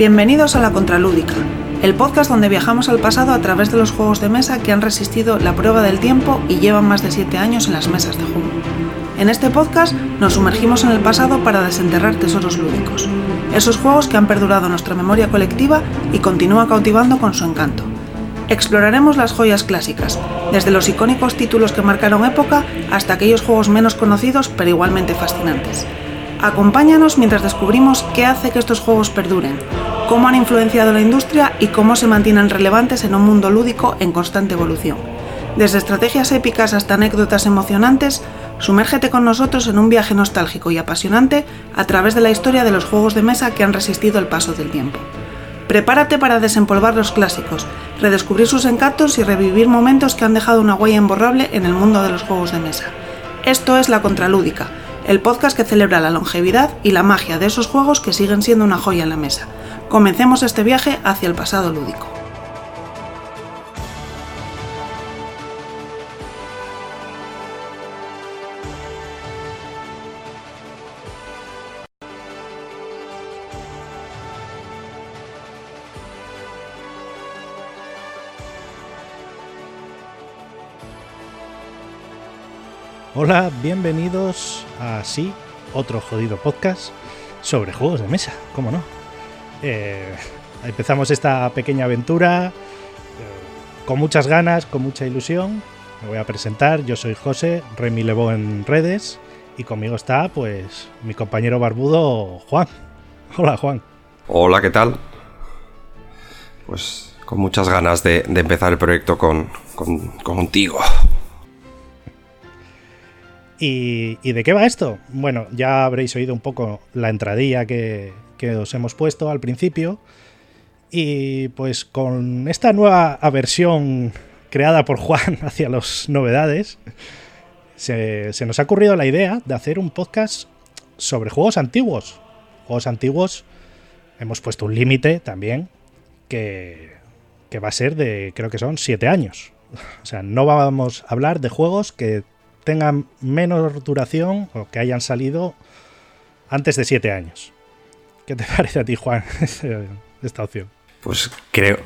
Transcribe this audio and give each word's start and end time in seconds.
Bienvenidos 0.00 0.56
a 0.56 0.60
La 0.60 0.70
Contralúdica, 0.70 1.34
el 1.82 1.94
podcast 1.94 2.30
donde 2.30 2.48
viajamos 2.48 2.88
al 2.88 3.00
pasado 3.00 3.34
a 3.34 3.38
través 3.40 3.70
de 3.70 3.76
los 3.76 3.92
juegos 3.92 4.18
de 4.22 4.30
mesa 4.30 4.58
que 4.58 4.72
han 4.72 4.80
resistido 4.80 5.38
la 5.38 5.54
prueba 5.54 5.82
del 5.82 6.00
tiempo 6.00 6.40
y 6.48 6.56
llevan 6.56 6.88
más 6.88 7.02
de 7.02 7.10
7 7.10 7.36
años 7.36 7.66
en 7.66 7.74
las 7.74 7.88
mesas 7.88 8.16
de 8.16 8.24
juego. 8.24 8.48
En 9.18 9.28
este 9.28 9.50
podcast 9.50 9.92
nos 10.18 10.32
sumergimos 10.32 10.84
en 10.84 10.92
el 10.92 11.00
pasado 11.00 11.44
para 11.44 11.60
desenterrar 11.60 12.14
tesoros 12.14 12.56
lúdicos, 12.56 13.10
esos 13.54 13.76
juegos 13.76 14.08
que 14.08 14.16
han 14.16 14.26
perdurado 14.26 14.70
nuestra 14.70 14.94
memoria 14.94 15.28
colectiva 15.28 15.82
y 16.14 16.20
continúan 16.20 16.66
cautivando 16.66 17.18
con 17.18 17.34
su 17.34 17.44
encanto. 17.44 17.84
Exploraremos 18.48 19.18
las 19.18 19.32
joyas 19.34 19.64
clásicas, 19.64 20.18
desde 20.50 20.70
los 20.70 20.88
icónicos 20.88 21.34
títulos 21.34 21.72
que 21.72 21.82
marcaron 21.82 22.24
época 22.24 22.64
hasta 22.90 23.12
aquellos 23.12 23.42
juegos 23.42 23.68
menos 23.68 23.96
conocidos 23.96 24.48
pero 24.48 24.70
igualmente 24.70 25.14
fascinantes. 25.14 25.84
Acompáñanos 26.40 27.18
mientras 27.18 27.42
descubrimos 27.42 28.02
qué 28.14 28.24
hace 28.24 28.50
que 28.50 28.58
estos 28.58 28.80
juegos 28.80 29.10
perduren, 29.10 29.58
cómo 30.10 30.26
han 30.26 30.34
influenciado 30.34 30.92
la 30.92 31.00
industria 31.00 31.52
y 31.60 31.68
cómo 31.68 31.94
se 31.94 32.08
mantienen 32.08 32.50
relevantes 32.50 33.04
en 33.04 33.14
un 33.14 33.22
mundo 33.22 33.48
lúdico 33.48 33.94
en 34.00 34.10
constante 34.10 34.54
evolución. 34.54 34.98
Desde 35.56 35.78
estrategias 35.78 36.32
épicas 36.32 36.74
hasta 36.74 36.94
anécdotas 36.94 37.46
emocionantes, 37.46 38.20
sumérgete 38.58 39.08
con 39.08 39.24
nosotros 39.24 39.68
en 39.68 39.78
un 39.78 39.88
viaje 39.88 40.16
nostálgico 40.16 40.72
y 40.72 40.78
apasionante 40.78 41.44
a 41.76 41.84
través 41.84 42.16
de 42.16 42.22
la 42.22 42.30
historia 42.30 42.64
de 42.64 42.72
los 42.72 42.86
juegos 42.86 43.14
de 43.14 43.22
mesa 43.22 43.54
que 43.54 43.62
han 43.62 43.72
resistido 43.72 44.18
el 44.18 44.26
paso 44.26 44.52
del 44.52 44.72
tiempo. 44.72 44.98
Prepárate 45.68 46.18
para 46.18 46.40
desempolvar 46.40 46.96
los 46.96 47.12
clásicos, 47.12 47.68
redescubrir 48.00 48.48
sus 48.48 48.64
encantos 48.64 49.16
y 49.16 49.22
revivir 49.22 49.68
momentos 49.68 50.16
que 50.16 50.24
han 50.24 50.34
dejado 50.34 50.60
una 50.60 50.74
huella 50.74 50.96
imborrable 50.96 51.50
en 51.52 51.66
el 51.66 51.72
mundo 51.72 52.02
de 52.02 52.10
los 52.10 52.22
juegos 52.22 52.50
de 52.50 52.58
mesa. 52.58 52.86
Esto 53.44 53.78
es 53.78 53.88
La 53.88 54.02
Contralúdica, 54.02 54.70
el 55.06 55.20
podcast 55.20 55.56
que 55.56 55.62
celebra 55.62 56.00
la 56.00 56.10
longevidad 56.10 56.70
y 56.82 56.90
la 56.90 57.04
magia 57.04 57.38
de 57.38 57.46
esos 57.46 57.68
juegos 57.68 58.00
que 58.00 58.12
siguen 58.12 58.42
siendo 58.42 58.64
una 58.64 58.76
joya 58.76 59.04
en 59.04 59.10
la 59.10 59.16
mesa. 59.16 59.46
Comencemos 59.90 60.44
este 60.44 60.62
viaje 60.62 61.00
hacia 61.02 61.28
el 61.28 61.34
pasado 61.34 61.72
lúdico. 61.72 62.06
Hola, 83.16 83.50
bienvenidos 83.60 84.64
a 84.78 85.02
Sí, 85.02 85.32
otro 85.74 86.00
jodido 86.00 86.36
podcast 86.36 86.92
sobre 87.42 87.72
juegos 87.72 88.00
de 88.00 88.06
mesa, 88.06 88.32
¿cómo 88.54 88.70
no? 88.70 88.99
Eh, 89.62 90.14
empezamos 90.64 91.10
esta 91.10 91.50
pequeña 91.50 91.84
aventura 91.84 92.46
eh, 92.46 92.50
con 93.86 93.98
muchas 93.98 94.26
ganas, 94.26 94.66
con 94.66 94.82
mucha 94.82 95.06
ilusión. 95.06 95.62
Me 96.02 96.08
voy 96.08 96.18
a 96.18 96.24
presentar, 96.24 96.84
yo 96.84 96.96
soy 96.96 97.14
José, 97.14 97.62
Remy 97.76 98.02
Levo 98.02 98.32
en 98.32 98.64
redes, 98.64 99.18
y 99.58 99.64
conmigo 99.64 99.96
está 99.96 100.28
pues 100.28 100.88
mi 101.02 101.14
compañero 101.14 101.58
barbudo 101.58 102.38
Juan. 102.48 102.68
Hola 103.36 103.56
Juan. 103.56 103.82
Hola, 104.28 104.60
¿qué 104.60 104.70
tal? 104.70 104.96
Pues 106.66 107.16
con 107.26 107.38
muchas 107.38 107.68
ganas 107.68 108.02
de, 108.02 108.22
de 108.22 108.40
empezar 108.40 108.72
el 108.72 108.78
proyecto 108.78 109.18
con, 109.18 109.48
con, 109.74 110.08
contigo. 110.18 110.78
¿Y, 113.58 114.18
¿Y, 114.22 114.32
de 114.32 114.42
qué 114.42 114.54
va 114.54 114.64
esto? 114.64 114.98
Bueno, 115.08 115.46
ya 115.52 115.84
habréis 115.84 116.16
oído 116.16 116.32
un 116.32 116.40
poco 116.40 116.80
la 116.94 117.10
entradilla 117.10 117.66
que, 117.66 118.14
que, 118.40 118.56
os 118.56 118.72
hemos 118.72 118.94
puesto 118.94 119.30
al 119.30 119.40
principio. 119.40 120.00
Y 120.90 121.48
pues 121.48 121.84
con 121.84 122.48
esta 122.48 122.72
nueva 122.72 123.14
aversión 123.14 124.12
creada 124.48 124.84
por 124.84 124.98
Juan 124.98 125.38
hacia 125.42 125.68
las 125.68 126.08
novedades, 126.08 126.78
se, 127.76 128.32
nos 128.46 128.58
ha 128.58 128.62
ocurrido 128.62 128.96
la 128.96 129.06
idea 129.06 129.40
de 129.44 129.54
hacer 129.54 129.78
un 129.78 129.90
podcast 129.90 130.48
sobre 130.96 131.30
juegos 131.30 131.58
antiguos. 131.58 132.20
Juegos 132.66 132.86
antiguos, 132.86 133.44
hemos 134.18 134.40
puesto 134.40 134.64
un 134.64 134.74
límite 134.74 135.20
también, 135.20 135.68
que, 136.28 136.94
que 137.50 137.58
va 137.58 137.68
a 137.68 137.72
ser 137.72 137.94
de, 137.94 138.32
creo 138.34 138.50
que 138.50 138.58
son 138.58 138.78
7 138.78 139.06
años. 139.06 139.52
O 140.02 140.06
sea, 140.06 140.24
no 140.24 140.46
vamos 140.46 141.04
a 141.06 141.12
hablar 141.12 141.40
de 141.40 141.48
juegos 141.48 141.92
que 141.92 142.24
tengan 142.64 143.06
menos 143.20 143.84
duración 143.84 144.48
o 144.52 144.68
que 144.68 144.80
hayan 144.80 145.00
salido 145.00 145.54
antes 146.48 146.74
de 146.74 146.84
7 146.84 147.12
años. 147.12 147.52
¿Qué 148.30 148.36
te 148.36 148.44
parece 148.56 148.78
a 148.78 148.84
ti, 148.84 148.94
Juan, 148.94 149.24
esta 150.22 150.44
opción? 150.44 150.68
Pues 151.00 151.32
creo 151.50 151.78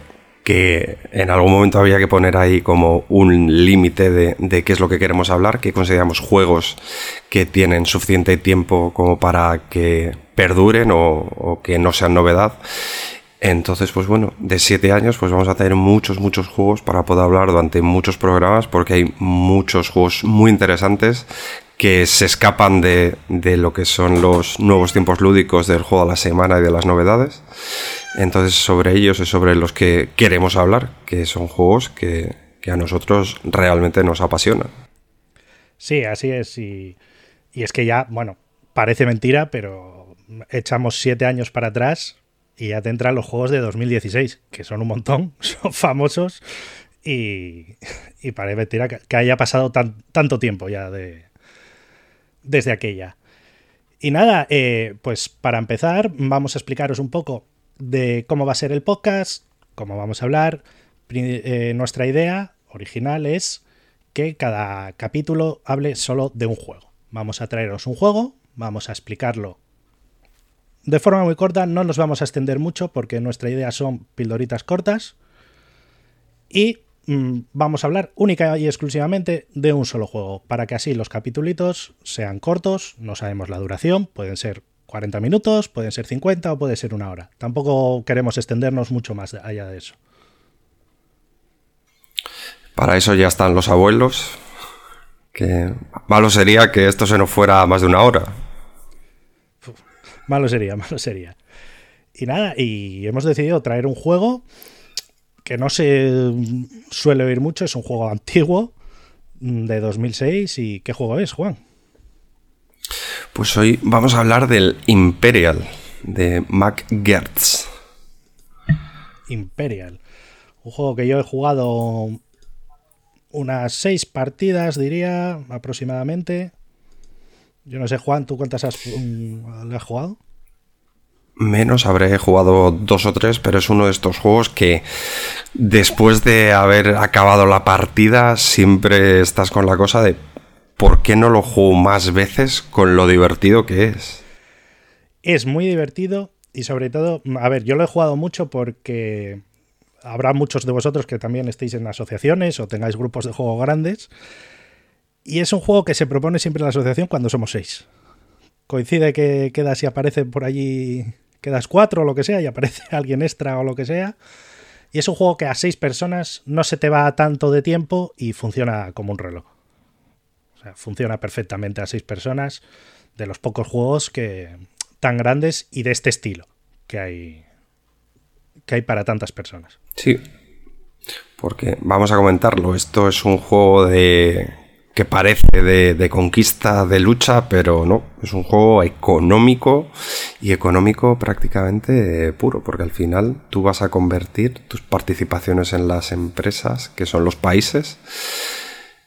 que 0.45 0.99
en 1.11 1.31
algún 1.31 1.51
momento 1.51 1.79
había 1.79 1.97
que 1.97 2.07
poner 2.07 2.37
ahí 2.37 2.61
como 2.61 3.07
un 3.09 3.65
límite 3.65 4.11
de, 4.11 4.37
de, 4.39 4.63
qué 4.63 4.75
es 4.75 4.81
lo 4.81 4.91
que 4.91 4.99
queremos 4.99 5.31
hablar, 5.31 5.59
que 5.59 5.73
consideramos 5.73 6.21
juegos 6.21 6.77
que 7.31 7.47
tienen 7.47 7.87
suficiente 7.87 8.37
tiempo 8.37 8.93
como 8.93 9.19
para 9.19 9.71
que 9.71 10.15
perduren 10.35 10.91
o, 10.91 10.99
o 10.99 11.63
que 11.63 11.79
no 11.79 11.95
sean 11.95 12.13
novedad. 12.13 12.59
Entonces, 13.41 13.91
pues 13.91 14.07
bueno, 14.07 14.35
de 14.39 14.59
siete 14.59 14.93
años, 14.93 15.17
pues 15.17 15.33
vamos 15.33 15.49
a 15.49 15.55
tener 15.55 15.75
muchos, 15.75 16.19
muchos 16.19 16.47
juegos 16.47 16.83
para 16.83 17.05
poder 17.05 17.25
hablar 17.25 17.49
durante 17.49 17.81
muchos 17.81 18.19
programas, 18.19 18.69
porque 18.69 18.93
hay 18.93 19.15
muchos 19.19 19.89
juegos 19.89 20.25
muy 20.25 20.51
interesantes 20.51 21.27
que 21.85 22.07
se 22.07 22.25
escapan 22.25 22.81
de, 22.81 23.15
de, 23.29 23.59
lo 23.59 23.75
que 23.75 23.85
son 23.85 24.23
los 24.23 24.59
nuevos 24.59 24.95
tiempos 24.95 25.21
lúdicos 25.21 25.67
del 25.67 25.83
juego 25.83 26.05
a 26.05 26.09
la 26.09 26.17
semana 26.17 26.59
y 26.59 26.63
de 26.63 26.71
las 26.71 26.87
novedades. 26.87 27.43
Entonces, 28.17 28.55
sobre 28.55 28.93
ellos 28.93 29.21
es 29.21 29.29
sobre 29.29 29.55
los 29.55 29.75
que 29.75 30.09
queremos 30.17 30.57
hablar, 30.57 30.93
que 31.05 31.27
son 31.27 31.47
juegos 31.47 31.91
que, 31.91 32.37
que 32.63 32.71
a 32.71 32.79
nosotros 32.79 33.39
realmente 33.45 34.03
nos 34.03 34.23
apasionan. 34.23 34.69
Sí, 35.77 36.05
así 36.05 36.31
es. 36.31 36.57
Y, 36.57 36.97
y 37.53 37.65
es 37.65 37.73
que 37.75 37.85
ya, 37.85 38.07
bueno, 38.09 38.39
parece 38.73 39.05
mentira, 39.05 39.51
pero 39.51 40.17
echamos 40.49 40.99
siete 41.03 41.27
años 41.27 41.51
para 41.51 41.67
atrás 41.67 42.17
y 42.57 42.69
ya 42.69 42.81
te 42.81 42.89
entran 42.89 43.15
los 43.15 43.27
juegos 43.27 43.51
de 43.51 43.59
2016, 43.59 44.41
que 44.51 44.65
son 44.65 44.81
un 44.81 44.89
montón, 44.89 45.35
son 45.41 45.75
famosos 45.75 46.43
y, 47.05 47.77
y 48.23 48.33
parece 48.33 48.57
mentira 48.57 48.89
que, 48.89 49.17
haya 49.19 49.37
pasado 49.37 49.71
tan, 49.71 50.03
tanto 50.13 50.39
tiempo 50.39 50.71
ya 50.71 50.91
de, 50.91 51.27
desde 52.45 52.73
aquella. 52.73 53.17
Y 54.01 54.11
nada, 54.11 54.47
eh, 54.51 54.95
pues 55.03 55.29
para 55.29 55.59
empezar 55.59 56.13
vamos 56.15 56.55
a 56.55 56.59
explicaros 56.59 56.99
un 56.99 57.11
poco 57.11 57.47
de 57.79 58.25
cómo 58.29 58.47
va 58.47 58.53
a 58.53 58.57
ser 58.57 58.71
el 58.71 58.83
podcast, 58.83 59.45
cómo 59.75 59.97
vamos 59.97 60.23
a 60.23 60.27
hablar. 60.27 60.63
Eh, 61.09 61.73
nuestra 61.75 62.07
idea 62.07 62.55
original 62.69 63.27
es 63.27 63.65
que 64.13 64.37
cada 64.37 64.93
capítulo 64.93 65.63
hable 65.65 65.97
solo 65.97 66.31
de 66.35 66.47
un 66.47 66.57
juego. 66.57 66.93
Vamos 67.11 67.41
a 67.41 67.49
traeros 67.49 67.87
un 67.87 67.95
juego, 67.95 68.37
vamos 68.55 68.89
a 68.89 68.93
explicarlo 68.93 69.59
de 70.87 71.01
forma 71.01 71.25
muy 71.25 71.35
corta, 71.35 71.67
no 71.67 71.85
nos 71.85 71.97
vamos 71.97 72.21
a 72.21 72.25
extender 72.25 72.59
mucho 72.59 72.89
porque 72.89 73.21
nuestra 73.21 73.51
idea 73.51 73.71
son 73.73 74.07
pildoritas 74.15 74.65
cortas. 74.65 75.17
Y 76.49 76.81
vamos 77.07 77.85
a 77.85 77.87
hablar 77.87 78.13
única 78.15 78.57
y 78.59 78.67
exclusivamente 78.67 79.47
de 79.55 79.73
un 79.73 79.87
solo 79.87 80.07
juego, 80.07 80.43
para 80.47 80.67
que 80.67 80.75
así 80.75 80.95
los 80.95 81.09
capitulitos 81.09 81.95
sean 82.03 82.39
cortos, 82.41 82.95
no 82.99 83.17
sabemos 83.17 83.49
la 83.49 83.59
duración, 83.59 84.07
pueden 84.07 84.37
ser 84.37 84.63
40 84.87 85.21
minutos, 85.21 85.69
pueden 85.69 85.93
ser 85.93 86.07
50 86.07 86.53
o 86.53 86.59
puede 86.59 86.77
ser 86.77 86.95
una 86.95 87.11
hora. 87.11 87.31
Tampoco 87.39 88.05
queremos 88.05 88.39
extendernos 88.39 88.91
mucho 88.91 89.15
más 89.15 89.35
allá 89.35 89.67
de 89.67 89.79
eso. 89.79 89.95
Para 92.75 92.97
eso 92.97 93.15
ya 93.15 93.29
están 93.29 93.55
los 93.55 93.69
abuelos, 93.69 94.37
que 95.33 95.73
malo 96.09 96.31
sería 96.31 96.73
que 96.73 96.89
esto 96.89 97.07
se 97.07 97.19
nos 97.19 97.31
fuera 97.31 97.67
más 97.67 97.81
de 97.81 97.87
una 97.89 98.03
hora. 98.03 98.25
Malo 100.27 100.49
sería, 100.49 100.77
malo 100.77 100.99
sería. 100.99 101.37
Y 102.15 102.27
nada, 102.27 102.55
y 102.57 103.07
hemos 103.07 103.25
decidido 103.25 103.61
traer 103.63 103.87
un 103.87 103.95
juego 103.95 104.45
que 105.45 105.59
no 105.59 105.69
se 105.69 106.33
suele 106.91 107.23
oír 107.23 107.41
mucho, 107.41 107.67
es 107.67 107.77
un 107.77 107.83
juego 107.83 108.09
antiguo 108.09 108.73
de 109.35 109.79
2006. 109.79 110.59
¿Y 110.59 110.81
qué 110.81 110.93
juego 110.93 111.21
es, 111.21 111.33
Juan? 111.33 111.59
Pues 113.35 113.57
hoy 113.57 113.79
vamos 113.83 114.15
a 114.15 114.21
hablar 114.21 114.49
del 114.49 114.77
Imperial 114.87 115.65
de 116.03 116.45
Mac 116.49 116.87
Gertz. 117.05 117.69
Imperial. 119.29 120.01
Un 120.63 120.73
juego 120.73 120.97
que 120.97 121.07
yo 121.07 121.21
he 121.21 121.23
jugado 121.23 122.09
unas 123.31 123.73
seis 123.75 124.07
partidas, 124.07 124.79
diría, 124.79 125.41
aproximadamente. 125.51 126.53
Yo 127.65 127.79
no 127.79 127.89
sé, 127.89 127.99
Juan, 127.99 128.25
¿tú 128.25 128.39
cuántas 128.39 128.65
has, 128.65 128.87
um, 128.87 129.69
le 129.69 129.77
has 129.77 129.83
jugado? 129.83 130.19
Menos, 131.37 131.87
habré 131.87 132.17
jugado 132.17 132.71
dos 132.71 133.07
o 133.07 133.13
tres, 133.13 133.41
pero 133.41 133.59
es 133.59 133.69
uno 133.69 133.87
de 133.87 133.91
estos 133.91 134.19
juegos 134.19 134.51
que 134.51 134.83
después 135.53 136.23
de 136.23 136.53
haber 136.53 136.97
acabado 136.97 137.47
la 137.47 137.65
partida 137.65 138.37
siempre 138.37 139.21
estás 139.21 139.51
con 139.51 139.67
la 139.67 139.77
cosa 139.77 140.03
de 140.03 140.15
¿por 140.77 141.03
qué 141.03 141.17
no 141.17 141.31
lo 141.31 141.43
juego 141.43 141.73
más 141.75 142.13
veces 142.13 142.63
con 142.63 142.95
lo 142.95 143.07
divertido 143.09 143.67
que 143.67 143.89
es? 143.89 144.23
Es 145.23 145.47
muy 145.47 145.67
divertido 145.67 146.31
Y 146.53 146.63
sobre 146.63 146.89
todo, 146.89 147.21
a 147.41 147.49
ver, 147.49 147.65
yo 147.65 147.75
lo 147.75 147.83
he 147.83 147.89
jugado 147.89 148.15
mucho 148.15 148.49
porque 148.49 149.41
habrá 150.05 150.35
muchos 150.35 150.65
de 150.67 150.73
vosotros 150.73 151.05
que 151.07 151.19
también 151.19 151.49
estéis 151.49 151.75
en 151.75 151.87
asociaciones 151.89 152.61
o 152.61 152.69
tengáis 152.69 152.97
grupos 152.97 153.25
de 153.25 153.33
juego 153.33 153.59
grandes. 153.59 154.09
Y 155.25 155.41
es 155.41 155.53
un 155.53 155.59
juego 155.61 155.85
que 155.85 155.95
se 155.95 156.07
propone 156.07 156.39
siempre 156.39 156.61
en 156.61 156.67
la 156.67 156.69
asociación 156.69 157.09
cuando 157.09 157.29
somos 157.29 157.51
seis. 157.51 157.87
Coincide 158.69 159.13
que 159.13 159.51
quedas 159.53 159.83
y 159.83 159.87
aparece 159.87 160.25
por 160.25 160.45
allí, 160.45 161.07
quedas 161.45 161.69
cuatro 161.69 162.03
o 162.03 162.05
lo 162.05 162.15
que 162.15 162.25
sea, 162.25 162.41
y 162.41 162.47
aparece 162.47 162.83
alguien 162.91 163.23
extra 163.23 163.59
o 163.59 163.65
lo 163.65 163.75
que 163.75 163.85
sea. 163.85 164.17
Y 164.91 164.99
es 164.99 165.09
un 165.09 165.15
juego 165.15 165.37
que 165.37 165.47
a 165.47 165.55
seis 165.55 165.77
personas 165.77 166.43
no 166.47 166.65
se 166.65 166.77
te 166.77 166.89
va 166.89 167.15
tanto 167.17 167.51
de 167.51 167.63
tiempo 167.63 168.15
y 168.17 168.33
funciona 168.33 168.93
como 168.93 169.13
un 169.13 169.19
reloj. 169.19 169.45
O 170.55 170.59
sea, 170.63 170.75
funciona 170.75 171.21
perfectamente 171.21 171.83
a 171.83 171.87
seis 171.87 172.03
personas 172.03 172.63
de 173.17 173.27
los 173.27 173.39
pocos 173.39 173.67
juegos 173.67 174.11
que 174.11 174.57
tan 175.01 175.17
grandes 175.17 175.69
y 175.71 175.83
de 175.83 175.91
este 175.91 176.11
estilo 176.11 176.47
que 176.87 176.99
hay 176.99 177.45
que 178.67 178.77
hay 178.77 178.83
para 178.83 179.05
tantas 179.05 179.33
personas. 179.33 179.79
Sí. 179.97 180.19
Porque 181.37 181.77
vamos 181.81 182.11
a 182.13 182.17
comentarlo, 182.17 182.75
esto 182.75 183.09
es 183.09 183.25
un 183.25 183.37
juego 183.37 183.87
de 183.87 184.64
que 184.95 185.05
parece 185.05 185.61
de, 185.63 186.09
conquista, 186.09 186.87
de 186.87 187.01
lucha, 187.01 187.49
pero 187.49 187.85
no, 187.85 188.05
es 188.23 188.33
un 188.33 188.45
juego 188.45 188.85
económico 188.85 189.89
y 190.41 190.53
económico 190.53 191.19
prácticamente 191.19 192.33
puro, 192.33 192.63
porque 192.63 192.85
al 192.85 192.93
final 192.93 193.43
tú 193.51 193.63
vas 193.63 193.83
a 193.83 193.89
convertir 193.89 194.61
tus 194.69 194.83
participaciones 194.83 195.73
en 195.73 195.89
las 195.89 196.13
empresas, 196.13 196.91
que 196.91 197.07
son 197.07 197.25
los 197.25 197.35
países, 197.35 197.99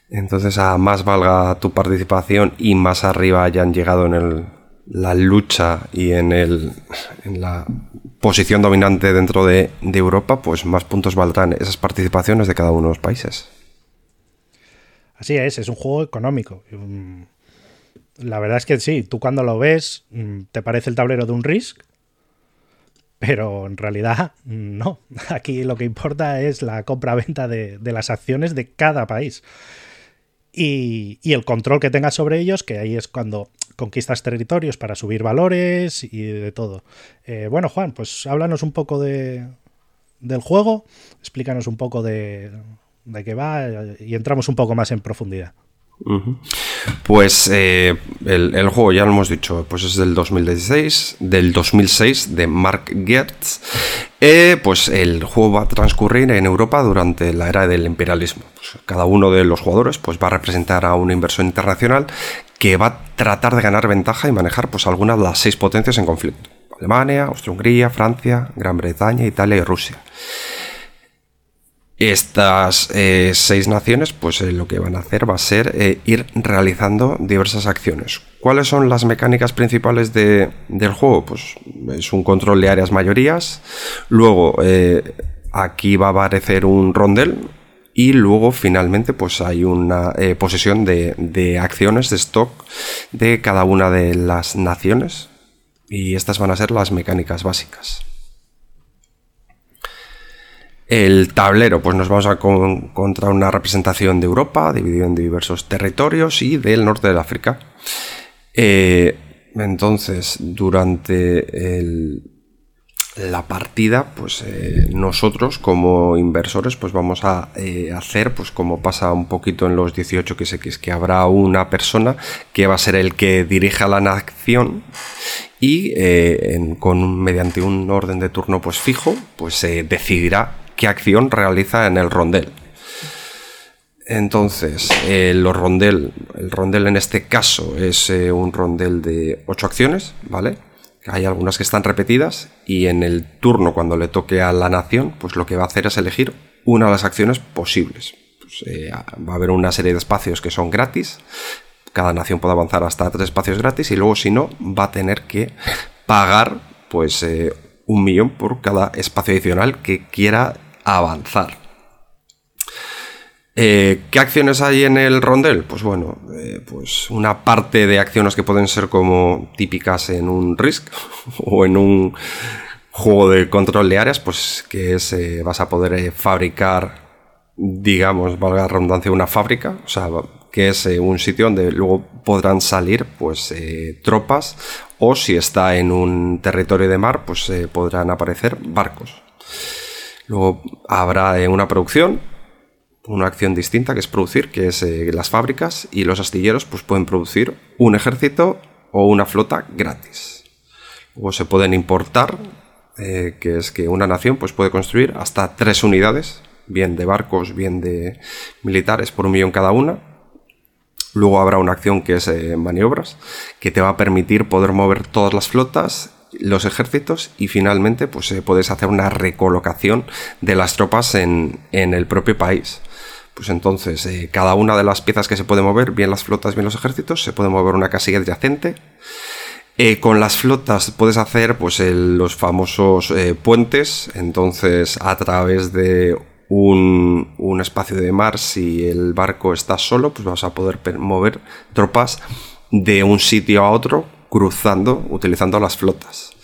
entonces 0.10 0.58
a 0.58 0.78
más 0.78 1.06
valga 1.06 1.56
tu 1.56 1.72
participación 1.72 2.54
y 2.58 2.76
más 2.76 3.06
arriba 3.06 3.46
hayan 3.46 3.74
llegado 3.74 4.06
en 4.08 4.14
el, 4.14 4.46
la 4.88 5.14
lucha 5.14 5.88
y 5.94 6.12
en, 6.12 6.34
el, 6.34 6.74
en 7.24 7.40
la 7.40 7.66
posición 8.20 8.62
dominante 8.62 9.14
dentro 9.14 9.46
de, 9.46 9.72
de 9.82 10.00
Europa, 10.00 10.42
pues 10.42 10.66
más 10.66 10.84
puntos 10.84 11.16
valdrán 11.16 11.54
esas 11.54 11.78
participaciones 11.78 12.50
de 12.50 12.56
cada 12.56 12.72
uno 12.72 12.90
de 12.90 12.96
los 12.96 13.00
países. 13.00 13.57
Así 15.18 15.36
es, 15.36 15.58
es 15.58 15.68
un 15.68 15.76
juego 15.76 16.04
económico. 16.04 16.64
La 18.18 18.40
verdad 18.40 18.58
es 18.58 18.66
que 18.66 18.80
sí, 18.80 19.04
tú 19.04 19.20
cuando 19.20 19.44
lo 19.44 19.58
ves 19.60 20.06
mm, 20.12 20.42
te 20.52 20.62
parece 20.62 20.90
el 20.90 20.96
tablero 20.96 21.26
de 21.26 21.32
un 21.32 21.44
Risk, 21.44 21.82
pero 23.20 23.66
en 23.66 23.78
realidad 23.78 24.34
no. 24.46 25.00
Aquí 25.30 25.64
lo 25.64 25.76
que 25.76 25.86
importa 25.86 26.42
es 26.42 26.62
la 26.62 26.84
compra-venta 26.84 27.48
de, 27.48 27.80
las 27.84 28.10
acciones 28.10 28.56
de 28.56 28.72
cada 28.72 29.08
país. 29.08 29.44
Y, 30.54 31.20
el 31.24 31.46
control 31.46 31.80
que 31.80 31.92
tengas 31.92 32.16
sobre 32.16 32.40
ellos, 32.40 32.64
que 32.64 32.80
ahí 32.80 32.96
es 32.96 33.08
cuando 33.08 33.50
conquistas 33.76 34.24
territorios 34.24 34.78
para 34.78 34.96
subir 34.96 35.22
valores 35.22 36.04
y 36.04 36.24
de 36.24 36.52
todo. 36.52 36.84
Eh, 37.26 37.48
bueno, 37.50 37.70
Juan, 37.70 37.92
pues 37.92 38.26
háblanos 38.26 38.64
un 38.64 38.72
poco 38.72 39.00
de, 39.00 39.48
del 40.20 40.42
juego, 40.42 40.86
explícanos 41.20 41.68
un 41.68 41.78
poco 41.78 42.02
de, 42.02 42.52
de 43.08 43.24
qué 43.24 43.34
va 43.34 43.68
y 44.00 44.16
entramos 44.16 44.48
un 44.50 44.56
poco 44.56 44.76
más 44.76 44.92
en 44.92 45.00
profundidad. 45.00 45.54
Pues 47.04 47.50
eh, 47.52 47.96
el, 48.26 48.70
juego, 48.70 48.92
ya 48.92 49.04
lo 49.04 49.12
hemos 49.12 49.30
dicho, 49.30 49.66
pues 49.68 49.84
es 49.84 49.96
del 49.96 50.14
2016, 50.14 51.18
del 51.20 51.54
2006, 51.54 52.36
de 52.36 52.48
Mark 52.48 52.94
Gertz. 53.06 53.62
Eh, 54.22 54.60
pues 54.64 54.90
el 54.90 55.24
juego 55.24 55.54
va 55.54 55.62
a 55.64 55.68
transcurrir 55.68 56.30
en 56.32 56.46
Europa 56.46 56.84
durante 56.84 57.34
la 57.34 57.50
era 57.50 57.68
del 57.68 57.86
imperialismo. 57.86 58.44
Pues 58.56 58.78
cada 58.86 59.06
uno 59.06 59.32
de 59.32 59.44
los 59.44 59.62
jugadores 59.62 59.98
pues, 59.98 60.20
va 60.22 60.28
a 60.28 60.32
representar 60.32 60.86
a 60.86 60.94
una 60.94 61.14
inversión 61.14 61.48
internacional 61.48 62.06
que 62.60 62.78
va 62.78 62.86
a 62.86 63.06
tratar 63.16 63.56
de 63.56 63.62
ganar 63.62 63.88
ventaja 63.88 64.28
y 64.28 64.32
manejar 64.32 64.70
pues, 64.70 64.86
algunas 64.86 65.18
de 65.18 65.24
las 65.24 65.40
seis 65.40 65.58
potencias 65.58 65.98
en 65.98 66.06
conflicto. 66.06 66.50
Alemania, 66.78 67.26
Austria-Hungría, 67.26 67.90
Francia, 67.90 68.50
Gran 68.56 68.78
Bretaña, 68.78 69.26
Italia 69.26 69.58
y 69.58 69.62
Rusia. 69.62 69.98
Estas 72.00 72.92
eh, 72.94 73.32
seis 73.34 73.68
naciones, 73.68 74.14
pues 74.14 74.42
eh, 74.42 74.52
lo 74.52 74.68
que 74.68 74.78
van 74.78 74.96
a 74.96 75.00
hacer 75.00 75.28
va 75.28 75.34
a 75.34 75.40
ser 75.40 75.72
eh, 75.74 76.00
ir 76.06 76.28
realizando 76.36 77.18
diversas 77.20 77.66
acciones. 77.66 78.22
¿Cuáles 78.40 78.68
son 78.68 78.88
las 78.88 79.04
mecánicas 79.04 79.52
principales 79.52 80.14
del 80.14 80.94
juego? 80.94 81.26
Pues 81.26 81.56
es 81.94 82.14
un 82.14 82.24
control 82.24 82.62
de 82.62 82.70
áreas 82.70 82.92
mayorías. 82.92 83.62
Luego 84.10 84.62
aquí 85.52 85.98
va 85.98 86.08
a 86.08 86.12
aparecer 86.12 86.66
un 86.66 86.94
rondel. 86.94 87.50
Y 87.96 88.14
luego 88.14 88.52
finalmente 88.52 89.12
pues 89.12 89.42
hay 89.42 89.64
una 89.64 90.14
posesión 90.38 90.86
de, 90.86 91.16
de 91.18 91.58
acciones 91.58 92.12
de 92.12 92.16
stock 92.18 92.52
de 93.12 93.42
cada 93.42 93.64
una 93.64 93.90
de 93.90 94.14
las 94.14 94.56
naciones. 94.56 95.30
Y 95.90 96.14
estas 96.14 96.38
van 96.38 96.52
a 96.52 96.56
ser 96.56 96.70
las 96.70 96.92
mecánicas 96.92 97.42
básicas. 97.42 98.06
El 100.88 101.34
tablero, 101.34 101.82
pues 101.82 101.98
nos 101.98 102.08
vamos 102.08 102.28
a 102.28 102.34
encontrar 102.34 103.32
una 103.32 103.52
representación 103.52 104.22
de 104.22 104.26
Europa, 104.26 104.72
dividido 104.72 105.06
en 105.06 105.16
diversos 105.16 105.68
territorios 105.68 106.42
y 106.42 106.56
del 106.56 106.86
norte 106.86 107.12
de 107.12 107.20
África. 107.20 107.60
Eh, 108.54 109.18
entonces, 109.54 110.38
durante 110.40 112.24
la 113.18 113.48
partida, 113.48 114.14
pues 114.16 114.44
eh, 114.48 114.88
nosotros 114.94 115.60
como 115.60 116.16
inversores, 116.16 116.78
pues 116.78 116.94
vamos 116.94 117.26
a 117.26 117.50
eh, 117.58 117.92
hacer, 117.92 118.34
pues 118.34 118.52
como 118.52 118.82
pasa 118.82 119.12
un 119.12 119.28
poquito 119.28 119.66
en 119.66 119.76
los 119.76 119.94
18 119.94 120.38
que 120.38 120.46
sé 120.46 120.58
que 120.58 120.70
es 120.70 120.78
que 120.78 120.94
habrá 120.94 121.26
una 121.26 121.70
persona 121.70 122.16
que 122.54 122.66
va 122.66 122.76
a 122.76 122.78
ser 122.78 122.96
el 122.96 123.16
que 123.16 123.44
dirija 123.44 123.90
la 123.90 124.00
nación 124.00 124.84
y 125.60 125.96
con 126.78 127.20
mediante 127.22 127.62
un 127.62 127.90
orden 127.90 128.20
de 128.20 128.30
turno 128.30 128.62
pues 128.62 128.78
fijo, 128.78 129.16
pues 129.36 129.56
se 129.56 129.84
decidirá 129.84 130.67
qué 130.78 130.88
acción 130.88 131.30
realiza 131.30 131.88
en 131.88 131.98
el 131.98 132.10
rondel. 132.10 132.50
Entonces, 134.06 134.90
el 135.06 135.44
rondel, 135.54 136.14
el 136.36 136.50
rondel 136.50 136.88
en 136.88 136.96
este 136.96 137.28
caso 137.28 137.76
es 137.76 138.10
eh, 138.10 138.32
un 138.32 138.54
rondel 138.54 139.02
de 139.02 139.44
8 139.48 139.66
acciones, 139.66 140.14
¿vale? 140.30 140.58
Hay 141.08 141.26
algunas 141.26 141.58
que 141.58 141.64
están 141.64 141.84
repetidas 141.84 142.50
y 142.66 142.88
en 142.88 143.04
el 143.04 143.26
turno 143.40 143.74
cuando 143.74 143.98
le 143.98 144.08
toque 144.08 144.42
a 144.42 144.54
la 144.54 144.70
nación, 144.70 145.14
pues 145.20 145.36
lo 145.36 145.46
que 145.46 145.58
va 145.58 145.64
a 145.64 145.68
hacer 145.68 145.88
es 145.88 145.98
elegir 145.98 146.34
una 146.64 146.86
de 146.86 146.92
las 146.94 147.04
acciones 147.04 147.40
posibles. 147.40 148.16
Pues, 148.40 148.64
eh, 148.66 148.92
va 149.28 149.34
a 149.34 149.36
haber 149.36 149.50
una 149.52 149.74
serie 149.74 149.92
de 149.92 149.98
espacios 149.98 150.40
que 150.40 150.52
son 150.52 150.70
gratis, 150.70 151.20
cada 151.92 152.14
nación 152.14 152.40
puede 152.40 152.54
avanzar 152.54 152.84
hasta 152.84 153.10
tres 153.10 153.26
espacios 153.26 153.58
gratis 153.58 153.92
y 153.92 153.96
luego 153.96 154.16
si 154.16 154.30
no 154.30 154.50
va 154.62 154.86
a 154.86 154.92
tener 154.92 155.24
que 155.24 155.52
pagar 156.06 156.60
pues 156.90 157.24
eh, 157.24 157.54
un 157.88 158.04
millón 158.04 158.30
por 158.38 158.62
cada 158.62 158.92
espacio 158.94 159.34
adicional 159.34 159.82
que 159.82 160.06
quiera 160.06 160.54
avanzar. 160.96 161.58
Eh, 163.60 164.04
¿Qué 164.12 164.20
acciones 164.20 164.62
hay 164.62 164.84
en 164.84 164.98
el 164.98 165.22
rondel? 165.22 165.64
Pues 165.64 165.84
bueno, 165.84 166.20
eh, 166.34 166.62
pues 166.66 167.10
una 167.10 167.44
parte 167.44 167.88
de 167.88 168.00
acciones 168.00 168.36
que 168.36 168.44
pueden 168.44 168.68
ser 168.68 168.88
como 168.88 169.52
típicas 169.58 170.10
en 170.12 170.30
un 170.30 170.58
Risk 170.58 170.88
o 171.40 171.66
en 171.66 171.76
un 171.76 172.14
juego 172.92 173.30
de 173.30 173.50
control 173.50 173.90
de 173.90 173.98
áreas, 173.98 174.20
pues 174.20 174.64
que 174.70 174.94
es, 174.94 175.12
eh, 175.12 175.42
vas 175.44 175.60
a 175.60 175.68
poder 175.68 176.12
fabricar, 176.12 177.00
digamos, 177.58 178.40
valga 178.40 178.62
la 178.62 178.68
redundancia, 178.68 179.12
una 179.12 179.28
fábrica, 179.28 179.76
o 179.84 179.90
sea, 179.90 180.08
que 180.52 180.70
es 180.70 180.86
un 180.86 181.20
sitio 181.20 181.46
donde 181.46 181.72
luego 181.72 182.04
podrán 182.24 182.62
salir 182.62 183.06
pues 183.20 183.54
tropas 184.04 184.56
o 185.00 185.16
si 185.16 185.36
está 185.36 185.76
en 185.76 185.92
un 185.92 186.40
territorio 186.42 186.88
de 186.88 186.98
mar, 186.98 187.26
pues 187.26 187.52
podrán 187.72 188.10
aparecer 188.10 188.58
barcos. 188.60 189.22
Luego 190.28 190.62
habrá 190.88 191.40
eh, 191.40 191.48
una 191.48 191.68
producción, 191.68 192.20
una 193.06 193.28
acción 193.28 193.56
distinta 193.56 193.94
que 193.94 194.02
es 194.02 194.08
producir, 194.08 194.52
que 194.52 194.68
es 194.68 194.84
eh, 194.84 195.10
las 195.14 195.30
fábricas 195.30 195.88
y 195.92 196.04
los 196.04 196.20
astilleros 196.20 196.66
pues 196.66 196.84
pueden 196.84 197.06
producir 197.06 197.56
un 197.78 197.96
ejército 197.96 198.60
o 198.92 199.08
una 199.08 199.26
flota 199.26 199.66
gratis. 199.76 200.44
Luego 201.16 201.32
se 201.32 201.46
pueden 201.46 201.74
importar, 201.74 202.38
eh, 202.98 203.38
que 203.40 203.58
es 203.58 203.72
que 203.72 203.88
una 203.88 204.08
nación 204.08 204.38
pues 204.38 204.52
puede 204.52 204.70
construir 204.70 205.14
hasta 205.18 205.56
tres 205.56 205.84
unidades, 205.84 206.42
bien 206.68 206.98
de 206.98 207.06
barcos, 207.06 207.56
bien 207.56 207.80
de 207.80 208.20
militares, 208.64 209.12
por 209.12 209.26
un 209.26 209.32
millón 209.32 209.52
cada 209.52 209.72
una. 209.72 210.00
Luego 211.14 211.40
habrá 211.40 211.58
una 211.58 211.72
acción 211.72 212.04
que 212.04 212.16
es 212.16 212.30
maniobras, 212.58 213.18
que 213.60 213.72
te 213.72 213.82
va 213.82 213.90
a 213.90 213.98
permitir 213.98 214.50
poder 214.50 214.74
mover 214.74 215.08
todas 215.08 215.34
las 215.34 215.48
flotas 215.48 216.17
los 216.32 216.66
ejércitos 216.66 217.32
y 217.38 217.48
finalmente 217.48 218.08
pues 218.08 218.32
eh, 218.32 218.42
puedes 218.42 218.72
hacer 218.72 218.90
una 218.90 219.10
recolocación 219.10 220.06
de 220.42 220.56
las 220.56 220.76
tropas 220.76 221.16
en, 221.16 221.60
el 221.72 222.08
propio 222.08 222.38
país. 222.38 222.82
Pues 223.34 223.50
entonces, 223.50 224.06
eh, 224.08 224.30
cada 224.32 224.56
una 224.56 224.76
de 224.76 224.84
las 224.84 225.02
piezas 225.02 225.28
que 225.28 225.38
se 225.38 225.44
puede 225.44 225.62
mover, 225.62 225.92
bien 225.92 226.10
las 226.10 226.24
flotas, 226.24 226.56
bien 226.56 226.66
los 226.66 226.76
ejércitos, 226.76 227.24
se 227.24 227.34
puede 227.34 227.50
mover 227.50 227.76
una 227.76 227.90
casilla 227.90 228.18
adyacente. 228.18 228.76
Eh, 229.78 230.00
con 230.00 230.20
las 230.20 230.38
flotas 230.38 230.90
puedes 230.90 231.18
hacer 231.18 231.58
pues 231.60 231.80
los 231.80 232.36
famosos 232.36 233.14
puentes, 233.44 234.10
entonces 234.16 234.98
a 235.00 235.16
través 235.18 235.72
de 235.72 236.18
un, 236.50 237.36
un, 237.38 237.62
espacio 237.62 237.96
de 237.96 238.12
mar, 238.12 238.40
si 238.40 238.88
el 238.88 239.14
barco 239.14 239.54
está 239.54 239.78
solo, 239.78 240.16
pues 240.16 240.26
vas 240.26 240.44
a 240.44 240.56
poder 240.56 240.80
mover 240.98 241.42
tropas 241.74 242.20
de 242.72 243.04
un 243.04 243.20
sitio 243.20 243.64
a 243.64 243.70
otro 243.70 244.17
cruzando, 244.30 245.06
utilizando 245.10 245.60
las 245.60 245.78
flotas. 245.78 246.38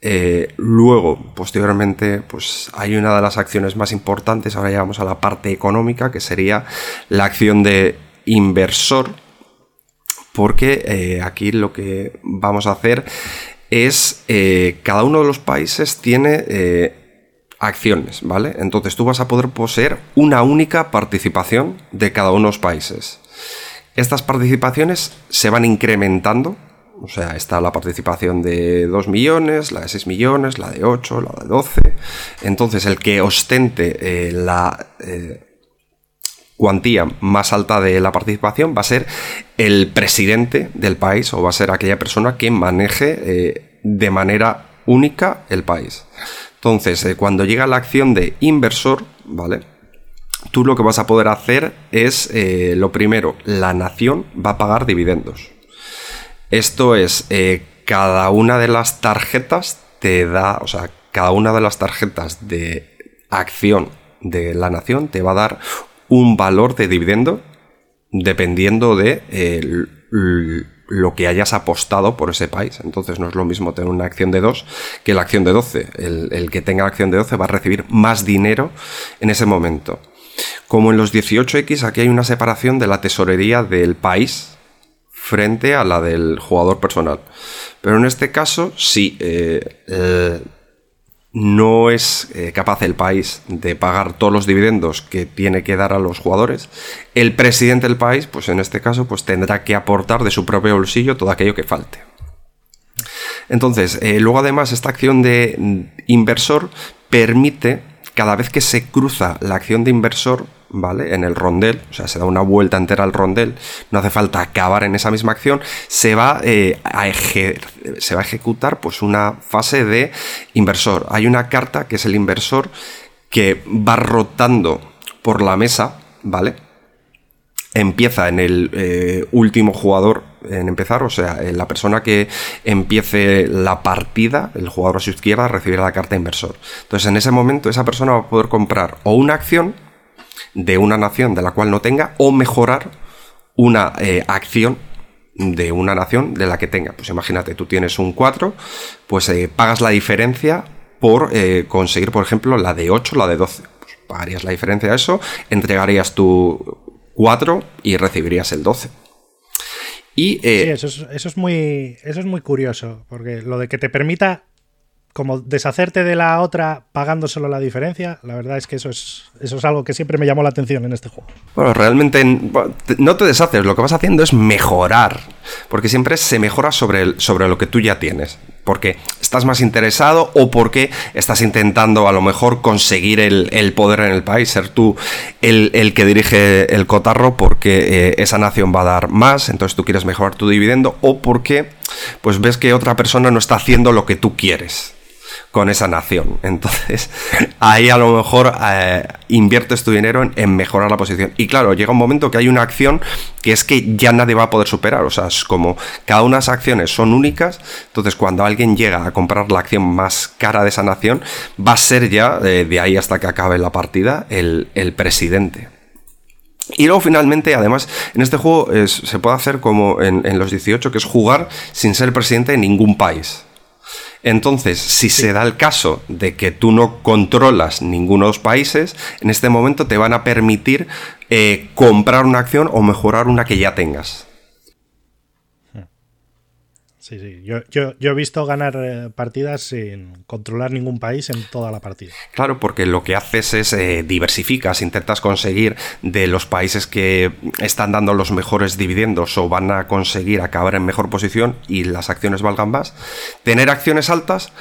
Eh, 0.00 0.54
luego, 0.56 1.34
posteriormente, 1.34 2.20
pues 2.20 2.70
hay 2.74 2.94
una 2.96 3.16
de 3.16 3.22
las 3.22 3.36
acciones 3.36 3.74
más 3.76 3.90
importantes, 3.90 4.54
ahora 4.54 4.70
llegamos 4.70 5.00
a 5.00 5.04
la 5.04 5.20
parte 5.20 5.50
económica, 5.50 6.12
que 6.12 6.20
sería 6.20 6.66
la 7.08 7.24
acción 7.24 7.62
de 7.62 7.96
inversor, 8.24 9.10
porque 10.32 10.84
eh, 10.84 11.22
aquí 11.22 11.50
lo 11.50 11.72
que 11.72 12.20
vamos 12.22 12.66
a 12.66 12.72
hacer 12.72 13.04
es, 13.70 14.22
eh, 14.28 14.78
cada 14.84 15.02
uno 15.02 15.20
de 15.20 15.26
los 15.26 15.40
países 15.40 15.96
tiene 15.96 16.94
acciones, 17.58 18.20
¿vale? 18.22 18.54
Entonces 18.60 18.94
tú 18.94 19.04
vas 19.04 19.18
a 19.18 19.26
poder 19.26 19.48
poseer 19.48 19.98
una 20.14 20.42
única 20.42 20.92
participación 20.92 21.82
de 21.90 22.12
cada 22.12 22.30
uno 22.30 22.42
de 22.42 22.48
los 22.50 22.58
países. 22.60 23.18
Estas 23.96 24.22
participaciones 24.22 25.12
se 25.28 25.50
van 25.50 25.64
incrementando 25.64 26.56
o 27.00 27.08
sea, 27.08 27.36
está 27.36 27.60
la 27.60 27.72
participación 27.72 28.42
de 28.42 28.86
2 28.86 29.08
millones, 29.08 29.72
la 29.72 29.80
de 29.80 29.88
6 29.88 30.06
millones, 30.06 30.58
la 30.58 30.70
de 30.70 30.84
8, 30.84 31.20
la 31.20 31.42
de 31.42 31.48
12. 31.48 31.80
Entonces, 32.42 32.86
el 32.86 32.98
que 32.98 33.20
ostente 33.20 34.28
eh, 34.28 34.32
la 34.32 34.86
eh, 34.98 35.44
cuantía 36.56 37.06
más 37.20 37.52
alta 37.52 37.80
de 37.80 38.00
la 38.00 38.10
participación 38.10 38.74
va 38.76 38.80
a 38.80 38.84
ser 38.84 39.06
el 39.56 39.88
presidente 39.92 40.70
del 40.74 40.96
país 40.96 41.32
o 41.32 41.42
va 41.42 41.50
a 41.50 41.52
ser 41.52 41.70
aquella 41.70 41.98
persona 41.98 42.36
que 42.36 42.50
maneje 42.50 43.18
eh, 43.22 43.80
de 43.84 44.10
manera 44.10 44.66
única 44.86 45.44
el 45.50 45.62
país. 45.62 46.04
Entonces, 46.56 47.14
cuando 47.16 47.44
llega 47.44 47.68
la 47.68 47.76
acción 47.76 48.14
de 48.14 48.34
inversor, 48.40 49.04
¿vale? 49.24 49.60
Tú 50.50 50.64
lo 50.64 50.74
que 50.74 50.82
vas 50.82 50.98
a 50.98 51.06
poder 51.06 51.28
hacer 51.28 51.74
es, 51.92 52.30
lo 52.76 52.90
primero, 52.90 53.36
la 53.44 53.74
nación 53.74 54.26
va 54.34 54.50
a 54.50 54.58
pagar 54.58 54.86
dividendos. 54.86 55.57
Esto 56.50 56.96
es, 56.96 57.26
eh, 57.30 57.62
cada 57.84 58.30
una 58.30 58.58
de 58.58 58.68
las 58.68 59.00
tarjetas 59.00 59.80
te 59.98 60.26
da, 60.26 60.58
o 60.62 60.66
sea, 60.66 60.90
cada 61.12 61.30
una 61.30 61.52
de 61.52 61.60
las 61.60 61.78
tarjetas 61.78 62.48
de 62.48 62.96
acción 63.28 63.90
de 64.20 64.54
la 64.54 64.70
nación 64.70 65.08
te 65.08 65.22
va 65.22 65.32
a 65.32 65.34
dar 65.34 65.58
un 66.08 66.36
valor 66.36 66.74
de 66.74 66.88
dividendo 66.88 67.42
dependiendo 68.10 68.96
de 68.96 69.22
eh, 69.30 69.84
lo 70.88 71.14
que 71.14 71.28
hayas 71.28 71.52
apostado 71.52 72.16
por 72.16 72.30
ese 72.30 72.48
país. 72.48 72.80
Entonces 72.82 73.18
no 73.18 73.28
es 73.28 73.34
lo 73.34 73.44
mismo 73.44 73.74
tener 73.74 73.90
una 73.90 74.06
acción 74.06 74.30
de 74.30 74.40
2 74.40 74.64
que 75.04 75.12
la 75.12 75.22
acción 75.22 75.44
de 75.44 75.52
12. 75.52 75.88
El, 75.96 76.28
el, 76.32 76.50
que 76.50 76.62
tenga 76.62 76.84
la 76.84 76.88
acción 76.88 77.10
de 77.10 77.18
12 77.18 77.36
va 77.36 77.44
a 77.44 77.48
recibir 77.48 77.84
más 77.88 78.24
dinero 78.24 78.70
en 79.20 79.28
ese 79.28 79.44
momento. 79.44 80.00
Como 80.66 80.90
en 80.90 80.96
los 80.96 81.12
18X, 81.12 81.82
aquí 81.82 82.00
hay 82.00 82.08
una 82.08 82.24
separación 82.24 82.78
de 82.78 82.86
la 82.86 83.00
tesorería 83.02 83.62
del 83.62 83.96
país 83.96 84.57
frente 85.28 85.74
a 85.74 85.84
la 85.84 86.00
del 86.00 86.38
jugador 86.38 86.80
personal. 86.80 87.20
Pero 87.80 87.98
en 87.98 88.06
este 88.06 88.30
caso, 88.32 88.72
si 88.76 89.16
eh, 89.20 90.40
no 91.32 91.90
es 91.90 92.28
eh, 92.34 92.52
capaz 92.52 92.82
el 92.82 92.94
país 92.94 93.42
de 93.48 93.76
pagar 93.76 94.16
todos 94.16 94.32
los 94.32 94.46
dividendos 94.46 95.02
que 95.02 95.26
tiene 95.26 95.62
que 95.62 95.76
dar 95.76 95.92
a 95.92 95.98
los 95.98 96.18
jugadores, 96.18 96.68
el 97.14 97.34
presidente 97.34 97.86
del 97.86 97.96
país, 97.96 98.26
pues 98.26 98.48
en 98.48 98.60
este 98.60 98.80
caso, 98.80 99.06
pues 99.06 99.24
tendrá 99.24 99.62
que 99.62 99.74
aportar 99.74 100.24
de 100.24 100.30
su 100.30 100.46
propio 100.46 100.74
bolsillo 100.74 101.16
todo 101.16 101.30
aquello 101.30 101.54
que 101.54 101.64
falte. 101.64 101.98
Entonces, 103.48 103.98
eh, 104.02 104.20
luego 104.20 104.38
además 104.38 104.72
esta 104.72 104.88
acción 104.88 105.22
de 105.22 105.90
inversor 106.06 106.70
permite, 107.10 107.82
cada 108.18 108.34
vez 108.34 108.50
que 108.50 108.60
se 108.60 108.82
cruza 108.82 109.36
la 109.38 109.54
acción 109.54 109.84
de 109.84 109.92
inversor, 109.92 110.46
¿vale? 110.70 111.14
En 111.14 111.22
el 111.22 111.36
rondel, 111.36 111.80
o 111.88 111.92
sea, 111.92 112.08
se 112.08 112.18
da 112.18 112.24
una 112.24 112.40
vuelta 112.40 112.76
entera 112.76 113.04
al 113.04 113.12
rondel, 113.12 113.54
no 113.92 114.00
hace 114.00 114.10
falta 114.10 114.40
acabar 114.40 114.82
en 114.82 114.96
esa 114.96 115.12
misma 115.12 115.30
acción, 115.30 115.60
se 115.86 116.16
va, 116.16 116.40
eh, 116.42 116.80
a, 116.82 117.04
se 117.12 118.14
va 118.16 118.20
a 118.20 118.24
ejecutar 118.24 118.80
pues 118.80 119.02
una 119.02 119.34
fase 119.34 119.84
de 119.84 120.10
inversor. 120.54 121.06
Hay 121.10 121.28
una 121.28 121.48
carta 121.48 121.86
que 121.86 121.94
es 121.94 122.06
el 122.06 122.16
inversor 122.16 122.70
que 123.30 123.62
va 123.68 123.94
rotando 123.94 124.80
por 125.22 125.40
la 125.40 125.56
mesa, 125.56 126.00
¿vale? 126.24 126.56
Empieza 127.72 128.28
en 128.28 128.40
el 128.40 128.70
eh, 128.72 129.28
último 129.30 129.72
jugador 129.72 130.24
en 130.48 130.68
empezar, 130.68 131.02
o 131.02 131.10
sea, 131.10 131.40
la 131.52 131.66
persona 131.68 132.02
que 132.02 132.28
empiece 132.64 133.46
la 133.46 133.82
partida, 133.82 134.50
el 134.54 134.68
jugador 134.68 134.96
a 134.96 135.00
su 135.00 135.10
izquierda, 135.10 135.48
recibirá 135.48 135.82
la 135.82 135.92
carta 135.92 136.16
inversor. 136.16 136.56
Entonces, 136.82 137.08
en 137.08 137.16
ese 137.16 137.30
momento, 137.30 137.68
esa 137.68 137.84
persona 137.84 138.12
va 138.12 138.18
a 138.18 138.28
poder 138.28 138.48
comprar 138.48 138.98
o 139.04 139.14
una 139.14 139.34
acción, 139.34 139.74
de 140.54 140.78
una 140.78 140.96
nación 140.96 141.34
de 141.34 141.42
la 141.42 141.52
cual 141.52 141.70
no 141.70 141.80
tenga 141.80 142.14
o 142.18 142.32
mejorar 142.32 142.90
una 143.56 143.92
eh, 143.98 144.24
acción 144.26 144.78
de 145.34 145.70
una 145.72 145.94
nación 145.94 146.34
de 146.34 146.46
la 146.46 146.58
que 146.58 146.66
tenga. 146.66 146.92
Pues 146.92 147.08
imagínate, 147.08 147.54
tú 147.54 147.66
tienes 147.66 147.98
un 147.98 148.12
4, 148.12 148.54
pues 149.06 149.28
eh, 149.28 149.48
pagas 149.54 149.80
la 149.80 149.90
diferencia 149.90 150.64
por 151.00 151.30
eh, 151.32 151.66
conseguir, 151.68 152.10
por 152.10 152.24
ejemplo, 152.24 152.56
la 152.56 152.74
de 152.74 152.90
8, 152.90 153.16
la 153.16 153.28
de 153.28 153.36
12. 153.36 153.62
Pues 153.78 153.98
pagarías 154.08 154.44
la 154.44 154.50
diferencia 154.50 154.88
de 154.88 154.96
eso, 154.96 155.20
entregarías 155.48 156.14
tu 156.14 156.78
4 157.14 157.62
y 157.84 157.96
recibirías 157.96 158.50
el 158.52 158.62
12. 158.62 158.90
Y, 160.18 160.40
sí, 160.42 160.48
eso 160.48 160.88
es, 160.88 161.06
eso 161.12 161.28
es, 161.28 161.36
muy, 161.36 161.96
eso 162.02 162.18
es 162.18 162.26
muy 162.26 162.40
curioso, 162.40 163.04
porque 163.08 163.40
lo 163.40 163.56
de 163.56 163.68
que 163.68 163.78
te 163.78 163.88
permita 163.88 164.42
como 165.12 165.38
deshacerte 165.38 166.02
de 166.02 166.16
la 166.16 166.40
otra 166.40 166.86
pagando 166.92 167.28
solo 167.28 167.48
la 167.48 167.60
diferencia, 167.60 168.18
la 168.22 168.34
verdad 168.34 168.56
es 168.56 168.66
que 168.66 168.76
eso 168.76 168.90
es, 168.90 169.24
eso 169.40 169.56
es 169.56 169.64
algo 169.64 169.84
que 169.84 169.94
siempre 169.94 170.18
me 170.18 170.26
llamó 170.26 170.42
la 170.42 170.48
atención 170.48 170.84
en 170.84 170.92
este 170.92 171.08
juego. 171.08 171.28
Bueno, 171.54 171.72
realmente 171.72 172.24
no 172.98 173.16
te 173.16 173.24
deshaces, 173.24 173.64
lo 173.64 173.76
que 173.76 173.82
vas 173.82 173.92
haciendo 173.92 174.24
es 174.24 174.32
mejorar, 174.32 175.20
porque 175.68 175.88
siempre 175.88 176.16
se 176.16 176.40
mejora 176.40 176.72
sobre, 176.72 177.18
sobre 177.20 177.48
lo 177.48 177.56
que 177.56 177.66
tú 177.66 177.80
ya 177.80 178.00
tienes, 178.00 178.38
porque 178.68 178.98
estás 179.22 179.46
más 179.46 179.62
interesado 179.62 180.30
o 180.34 180.50
porque 180.50 180.90
estás 181.14 181.40
intentando 181.40 182.06
a 182.06 182.12
lo 182.12 182.20
mejor 182.20 182.60
conseguir 182.60 183.18
el, 183.18 183.72
poder 183.72 184.00
en 184.00 184.12
el 184.12 184.22
país, 184.22 184.50
ser 184.50 184.68
tú 184.68 184.94
el, 185.40 185.94
que 185.94 186.04
dirige 186.04 186.74
el 186.74 186.86
cotarro 186.86 187.34
porque 187.38 188.10
eh, 188.10 188.14
esa 188.18 188.36
nación 188.36 188.70
va 188.76 188.82
a 188.82 188.84
dar 188.84 189.08
más, 189.08 189.48
entonces 189.48 189.74
tú 189.74 189.86
quieres 189.86 190.04
mejorar 190.04 190.34
tu 190.34 190.50
dividendo, 190.50 190.98
o 191.00 191.20
porque 191.20 191.70
pues 192.20 192.42
ves 192.42 192.58
que 192.58 192.74
otra 192.74 192.94
persona 192.94 193.30
no 193.30 193.38
está 193.38 193.54
haciendo 193.54 193.92
lo 193.92 194.04
que 194.04 194.16
tú 194.16 194.36
quieres 194.36 194.97
con 195.50 195.68
esa 195.68 195.88
nación. 195.88 196.38
Entonces, 196.42 197.10
ahí 197.58 197.90
a 197.90 197.96
lo 197.96 198.16
mejor 198.16 198.52
eh, 198.62 199.06
inviertes 199.28 199.84
tu 199.84 199.90
dinero 199.90 200.30
en, 200.34 200.56
mejorar 200.56 200.90
la 200.90 200.96
posición. 200.96 201.32
Y 201.36 201.46
claro, 201.46 201.74
llega 201.74 201.92
un 201.92 201.98
momento 201.98 202.30
que 202.30 202.38
hay 202.38 202.48
una 202.48 202.62
acción 202.62 203.00
que 203.42 203.52
es 203.52 203.64
que 203.64 203.96
ya 203.96 204.12
nadie 204.12 204.34
va 204.34 204.44
a 204.44 204.50
poder 204.50 204.68
superar. 204.68 205.04
O 205.04 205.10
sea, 205.10 205.28
es 205.28 205.44
como 205.44 205.76
cada 206.04 206.22
una 206.22 206.36
de 206.36 206.38
las 206.38 206.48
acciones 206.48 206.94
son 206.94 207.12
únicas. 207.12 207.60
Entonces, 207.86 208.16
cuando 208.16 208.44
alguien 208.44 208.76
llega 208.76 209.04
a 209.04 209.12
comprar 209.12 209.50
la 209.50 209.60
acción 209.60 209.82
más 209.82 210.28
cara 210.28 210.62
de 210.62 210.68
esa 210.68 210.82
nación, 210.82 211.22
va 211.64 211.72
a 211.72 211.76
ser 211.76 212.08
ya, 212.08 212.38
eh, 212.44 212.66
de 212.68 212.80
ahí 212.80 212.96
hasta 212.96 213.18
que 213.18 213.26
acabe 213.26 213.58
la 213.58 213.72
partida, 213.72 214.26
el, 214.30 214.68
presidente. 214.96 215.68
Y 216.76 216.86
luego 216.86 217.00
finalmente, 217.00 217.54
además, 217.54 217.88
en 218.14 218.20
este 218.20 218.36
juego 218.36 218.68
se 218.86 219.18
puede 219.18 219.36
hacer 219.36 219.60
como 219.60 220.02
en, 220.02 220.22
en, 220.26 220.38
los 220.38 220.50
18, 220.50 220.90
que 220.92 220.98
es 220.98 221.04
jugar 221.04 221.48
sin 221.72 221.94
ser 221.94 222.12
presidente 222.12 222.52
de 222.52 222.58
ningún 222.58 222.98
país. 222.98 223.44
Entonces, 224.22 224.78
si 224.78 225.10
se 225.10 225.32
da 225.32 225.42
el 225.42 225.56
caso 225.56 226.02
de 226.08 226.36
que 226.36 226.50
tú 226.50 226.72
no 226.72 227.02
controlas 227.02 227.82
ninguno 227.82 228.26
de 228.26 228.30
los 228.30 228.38
países, 228.38 228.96
en 229.20 229.30
este 229.30 229.48
momento 229.48 229.86
te 229.86 229.96
van 229.96 230.12
a 230.12 230.24
permitir 230.24 230.88
eh, 231.30 231.68
comprar 231.74 232.26
una 232.26 232.38
acción 232.38 232.68
o 232.72 232.82
mejorar 232.82 233.28
una 233.28 233.44
que 233.44 233.58
ya 233.58 233.74
tengas. 233.74 234.27
Sí, 237.08 237.18
sí. 237.18 237.42
Yo, 237.42 237.94
he 237.98 238.14
visto 238.14 238.44
ganar 238.44 238.76
eh, 238.76 239.08
partidas 239.08 239.62
sin 239.62 240.24
controlar 240.26 240.72
ningún 240.72 240.98
país 240.98 241.30
en 241.30 241.42
toda 241.44 241.70
la 241.70 241.80
partida. 241.80 242.12
Claro, 242.34 242.60
porque 242.60 242.84
lo 242.84 243.02
que 243.02 243.16
haces 243.16 243.54
es 243.54 243.72
eh, 243.72 244.02
diversificas, 244.02 244.82
intentas 244.82 245.22
conseguir 245.22 245.74
de 246.02 246.26
los 246.26 246.44
países 246.44 246.86
que 246.86 247.32
están 247.60 247.92
dando 247.92 248.12
los 248.12 248.30
mejores 248.30 248.76
dividendos 248.76 249.38
o 249.38 249.48
van 249.48 249.70
a 249.70 249.86
conseguir 249.86 250.42
acabar 250.42 250.74
en 250.74 250.84
mejor 250.84 251.08
posición 251.08 251.56
y 251.66 251.84
las 251.84 252.10
acciones 252.10 252.42
valgan 252.42 252.70
más, 252.70 252.92
tener 253.42 253.70
acciones 253.70 254.10
altas, 254.10 254.52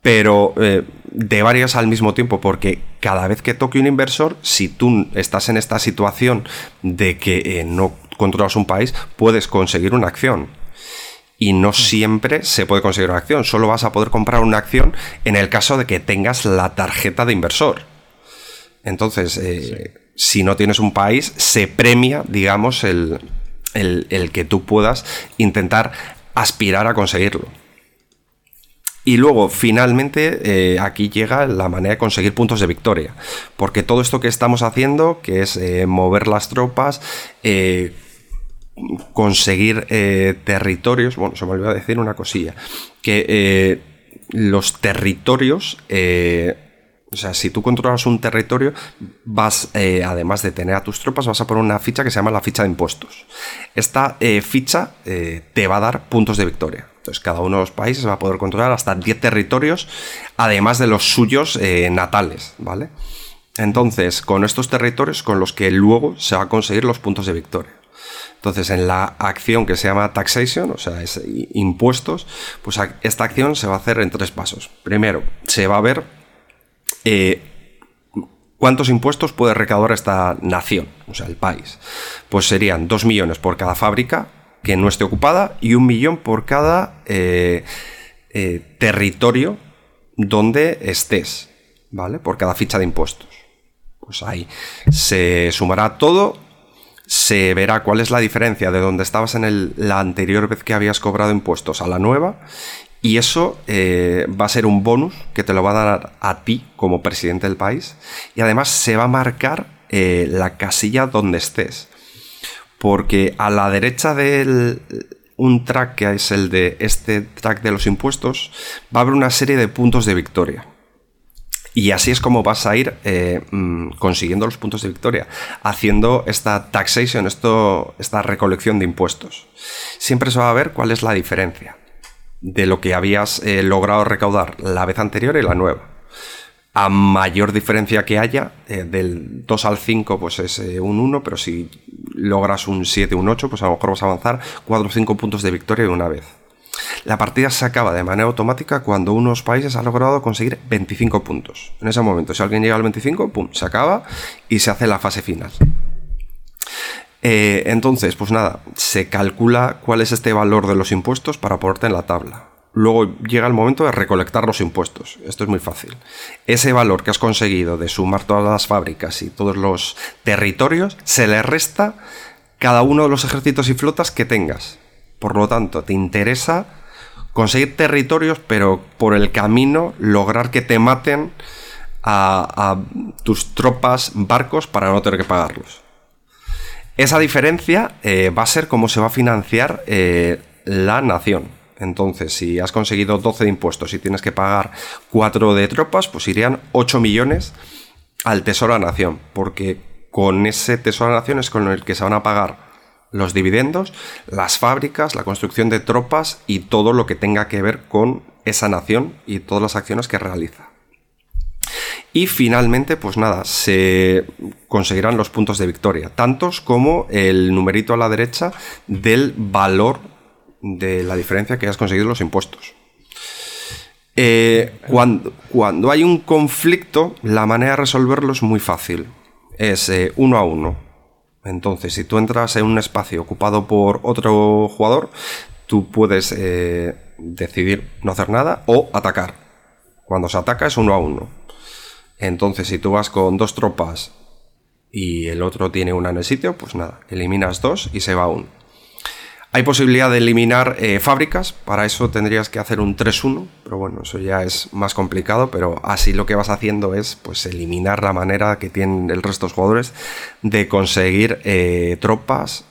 pero 0.00 0.54
eh, 0.56 0.84
de 1.10 1.42
varias 1.42 1.76
al 1.76 1.86
mismo 1.86 2.14
tiempo, 2.14 2.40
porque 2.40 2.80
cada 3.00 3.28
vez 3.28 3.42
que 3.42 3.52
toque 3.52 3.78
un 3.78 3.86
inversor, 3.86 4.38
si 4.40 4.70
tú 4.70 5.06
estás 5.14 5.50
en 5.50 5.58
esta 5.58 5.78
situación 5.78 6.48
de 6.82 7.18
que 7.18 7.62
no 7.66 7.92
controlas 8.16 8.56
un 8.56 8.64
país, 8.64 8.94
puedes 9.16 9.48
conseguir 9.48 9.92
una 9.92 10.06
acción 10.06 10.48
y 11.42 11.54
no 11.54 11.72
siempre 11.72 12.44
se 12.44 12.66
puede 12.66 12.82
conseguir 12.82 13.08
una 13.08 13.18
acción. 13.18 13.44
Solo 13.44 13.66
vas 13.66 13.82
a 13.82 13.92
poder 13.92 14.10
comprar 14.10 14.42
una 14.42 14.58
acción 14.58 14.94
en 15.24 15.34
el 15.34 15.48
caso 15.48 15.78
de 15.78 15.86
que 15.86 15.98
tengas 15.98 16.44
la 16.44 16.74
tarjeta 16.74 17.24
de 17.24 17.32
inversor. 17.32 17.80
Entonces, 18.84 19.38
eh, 19.38 19.94
si 20.14 20.44
no 20.44 20.56
tienes 20.56 20.78
un 20.78 20.92
país, 20.92 21.32
se 21.38 21.66
premia, 21.66 22.22
digamos, 22.28 22.84
el, 22.84 23.20
que 23.72 24.44
tú 24.44 24.64
puedas 24.64 25.06
intentar 25.38 25.92
aspirar 26.34 26.86
a 26.86 26.94
conseguirlo. 26.94 27.48
Y 29.06 29.16
luego, 29.16 29.48
finalmente, 29.48 30.40
eh, 30.74 30.78
aquí 30.78 31.08
llega 31.08 31.46
la 31.46 31.70
manera 31.70 31.94
de 31.94 31.98
conseguir 31.98 32.34
puntos 32.34 32.60
de 32.60 32.66
victoria. 32.66 33.14
Porque 33.56 33.82
todo 33.82 34.02
esto 34.02 34.20
que 34.20 34.28
estamos 34.28 34.60
haciendo, 34.60 35.20
que 35.22 35.40
es 35.40 35.56
eh, 35.56 35.86
mover 35.86 36.28
las 36.28 36.50
tropas, 36.50 37.00
conseguir 39.12 39.86
eh, 39.90 40.34
territorios. 40.44 41.16
Bueno, 41.16 41.36
se 41.36 41.44
me 41.44 41.52
olvidó 41.52 41.74
decir 41.74 41.98
una 41.98 42.14
cosilla. 42.14 42.54
Que 43.02 43.26
eh, 43.28 43.82
los 44.30 44.80
territorios 44.80 45.78
eh, 45.88 46.66
o 47.12 47.16
sea, 47.16 47.34
si 47.34 47.50
tú 47.50 47.60
controlas 47.60 48.06
un 48.06 48.20
territorio, 48.20 48.72
vas, 49.24 49.70
además 49.74 50.42
de 50.42 50.52
tener 50.52 50.76
a 50.76 50.84
tus 50.84 51.00
tropas, 51.00 51.26
vas 51.26 51.40
a 51.40 51.44
poner 51.44 51.64
una 51.64 51.80
ficha 51.80 52.04
que 52.04 52.10
se 52.12 52.20
llama 52.20 52.30
la 52.30 52.40
ficha 52.40 52.62
de 52.62 52.68
impuestos. 52.68 53.26
Esta 53.74 54.16
ficha 54.42 54.92
te 55.02 55.66
va 55.66 55.78
a 55.78 55.80
dar 55.80 56.08
puntos 56.08 56.36
de 56.36 56.44
victoria. 56.44 56.86
Entonces, 56.98 57.18
cada 57.18 57.40
uno 57.40 57.56
de 57.56 57.62
los 57.62 57.72
países 57.72 58.06
va 58.06 58.12
a 58.12 58.18
poder 58.20 58.38
controlar 58.38 58.70
hasta 58.70 58.94
10 58.94 59.20
territorios, 59.20 59.88
además 60.36 60.78
de 60.78 60.86
los 60.86 61.12
suyos 61.12 61.58
natales, 61.90 62.54
¿vale? 62.58 62.90
Entonces, 63.56 64.22
con 64.22 64.44
estos 64.44 64.68
territorios 64.68 65.24
con 65.24 65.40
los 65.40 65.52
que 65.52 65.70
luego 65.70 66.14
se 66.16 66.36
va 66.36 66.44
a 66.44 66.48
conseguir 66.48 66.84
los 66.84 66.98
puntos 66.98 67.26
de 67.26 67.32
victoria. 67.32 67.79
Entonces, 68.36 68.70
en 68.70 68.86
la 68.86 69.04
acción 69.04 69.66
que 69.66 69.76
se 69.76 69.88
llama 69.88 70.12
taxation, 70.12 70.70
o 70.70 70.78
sea, 70.78 71.02
es 71.02 71.20
impuestos, 71.52 72.26
pues 72.62 72.78
esta 73.02 73.24
acción 73.24 73.54
se 73.56 73.66
va 73.66 73.74
a 73.74 73.78
hacer 73.78 74.00
en 74.00 74.10
tres 74.10 74.30
pasos. 74.30 74.70
Primero, 74.82 75.22
se 75.46 75.66
va 75.66 75.76
a 75.76 75.80
ver 75.82 76.04
eh, 77.04 77.50
¿Cuántos 78.60 78.90
impuestos 78.90 79.32
puede 79.32 79.54
recaudar 79.54 79.90
esta 79.92 80.36
nación, 80.42 80.86
o 81.08 81.14
sea, 81.14 81.26
el 81.26 81.36
país? 81.36 81.78
Pues 82.28 82.46
serían 82.46 82.88
2 82.88 83.06
millones 83.06 83.38
por 83.38 83.56
cada 83.56 83.74
fábrica 83.74 84.28
que 84.62 84.76
no 84.76 84.86
esté 84.86 85.02
ocupada 85.02 85.56
y 85.62 85.72
un 85.72 85.86
millón 85.86 86.18
por 86.18 86.44
cada 86.44 87.00
eh, 87.06 87.64
eh, 88.28 88.76
territorio 88.78 89.56
donde 90.14 90.78
estés, 90.82 91.48
¿vale? 91.90 92.18
Por 92.18 92.36
cada 92.36 92.54
ficha 92.54 92.76
de 92.76 92.84
impuestos. 92.84 93.30
Pues 93.98 94.22
ahí 94.22 94.46
se 94.90 95.48
sumará 95.52 95.96
todo, 95.96 96.36
se 97.10 97.54
verá 97.54 97.82
cuál 97.82 97.98
es 97.98 98.12
la 98.12 98.20
diferencia 98.20 98.70
de 98.70 98.78
donde 98.78 99.02
estabas 99.02 99.34
en 99.34 99.72
la 99.76 99.98
anterior 99.98 100.46
vez 100.46 100.62
que 100.62 100.74
habías 100.74 101.00
cobrado 101.00 101.32
impuestos 101.32 101.82
a 101.82 101.88
la 101.88 101.98
nueva 101.98 102.38
y 103.02 103.16
eso 103.16 103.58
eh, 103.66 104.28
va 104.40 104.44
a 104.44 104.48
ser 104.48 104.64
un 104.64 104.84
bonus 104.84 105.12
que 105.34 105.42
te 105.42 105.52
lo 105.52 105.64
va 105.64 105.72
a 105.72 105.84
dar 105.84 106.12
a 106.20 106.44
ti 106.44 106.64
como 106.76 107.02
presidente 107.02 107.48
del 107.48 107.56
país. 107.56 107.96
Y 108.36 108.42
además 108.42 108.68
se 108.68 108.96
va 108.96 109.04
a 109.04 109.08
marcar 109.08 109.66
eh, 109.88 110.28
la 110.30 110.56
casilla 110.56 111.08
donde 111.08 111.38
estés. 111.38 111.88
Porque 112.78 113.34
a 113.38 113.50
la 113.50 113.70
derecha 113.70 114.14
de 114.14 114.78
un 115.36 115.64
track 115.64 115.96
que 115.96 116.12
es 116.12 116.30
el 116.30 116.48
de 116.48 116.76
este 116.78 117.22
track 117.22 117.62
de 117.62 117.72
los 117.72 117.88
impuestos, 117.88 118.52
va 118.94 119.00
a 119.00 119.02
haber 119.02 119.14
una 119.14 119.30
serie 119.30 119.56
de 119.56 119.66
puntos 119.66 120.06
de 120.06 120.14
victoria. 120.14 120.69
Y 121.74 121.92
así 121.92 122.10
es 122.10 122.20
como 122.20 122.42
vas 122.42 122.66
a 122.66 122.76
ir 122.76 122.94
eh, 123.04 123.42
mm, 123.50 123.90
consiguiendo 123.98 124.46
los 124.46 124.56
puntos 124.56 124.82
de 124.82 124.88
victoria, 124.88 125.28
haciendo 125.62 126.24
esta 126.26 126.70
taxation, 126.70 127.26
esta 127.26 128.22
recolección 128.22 128.78
de 128.78 128.84
impuestos. 128.84 129.46
Siempre 129.98 130.30
se 130.30 130.38
va 130.38 130.50
a 130.50 130.54
ver 130.54 130.72
cuál 130.72 130.90
es 130.90 131.02
la 131.02 131.12
diferencia 131.12 131.76
de 132.40 132.66
lo 132.66 132.80
que 132.80 132.94
habías 132.94 133.40
eh, 133.44 133.62
logrado 133.62 134.04
recaudar 134.04 134.60
la 134.60 134.84
vez 134.86 134.98
anterior 134.98 135.36
y 135.36 135.42
la 135.42 135.54
nueva. 135.54 135.88
A 136.72 136.88
mayor 136.88 137.52
diferencia 137.52 138.04
que 138.04 138.18
haya, 138.18 138.52
eh, 138.68 138.84
del 138.84 139.44
2 139.46 139.64
al 139.64 139.78
5 139.78 140.18
pues 140.18 140.38
es 140.38 140.58
un 140.58 140.98
1, 140.98 141.22
pero 141.22 141.36
si 141.36 141.68
logras 142.14 142.68
un 142.68 142.84
7, 142.84 143.14
un 143.14 143.28
8, 143.28 143.48
pues 143.48 143.62
a 143.62 143.66
lo 143.66 143.72
mejor 143.72 143.90
vas 143.90 144.02
a 144.02 144.06
avanzar 144.06 144.40
4 144.64 144.88
o 144.88 144.90
5 144.90 145.16
puntos 145.16 145.42
de 145.42 145.50
victoria 145.50 145.84
de 145.84 145.90
una 145.90 146.08
vez. 146.08 146.39
La 147.04 147.18
partida 147.18 147.50
se 147.50 147.64
acaba 147.64 147.92
de 147.92 148.04
manera 148.04 148.26
automática 148.26 148.80
cuando 148.80 149.12
unos 149.12 149.42
países 149.42 149.76
han 149.76 149.84
logrado 149.84 150.22
conseguir 150.22 150.58
25 150.68 151.24
puntos. 151.24 151.72
En 151.80 151.88
ese 151.88 152.00
momento, 152.00 152.34
si 152.34 152.42
alguien 152.42 152.62
llega 152.62 152.76
al 152.76 152.82
25, 152.82 153.30
pum, 153.30 153.48
se 153.52 153.64
acaba 153.64 154.04
y 154.48 154.58
se 154.58 154.70
hace 154.70 154.86
la 154.86 154.98
fase 154.98 155.22
final. 155.22 155.50
Eh, 157.22 157.64
entonces, 157.66 158.16
pues 158.16 158.30
nada, 158.30 158.60
se 158.74 159.08
calcula 159.08 159.78
cuál 159.84 160.00
es 160.00 160.12
este 160.12 160.32
valor 160.32 160.66
de 160.66 160.74
los 160.74 160.92
impuestos 160.92 161.38
para 161.38 161.58
ponerte 161.58 161.86
en 161.86 161.92
la 161.92 162.06
tabla. 162.06 162.44
Luego 162.72 163.18
llega 163.26 163.48
el 163.48 163.52
momento 163.52 163.84
de 163.84 163.92
recolectar 163.92 164.46
los 164.46 164.60
impuestos. 164.60 165.18
Esto 165.26 165.44
es 165.44 165.50
muy 165.50 165.58
fácil. 165.58 165.96
Ese 166.46 166.72
valor 166.72 167.02
que 167.02 167.10
has 167.10 167.18
conseguido 167.18 167.76
de 167.76 167.88
sumar 167.88 168.24
todas 168.24 168.44
las 168.44 168.66
fábricas 168.68 169.22
y 169.22 169.30
todos 169.30 169.56
los 169.56 169.96
territorios, 170.22 170.96
se 171.02 171.26
le 171.26 171.42
resta 171.42 171.96
cada 172.58 172.82
uno 172.82 173.02
de 173.02 173.08
los 173.08 173.24
ejércitos 173.24 173.68
y 173.68 173.74
flotas 173.74 174.12
que 174.12 174.24
tengas. 174.24 174.78
Por 175.18 175.36
lo 175.36 175.48
tanto, 175.48 175.82
te 175.82 175.92
interesa 175.92 176.66
conseguir 177.32 177.76
territorios, 177.76 178.38
pero 178.38 178.80
por 178.98 179.14
el 179.14 179.30
camino 179.30 179.94
lograr 179.98 180.50
que 180.50 180.62
te 180.62 180.78
maten 180.78 181.32
a 182.02 182.78
tus 183.24 183.54
tropas, 183.54 184.12
barcos, 184.14 184.66
para 184.66 184.90
no 184.90 185.02
tener 185.02 185.20
que 185.20 185.26
pagarlos. 185.26 185.82
Esa 187.00 187.18
diferencia 187.18 187.92
eh, 188.02 188.28
va 188.28 188.42
a 188.42 188.46
ser 188.46 188.68
cómo 188.68 188.86
se 188.86 189.00
va 189.00 189.06
a 189.06 189.10
financiar 189.10 189.82
eh, 189.86 190.38
la 190.66 191.00
nación. 191.00 191.48
Entonces, 191.78 192.34
si 192.34 192.60
has 192.60 192.72
conseguido 192.72 193.16
12 193.16 193.44
de 193.44 193.48
impuestos 193.48 193.94
y 193.94 193.98
tienes 193.98 194.20
que 194.20 194.32
pagar 194.32 194.72
4 195.10 195.54
de 195.54 195.66
tropas, 195.66 196.08
pues 196.08 196.28
irían 196.28 196.60
8 196.72 197.00
millones 197.00 197.54
al 198.24 198.42
Tesoro 198.42 198.74
a 198.74 198.78
Nación, 198.78 199.18
porque 199.32 199.80
con 200.10 200.44
ese 200.44 200.76
Tesoro 200.76 201.12
a 201.12 201.20
Nación 201.20 201.38
es 201.38 201.48
con 201.48 201.68
el 201.68 201.84
que 201.84 201.94
se 201.94 202.04
van 202.04 202.12
a 202.12 202.22
pagar 202.22 202.69
los 203.12 203.34
dividendos, 203.34 203.92
las 204.26 204.58
fábricas, 204.58 205.14
la 205.14 205.24
construcción 205.24 205.68
de 205.68 205.80
tropas 205.80 206.42
y 206.46 206.60
todo 206.60 206.92
lo 206.92 207.06
que 207.06 207.14
tenga 207.14 207.48
que 207.48 207.62
ver 207.62 207.84
con 207.88 208.22
esa 208.44 208.68
nación 208.68 209.14
y 209.26 209.40
todas 209.40 209.62
las 209.62 209.76
acciones 209.76 210.08
que 210.08 210.18
realiza. 210.18 210.70
Y 212.12 212.26
finalmente, 212.26 212.96
pues 212.96 213.16
nada, 213.16 213.44
se 213.44 214.24
conseguirán 214.66 215.16
los 215.16 215.30
puntos 215.30 215.58
de 215.58 215.66
victoria, 215.66 216.10
tantos 216.14 216.60
como 216.60 217.06
el 217.10 217.54
numerito 217.54 217.94
a 217.94 217.96
la 217.96 218.08
derecha 218.08 218.52
del 218.88 219.32
valor 219.36 220.00
de 220.60 221.04
la 221.04 221.14
diferencia 221.14 221.58
que 221.58 221.68
has 221.68 221.76
conseguido 221.76 222.08
los 222.08 222.20
impuestos. 222.20 222.74
Eh, 224.16 224.72
cuando, 224.88 225.32
cuando, 225.50 225.90
hay 225.90 226.02
un 226.02 226.18
conflicto, 226.18 227.14
la 227.22 227.46
manera 227.46 227.72
de 227.72 227.76
resolverlo 227.76 228.32
es 228.32 228.42
muy 228.42 228.58
fácil. 228.58 229.06
Es 229.56 229.88
eh, 229.88 230.12
uno 230.16 230.36
a 230.36 230.42
uno. 230.42 230.89
Entonces, 231.44 231.94
si 231.94 232.04
tú 232.04 232.18
entras 232.18 232.56
en 232.56 232.66
un 232.66 232.78
espacio 232.78 233.22
ocupado 233.22 233.66
por 233.66 234.00
otro 234.02 234.68
jugador, 234.68 235.10
tú 235.66 235.90
puedes 235.90 236.32
eh, 236.32 236.96
decidir 237.18 237.90
no 238.02 238.12
hacer 238.12 238.28
nada 238.28 238.62
o 238.66 238.90
atacar. 238.92 239.34
Cuando 240.04 240.28
se 240.28 240.36
ataca 240.36 240.66
es 240.66 240.76
uno 240.76 240.92
a 240.92 240.98
uno. 240.98 241.30
Entonces, 242.18 242.68
si 242.68 242.78
tú 242.78 242.92
vas 242.92 243.08
con 243.08 243.36
dos 243.36 243.54
tropas 243.54 244.12
y 244.92 245.28
el 245.28 245.42
otro 245.42 245.70
tiene 245.70 245.92
una 245.92 246.10
en 246.10 246.18
el 246.18 246.24
sitio, 246.24 246.58
pues 246.58 246.74
nada, 246.74 247.00
eliminas 247.08 247.62
dos 247.62 247.88
y 247.92 248.00
se 248.00 248.14
va 248.14 248.26
uno. 248.26 248.59
Hay 249.52 249.64
posibilidad 249.64 250.08
de 250.08 250.18
eliminar 250.18 250.76
eh, 250.78 251.00
fábricas, 251.00 251.52
para 251.52 251.84
eso 251.84 252.08
tendrías 252.08 252.48
que 252.48 252.60
hacer 252.60 252.78
un 252.78 252.96
3-1, 252.96 253.48
pero 253.64 253.78
bueno, 253.78 254.02
eso 254.04 254.20
ya 254.20 254.44
es 254.44 254.72
más 254.72 254.94
complicado, 254.94 255.50
pero 255.50 255.80
así 255.82 256.12
lo 256.12 256.24
que 256.24 256.36
vas 256.36 256.50
haciendo 256.50 256.94
es 256.94 257.16
pues 257.16 257.46
eliminar 257.46 258.04
la 258.04 258.12
manera 258.12 258.60
que 258.60 258.70
tienen 258.70 259.10
el 259.10 259.24
resto 259.24 259.46
de 259.46 259.50
los 259.50 259.54
jugadores 259.54 259.92
de 260.42 260.68
conseguir 260.68 261.40
eh, 261.42 261.98
tropas. 262.00 262.64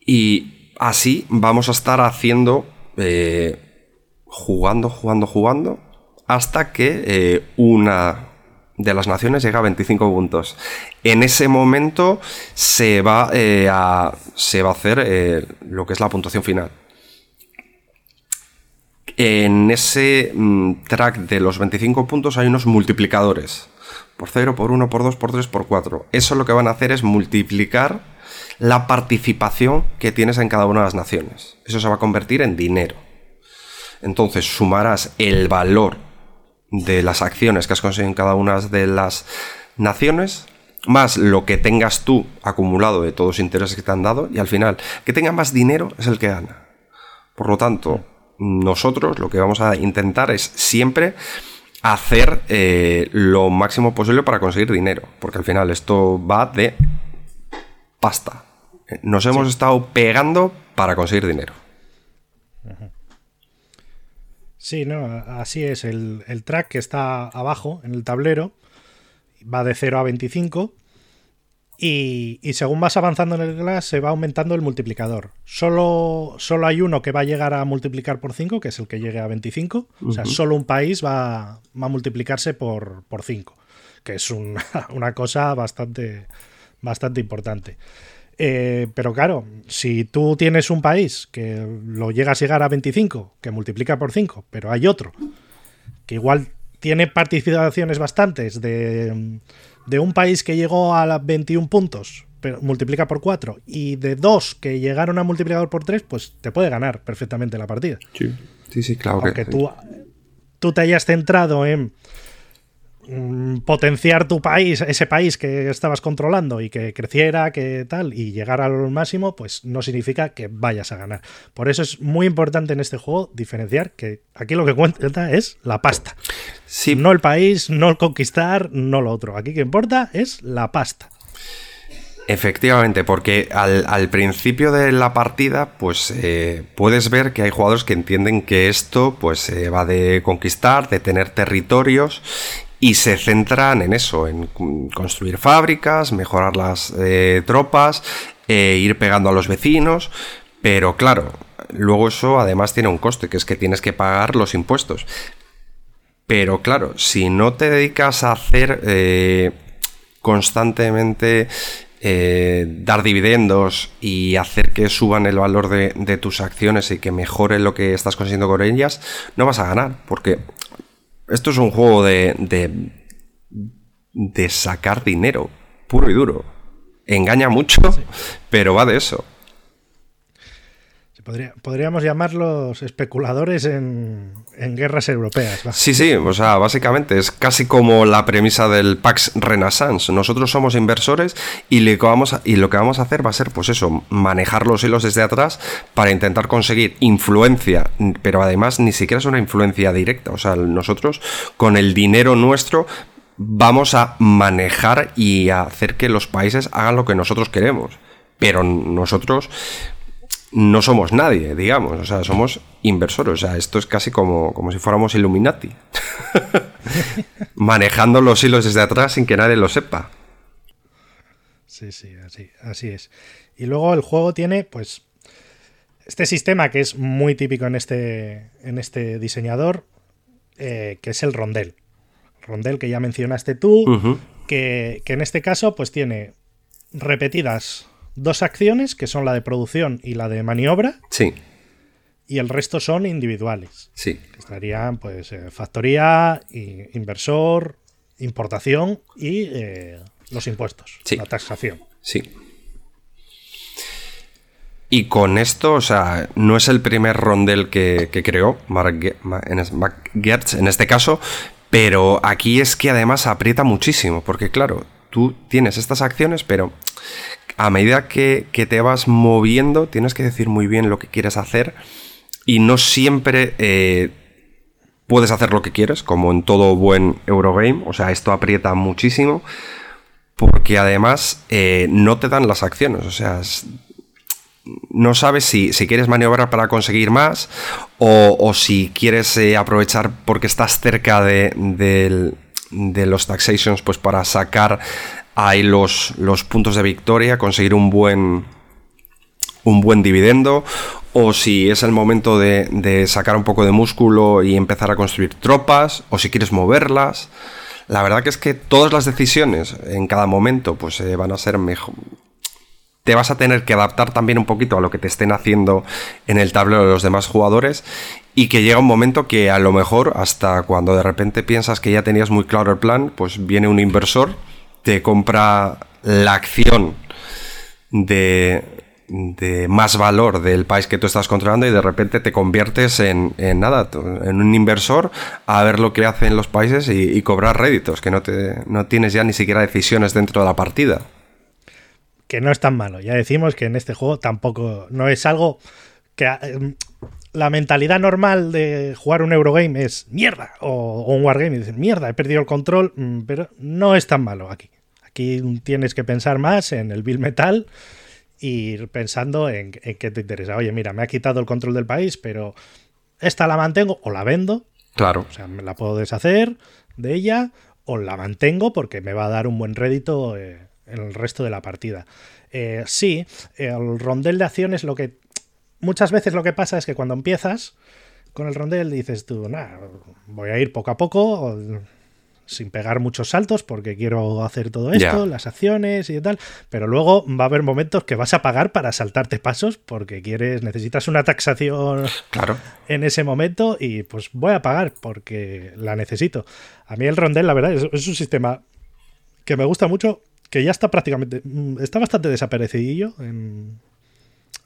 Y 0.00 0.72
así 0.78 1.26
vamos 1.28 1.68
a 1.68 1.72
estar 1.72 2.00
haciendo, 2.00 2.64
eh, 2.96 3.90
jugando, 4.24 4.88
jugando, 4.88 5.26
jugando, 5.26 5.78
hasta 6.26 6.72
que 6.72 7.44
una 7.58 8.35
de 8.76 8.94
las 8.94 9.06
naciones 9.06 9.42
llega 9.42 9.58
a 9.58 9.62
25 9.62 10.12
puntos. 10.12 10.56
En 11.02 11.22
ese 11.22 11.48
momento 11.48 12.20
se 12.54 13.02
va, 13.02 13.30
eh, 13.32 13.68
a, 13.70 14.14
se 14.34 14.62
va 14.62 14.70
a 14.70 14.72
hacer 14.72 15.02
eh, 15.04 15.46
lo 15.68 15.86
que 15.86 15.94
es 15.94 16.00
la 16.00 16.08
puntuación 16.08 16.42
final. 16.42 16.70
En 19.16 19.70
ese 19.70 20.32
mm, 20.34 20.84
track 20.88 21.18
de 21.20 21.40
los 21.40 21.58
25 21.58 22.06
puntos 22.06 22.36
hay 22.36 22.48
unos 22.48 22.66
multiplicadores. 22.66 23.68
Por 24.16 24.28
0, 24.28 24.54
por 24.54 24.70
1, 24.70 24.90
por 24.90 25.02
2, 25.02 25.16
por 25.16 25.32
3, 25.32 25.46
por 25.46 25.66
4. 25.66 26.06
Eso 26.12 26.34
lo 26.34 26.44
que 26.44 26.52
van 26.52 26.68
a 26.68 26.72
hacer 26.72 26.92
es 26.92 27.02
multiplicar 27.02 28.00
la 28.58 28.86
participación 28.86 29.84
que 29.98 30.12
tienes 30.12 30.38
en 30.38 30.48
cada 30.48 30.66
una 30.66 30.80
de 30.80 30.86
las 30.86 30.94
naciones. 30.94 31.56
Eso 31.64 31.80
se 31.80 31.88
va 31.88 31.94
a 31.94 31.98
convertir 31.98 32.42
en 32.42 32.56
dinero. 32.56 32.96
Entonces 34.02 34.44
sumarás 34.44 35.14
el 35.18 35.48
valor 35.48 35.96
de 36.70 37.02
las 37.02 37.22
acciones 37.22 37.66
que 37.66 37.72
has 37.72 37.80
conseguido 37.80 38.08
en 38.08 38.14
cada 38.14 38.34
una 38.34 38.60
de 38.60 38.86
las 38.86 39.24
naciones, 39.76 40.46
más 40.86 41.16
lo 41.16 41.44
que 41.44 41.56
tengas 41.56 42.04
tú 42.04 42.26
acumulado 42.42 43.02
de 43.02 43.12
todos 43.12 43.28
los 43.28 43.40
intereses 43.40 43.76
que 43.76 43.82
te 43.82 43.90
han 43.90 44.02
dado, 44.02 44.28
y 44.32 44.38
al 44.38 44.48
final, 44.48 44.76
que 45.04 45.12
tenga 45.12 45.32
más 45.32 45.52
dinero 45.52 45.88
es 45.98 46.06
el 46.06 46.18
que 46.18 46.28
gana. 46.28 46.66
Por 47.34 47.48
lo 47.48 47.56
tanto, 47.56 48.04
nosotros 48.38 49.18
lo 49.18 49.28
que 49.28 49.38
vamos 49.38 49.60
a 49.60 49.76
intentar 49.76 50.30
es 50.30 50.42
siempre 50.42 51.14
hacer 51.82 52.42
eh, 52.48 53.08
lo 53.12 53.50
máximo 53.50 53.94
posible 53.94 54.22
para 54.22 54.40
conseguir 54.40 54.72
dinero, 54.72 55.02
porque 55.18 55.38
al 55.38 55.44
final 55.44 55.70
esto 55.70 56.24
va 56.24 56.46
de 56.46 56.74
pasta. 58.00 58.44
Nos 59.02 59.26
hemos 59.26 59.48
estado 59.48 59.86
pegando 59.92 60.52
para 60.74 60.94
conseguir 60.94 61.26
dinero. 61.26 61.52
Sí, 64.66 64.84
no, 64.84 65.06
así 65.28 65.62
es. 65.62 65.84
El, 65.84 66.42
track 66.44 66.66
que 66.66 66.78
está 66.78 67.28
abajo 67.28 67.80
en 67.84 67.94
el 67.94 68.02
tablero 68.02 68.50
va 69.42 69.62
de 69.62 69.76
0 69.76 70.00
a 70.00 70.02
25 70.02 70.74
Y, 71.78 72.40
según 72.52 72.80
vas 72.80 72.96
avanzando 72.96 73.36
en 73.36 73.42
el 73.42 73.54
Glass, 73.54 73.84
se 73.84 74.00
va 74.00 74.08
aumentando 74.08 74.56
el 74.56 74.62
multiplicador. 74.62 75.30
Solo, 75.44 76.34
solo 76.40 76.66
hay 76.66 76.80
uno 76.80 77.00
que 77.00 77.12
va 77.12 77.20
a 77.20 77.22
llegar 77.22 77.54
a 77.54 77.64
multiplicar 77.64 78.18
por 78.18 78.32
5, 78.32 78.58
que 78.58 78.70
es 78.70 78.78
el 78.80 78.88
que 78.88 78.98
llegue 78.98 79.20
a 79.20 79.28
25. 79.28 79.86
O 80.04 80.10
sea, 80.10 80.24
solo 80.24 80.56
un 80.56 80.64
país 80.64 81.04
va, 81.04 81.60
a 81.60 81.88
multiplicarse 81.88 82.52
por, 82.52 83.04
por 83.04 83.22
5, 83.22 83.54
que 84.02 84.16
es 84.16 84.32
una, 84.32 84.64
una, 84.92 85.14
cosa 85.14 85.54
bastante, 85.54 86.26
bastante 86.82 87.20
importante. 87.20 87.76
Eh, 88.38 88.88
pero 88.94 89.12
claro, 89.14 89.44
si 89.66 90.04
tú 90.04 90.36
tienes 90.36 90.70
un 90.70 90.82
país 90.82 91.26
que 91.30 91.66
lo 91.86 92.10
llegas 92.10 92.40
a 92.40 92.44
llegar 92.44 92.62
a 92.62 92.68
25, 92.68 93.36
que 93.40 93.50
multiplica 93.50 93.98
por 93.98 94.12
5, 94.12 94.44
pero 94.50 94.70
hay 94.70 94.86
otro 94.86 95.12
que 96.04 96.16
igual 96.16 96.48
tiene 96.78 97.06
participaciones 97.06 97.98
bastantes 97.98 98.60
de 98.60 99.40
de 99.86 99.98
un 99.98 100.12
país 100.12 100.44
que 100.44 100.56
llegó 100.56 100.94
a 100.94 101.06
las 101.06 101.24
21 101.24 101.68
puntos, 101.68 102.26
pero 102.40 102.60
multiplica 102.60 103.06
por 103.06 103.20
4, 103.20 103.60
y 103.66 103.96
de 103.96 104.16
dos 104.16 104.54
que 104.54 104.80
llegaron 104.80 105.18
a 105.18 105.22
multiplicador 105.22 105.70
por 105.70 105.84
3, 105.84 106.02
pues 106.02 106.34
te 106.40 106.52
puede 106.52 106.68
ganar 106.68 107.02
perfectamente 107.02 107.56
la 107.56 107.66
partida. 107.66 107.98
Sí, 108.12 108.34
sí, 108.70 108.82
sí 108.82 108.96
claro 108.96 109.20
Aunque 109.22 109.44
que 109.44 109.50
tú, 109.50 109.70
tú 110.58 110.72
te 110.72 110.82
hayas 110.82 111.04
centrado 111.06 111.64
en 111.64 111.92
potenciar 113.64 114.28
tu 114.28 114.40
país, 114.40 114.80
ese 114.80 115.06
país 115.06 115.38
que 115.38 115.70
estabas 115.70 116.00
controlando 116.00 116.60
y 116.60 116.70
que 116.70 116.92
creciera, 116.92 117.52
que 117.52 117.84
tal, 117.84 118.14
y 118.14 118.32
llegar 118.32 118.60
al 118.60 118.90
máximo, 118.90 119.36
pues 119.36 119.64
no 119.64 119.82
significa 119.82 120.30
que 120.30 120.48
vayas 120.50 120.92
a 120.92 120.96
ganar. 120.96 121.22
Por 121.54 121.68
eso 121.68 121.82
es 121.82 122.00
muy 122.00 122.26
importante 122.26 122.72
en 122.72 122.80
este 122.80 122.96
juego 122.96 123.30
diferenciar 123.34 123.92
que 123.92 124.22
aquí 124.34 124.54
lo 124.54 124.66
que 124.66 124.74
cuenta 124.74 125.30
es 125.32 125.58
la 125.62 125.82
pasta. 125.82 126.16
Sí. 126.66 126.96
No 126.96 127.12
el 127.12 127.20
país, 127.20 127.70
no 127.70 127.88
el 127.88 127.96
conquistar, 127.96 128.70
no 128.72 129.00
lo 129.00 129.12
otro. 129.12 129.36
Aquí 129.36 129.54
que 129.54 129.60
importa 129.60 130.10
es 130.12 130.42
la 130.42 130.72
pasta. 130.72 131.10
Efectivamente, 132.28 133.04
porque 133.04 133.48
al, 133.52 134.08
principio 134.08 134.72
de 134.72 134.90
la 134.90 135.14
partida, 135.14 135.78
pues 135.78 136.10
eh, 136.10 136.64
puedes 136.74 137.08
ver 137.08 137.32
que 137.32 137.42
hay 137.42 137.50
jugadores 137.50 137.84
que 137.84 137.92
entienden 137.92 138.42
que 138.42 138.68
esto 138.68 139.16
pues 139.20 139.48
eh, 139.48 139.70
va 139.70 139.84
de 139.84 140.22
conquistar, 140.24 140.88
de 140.88 140.98
tener 140.98 141.30
territorios 141.30 142.20
y 142.78 142.94
se 142.94 143.16
centran 143.16 143.82
en 143.82 143.92
eso, 143.92 144.28
en 144.28 144.48
construir 144.94 145.38
fábricas, 145.38 146.12
mejorar 146.12 146.56
las 146.56 146.92
eh, 146.98 147.42
tropas, 147.46 148.02
e 148.48 148.78
ir 148.80 148.98
pegando 148.98 149.30
a 149.30 149.32
los 149.32 149.48
vecinos, 149.48 150.10
pero 150.62 150.96
claro, 150.96 151.32
luego 151.70 152.08
eso 152.08 152.38
además 152.38 152.74
tiene 152.74 152.88
un 152.88 152.98
coste, 152.98 153.28
que 153.28 153.38
es 153.38 153.44
que 153.44 153.56
tienes 153.56 153.80
que 153.80 153.92
pagar 153.92 154.36
los 154.36 154.54
impuestos. 154.54 155.06
Pero 156.26 156.60
claro, 156.60 156.98
si 156.98 157.30
no 157.30 157.54
te 157.54 157.70
dedicas 157.70 158.24
a 158.24 158.32
hacer 158.32 158.80
eh, 158.84 159.52
constantemente 160.20 161.48
dar 162.04 163.02
dividendos 163.02 163.90
y 164.00 164.36
hacer 164.36 164.70
que 164.70 164.88
suban 164.88 165.26
el 165.26 165.40
valor 165.40 165.68
de, 165.68 165.92
de, 165.96 166.16
tus 166.18 166.40
acciones 166.40 166.92
y 166.92 167.00
que 167.00 167.10
mejore 167.10 167.58
lo 167.58 167.74
que 167.74 167.94
estás 167.94 168.14
consiguiendo 168.14 168.46
con 168.46 168.62
ellas, 168.62 169.00
no 169.34 169.44
vas 169.44 169.58
a 169.58 169.66
ganar. 169.66 169.96
Porque 170.06 170.38
esto 171.28 171.50
es 171.50 171.58
un 171.58 171.70
juego 171.70 172.04
de, 172.04 172.34
de, 174.12 174.48
sacar 174.48 175.04
dinero, 175.04 175.50
puro 175.88 176.10
y 176.10 176.14
duro. 176.14 176.44
Engaña 177.06 177.48
mucho, 177.48 177.80
pero 178.50 178.74
va 178.74 178.84
de 178.86 178.96
eso. 178.96 179.24
Podríamos 181.62 182.02
llamarlos 182.02 182.82
especuladores 182.82 183.64
en, 183.64 184.32
guerras 184.56 185.08
europeas. 185.08 185.60
Sí, 185.72 185.92
sí, 185.92 186.14
o 186.14 186.32
sea, 186.32 186.56
básicamente 186.56 187.18
es 187.18 187.30
casi 187.30 187.66
como 187.66 188.04
la 188.04 188.24
premisa 188.24 188.68
del 188.68 188.96
Pax 188.96 189.32
Renaissance. 189.34 190.12
Nosotros 190.12 190.50
somos 190.50 190.74
inversores 190.74 191.36
y 191.68 191.80
lo, 191.80 191.98
que 191.98 192.06
vamos 192.06 192.32
a, 192.32 192.42
y 192.44 192.56
lo 192.56 192.70
que 192.70 192.76
vamos 192.76 192.98
a 192.98 193.02
hacer 193.02 193.24
va 193.24 193.30
a 193.30 193.34
ser, 193.34 193.50
pues 193.50 193.68
eso, 193.68 194.04
manejar 194.08 194.66
los 194.66 194.84
hilos 194.84 195.02
desde 195.02 195.22
atrás 195.22 195.58
para 195.94 196.10
intentar 196.10 196.48
conseguir 196.48 196.96
influencia, 197.00 197.90
pero 198.22 198.42
además 198.42 198.78
ni 198.78 198.92
siquiera 198.92 199.18
es 199.18 199.26
una 199.26 199.38
influencia 199.38 199.92
directa. 199.92 200.30
O 200.30 200.38
sea, 200.38 200.56
nosotros 200.56 201.20
con 201.56 201.76
el 201.76 201.92
dinero 201.92 202.36
nuestro 202.36 202.86
vamos 203.36 203.94
a 203.94 204.16
manejar 204.18 205.12
y 205.16 205.50
a 205.50 205.62
hacer 205.62 205.96
que 205.96 206.08
los 206.08 206.26
países 206.26 206.68
hagan 206.72 206.96
lo 206.96 207.04
que 207.04 207.14
nosotros 207.14 207.48
queremos. 207.48 207.98
Pero 208.38 208.62
nosotros 208.62 209.48
no 210.56 210.80
somos 210.80 211.12
nadie, 211.12 211.54
digamos, 211.54 212.00
o 212.00 212.04
sea, 212.06 212.24
somos 212.24 212.60
inversores, 212.80 213.34
o 213.34 213.36
sea, 213.36 213.58
esto 213.58 213.78
es 213.78 213.84
casi 213.84 214.10
como, 214.10 214.54
como 214.54 214.72
si 214.72 214.78
fuéramos 214.78 215.14
Illuminati, 215.14 215.70
manejando 217.54 218.22
los 218.22 218.42
hilos 218.42 218.64
desde 218.64 218.80
atrás 218.80 219.12
sin 219.12 219.26
que 219.26 219.36
nadie 219.36 219.56
lo 219.56 219.68
sepa. 219.68 220.10
Sí, 221.66 221.92
sí, 221.92 222.14
así, 222.24 222.50
así 222.62 222.88
es. 222.88 223.10
Y 223.58 223.66
luego 223.66 223.92
el 223.92 224.00
juego 224.00 224.32
tiene, 224.32 224.64
pues, 224.64 225.02
este 226.06 226.24
sistema 226.24 226.70
que 226.70 226.80
es 226.80 226.96
muy 226.96 227.34
típico 227.34 227.66
en 227.66 227.74
este, 227.74 228.48
en 228.62 228.78
este 228.78 229.18
diseñador, 229.18 229.84
eh, 230.56 230.96
que 231.02 231.10
es 231.10 231.22
el 231.22 231.34
rondel. 231.34 231.74
Rondel 232.40 232.78
que 232.78 232.88
ya 232.88 232.98
mencionaste 232.98 233.56
tú, 233.56 233.84
que, 234.46 235.02
que 235.04 235.12
en 235.12 235.20
este 235.20 235.42
caso, 235.42 235.74
pues 235.74 235.92
tiene 235.92 236.32
repetidas 236.94 237.85
dos 238.16 238.42
acciones, 238.42 238.94
que 238.94 239.06
son 239.06 239.24
la 239.24 239.32
de 239.32 239.42
producción 239.42 240.00
y 240.02 240.14
la 240.14 240.28
de 240.28 240.42
maniobra. 240.42 241.00
Sí. 241.10 241.34
Y 242.26 242.38
el 242.38 242.48
resto 242.48 242.80
son 242.80 243.06
individuales. 243.06 243.90
Sí. 243.94 244.20
estarían, 244.36 244.98
pues, 244.98 245.30
eh, 245.32 245.50
factoría, 245.50 246.40
inversor, 246.50 247.78
importación 248.18 249.00
y 249.14 249.44
eh, 249.52 250.00
los 250.30 250.46
impuestos. 250.46 250.98
Sí. 251.04 251.16
La 251.16 251.26
taxación. 251.26 251.80
Sí. 252.00 252.22
Y 254.88 255.06
con 255.06 255.38
esto, 255.38 255.74
o 255.74 255.80
sea, 255.80 256.28
no 256.36 256.56
es 256.56 256.68
el 256.68 256.80
primer 256.80 257.16
rondel 257.16 257.70
que, 257.70 258.08
creó 258.24 258.58
Mark, 258.68 259.16
Gertz 260.14 260.54
en 260.54 260.68
este 260.68 260.86
caso, 260.86 261.20
pero 261.70 262.20
aquí 262.24 262.60
es 262.60 262.76
que 262.76 262.90
además 262.90 263.26
aprieta 263.26 263.64
muchísimo, 263.64 264.22
porque 264.22 264.50
claro, 264.50 264.86
tú 265.10 265.34
tienes 265.48 265.76
estas 265.76 266.02
acciones, 266.02 266.44
pero 266.44 266.72
a 267.56 267.70
medida 267.70 268.08
que, 268.08 268.46
te 268.52 268.80
vas 268.80 269.08
moviendo, 269.08 269.88
tienes 269.88 270.14
que 270.14 270.22
decir 270.22 270.48
muy 270.48 270.66
bien 270.66 270.90
lo 270.90 270.98
que 270.98 271.06
quieres 271.06 271.36
hacer 271.36 271.74
y 272.44 272.58
no 272.58 272.78
siempre 272.78 273.54
eh, 273.58 274.10
puedes 275.06 275.30
hacer 275.30 275.52
lo 275.52 275.62
que 275.62 275.72
quieres, 275.72 276.02
como 276.02 276.30
en 276.30 276.42
todo 276.42 276.76
buen 276.76 277.16
Eurogame. 277.26 277.82
O 277.86 277.92
sea, 277.92 278.10
esto 278.12 278.32
aprieta 278.32 278.74
muchísimo 278.74 279.42
porque 280.36 280.78
además 280.78 281.44
eh, 281.48 281.86
no 281.88 282.18
te 282.18 282.28
dan 282.28 282.46
las 282.46 282.62
acciones. 282.62 283.06
O 283.06 283.10
sea, 283.10 283.40
no 284.90 285.14
sabes 285.14 285.44
si, 285.44 285.70
quieres 285.86 286.08
maniobrar 286.08 286.50
para 286.50 286.68
conseguir 286.68 287.10
más 287.10 287.48
o, 287.98 288.52
si 288.52 288.92
quieres 288.94 289.36
eh, 289.38 289.56
aprovechar 289.56 290.10
porque 290.24 290.46
estás 290.46 290.80
cerca 290.80 291.22
de, 291.22 291.54
de 292.70 293.06
los 293.06 293.26
taxations 293.26 293.82
pues 293.82 293.96
para 293.96 294.24
sacar 294.24 294.80
hay 295.36 295.62
los, 295.62 296.14
los 296.16 296.42
puntos 296.44 296.74
de 296.74 296.82
victoria, 296.82 297.38
conseguir 297.38 297.74
un 297.74 297.90
buen, 297.90 298.46
un 299.64 299.80
buen 299.82 300.02
dividendo, 300.02 300.64
o 301.12 301.34
si 301.34 301.70
es 301.70 301.82
el 301.82 301.92
momento 301.92 302.38
de, 302.38 303.04
sacar 303.06 303.36
un 303.36 303.44
poco 303.44 303.64
de 303.64 303.70
músculo 303.70 304.42
y 304.42 304.56
empezar 304.56 304.90
a 304.90 304.96
construir 304.96 305.34
tropas, 305.34 306.04
o 306.08 306.18
si 306.18 306.30
quieres 306.30 306.52
moverlas. 306.52 307.28
La 307.86 308.02
verdad 308.02 308.22
que 308.22 308.30
es 308.30 308.38
que 308.38 308.54
todas 308.54 308.92
las 308.92 309.04
decisiones 309.04 309.76
en 309.84 310.08
cada 310.08 310.26
momento 310.26 310.74
pues 310.74 311.00
eh, 311.00 311.14
van 311.16 311.32
a 311.32 311.38
ser 311.38 311.58
mejor. 311.58 311.94
Te 313.04 313.14
vas 313.14 313.30
a 313.30 313.36
tener 313.36 313.64
que 313.64 313.74
adaptar 313.74 314.12
también 314.12 314.38
un 314.38 314.46
poquito 314.46 314.76
a 314.76 314.80
lo 314.80 314.90
que 314.90 314.98
te 314.98 315.06
estén 315.06 315.30
haciendo 315.30 315.84
en 316.26 316.38
el 316.38 316.52
tablero 316.52 316.84
de 316.84 316.92
los 316.92 317.02
demás 317.02 317.28
jugadores 317.28 317.84
y 318.34 318.48
que 318.48 318.62
llega 318.62 318.80
un 318.80 318.86
momento 318.86 319.28
que 319.28 319.50
a 319.50 319.60
lo 319.60 319.70
mejor 319.70 320.14
hasta 320.16 320.62
cuando 320.62 320.96
de 320.96 321.04
repente 321.04 321.44
piensas 321.44 321.78
que 321.78 321.92
ya 321.92 322.02
tenías 322.02 322.30
muy 322.30 322.44
claro 322.44 322.72
el 322.72 322.78
plan, 322.78 323.12
pues 323.14 323.46
viene 323.46 323.68
un 323.68 323.78
inversor 323.78 324.34
te 324.86 325.02
compra 325.02 325.78
la 326.04 326.34
acción 326.34 326.94
de, 327.90 328.62
más 329.68 329.96
valor 329.96 330.40
del 330.42 330.64
país 330.64 330.86
que 330.86 330.96
tú 330.96 331.08
estás 331.08 331.26
controlando 331.26 331.66
y 331.66 331.72
de 331.72 331.82
repente 331.82 332.20
te 332.20 332.30
conviertes 332.30 333.00
en, 333.00 333.34
nada, 333.36 333.90
en 334.22 334.40
un 334.40 334.54
inversor 334.54 335.10
a 335.46 335.64
ver 335.64 335.80
lo 335.80 335.92
que 335.92 336.06
hacen 336.06 336.36
los 336.36 336.46
países 336.46 336.88
y, 336.88 337.20
cobrar 337.22 337.60
réditos, 337.60 338.00
que 338.00 338.12
no, 338.12 338.22
te, 338.22 338.62
no 338.66 338.86
tienes 338.86 339.12
ya 339.12 339.24
ni 339.24 339.32
siquiera 339.32 339.60
decisiones 339.60 340.14
dentro 340.14 340.42
de 340.42 340.46
la 340.46 340.54
partida. 340.54 341.00
Que 342.28 342.40
no 342.40 342.52
es 342.52 342.60
tan 342.60 342.76
malo. 342.76 343.00
Ya 343.00 343.14
decimos 343.14 343.56
que 343.56 343.64
en 343.64 343.74
este 343.74 343.92
juego 343.92 344.20
tampoco 344.20 344.86
no 344.90 345.08
es 345.08 345.26
algo 345.26 345.58
que 346.14 346.26
eh, 346.26 346.74
la 347.32 347.50
mentalidad 347.50 347.98
normal 347.98 348.52
de 348.52 348.94
jugar 348.96 349.22
un 349.22 349.32
Eurogame 349.32 349.82
es 349.82 350.06
mierda 350.10 350.52
o, 350.60 351.12
un 351.12 351.24
Wargame 351.24 351.56
y 351.56 351.58
dicen 351.58 351.80
mierda, 351.80 352.08
he 352.08 352.14
perdido 352.14 352.38
el 352.38 352.46
control, 352.46 352.92
mm, 352.94 353.22
pero 353.22 353.50
no 353.58 353.96
es 353.96 354.06
tan 354.06 354.22
malo 354.22 354.48
aquí. 354.48 354.70
Aquí 355.16 355.40
tienes 355.64 355.94
que 355.94 356.04
pensar 356.04 356.36
más 356.36 356.72
en 356.72 356.92
el 356.92 357.02
Bill 357.02 357.18
Metal 357.18 357.64
y 358.38 358.72
ir 358.72 358.88
pensando 358.88 359.48
en, 359.48 359.70
qué 359.70 360.10
te 360.10 360.20
interesa. 360.20 360.56
Oye, 360.56 360.70
mira, 360.72 360.92
me 360.92 361.02
ha 361.02 361.06
quitado 361.06 361.40
el 361.40 361.46
control 361.46 361.72
del 361.72 361.86
país, 361.86 362.18
pero 362.18 362.54
esta 363.18 363.46
la 363.46 363.56
mantengo 363.56 363.98
o 364.02 364.10
la 364.10 364.24
vendo. 364.24 364.66
Claro. 364.94 365.24
O 365.26 365.32
sea, 365.32 365.46
me 365.46 365.62
la 365.62 365.74
puedo 365.74 365.96
deshacer 365.96 366.58
de 366.98 367.14
ella 367.14 367.52
o 367.86 367.96
la 367.96 368.18
mantengo 368.18 368.74
porque 368.74 369.00
me 369.00 369.14
va 369.14 369.24
a 369.24 369.30
dar 369.30 369.46
un 369.46 369.58
buen 369.58 369.74
rédito 369.74 370.36
eh, 370.36 370.66
el 370.84 371.14
resto 371.14 371.44
de 371.44 371.48
la 371.48 371.62
partida. 371.62 372.04
Eh, 372.50 372.84
sí, 372.84 373.24
el 373.56 373.98
rondel 373.98 374.36
de 374.36 374.44
acciones 374.44 374.84
lo 374.84 374.94
que... 374.94 375.16
Muchas 375.80 376.12
veces 376.12 376.34
lo 376.34 376.42
que 376.42 376.52
pasa 376.52 376.76
es 376.76 376.84
que 376.84 376.94
cuando 376.94 377.14
empiezas 377.14 377.74
con 378.34 378.48
el 378.48 378.54
rondel 378.54 378.90
dices 378.90 379.24
tú, 379.24 379.48
nah, 379.48 379.78
voy 380.26 380.50
a 380.50 380.58
ir 380.58 380.74
poco 380.74 380.90
a 380.90 380.98
poco, 380.98 381.58
sin 382.46 382.70
pegar 382.70 383.00
muchos 383.00 383.30
saltos 383.30 383.62
porque 383.62 383.96
quiero 383.96 384.44
hacer 384.44 384.70
todo 384.70 384.92
esto, 384.92 385.26
las 385.26 385.46
acciones 385.46 386.08
y 386.10 386.20
tal, 386.20 386.38
pero 386.70 386.86
luego 386.86 387.24
va 387.28 387.44
a 387.44 387.46
haber 387.48 387.62
momentos 387.62 388.04
que 388.04 388.14
vas 388.14 388.34
a 388.34 388.42
pagar 388.42 388.72
para 388.72 388.92
saltarte 388.92 389.38
pasos 389.38 389.76
porque 389.76 390.22
quieres, 390.22 390.62
necesitas 390.62 391.08
una 391.08 391.24
taxación 391.24 392.06
claro. 392.30 392.56
en 392.88 393.04
ese 393.04 393.24
momento 393.24 393.76
y 393.78 394.04
pues 394.04 394.30
voy 394.32 394.52
a 394.52 394.62
pagar 394.62 394.94
porque 395.00 395.72
la 395.76 395.96
necesito. 395.96 396.46
A 396.86 396.96
mí 396.96 397.06
el 397.06 397.16
rondel, 397.16 397.46
la 397.46 397.54
verdad, 397.54 397.72
es, 397.72 398.06
un 398.06 398.14
sistema 398.14 398.62
que 399.44 399.56
me 399.56 399.64
gusta 399.64 399.88
mucho, 399.88 400.22
que 400.50 400.64
ya 400.64 400.70
está 400.70 400.90
prácticamente, 400.90 401.42
mm, 401.44 401.82
está 401.82 401.98
bastante 401.98 402.28
desaparecidillo 402.28 403.14
en, 403.18 403.78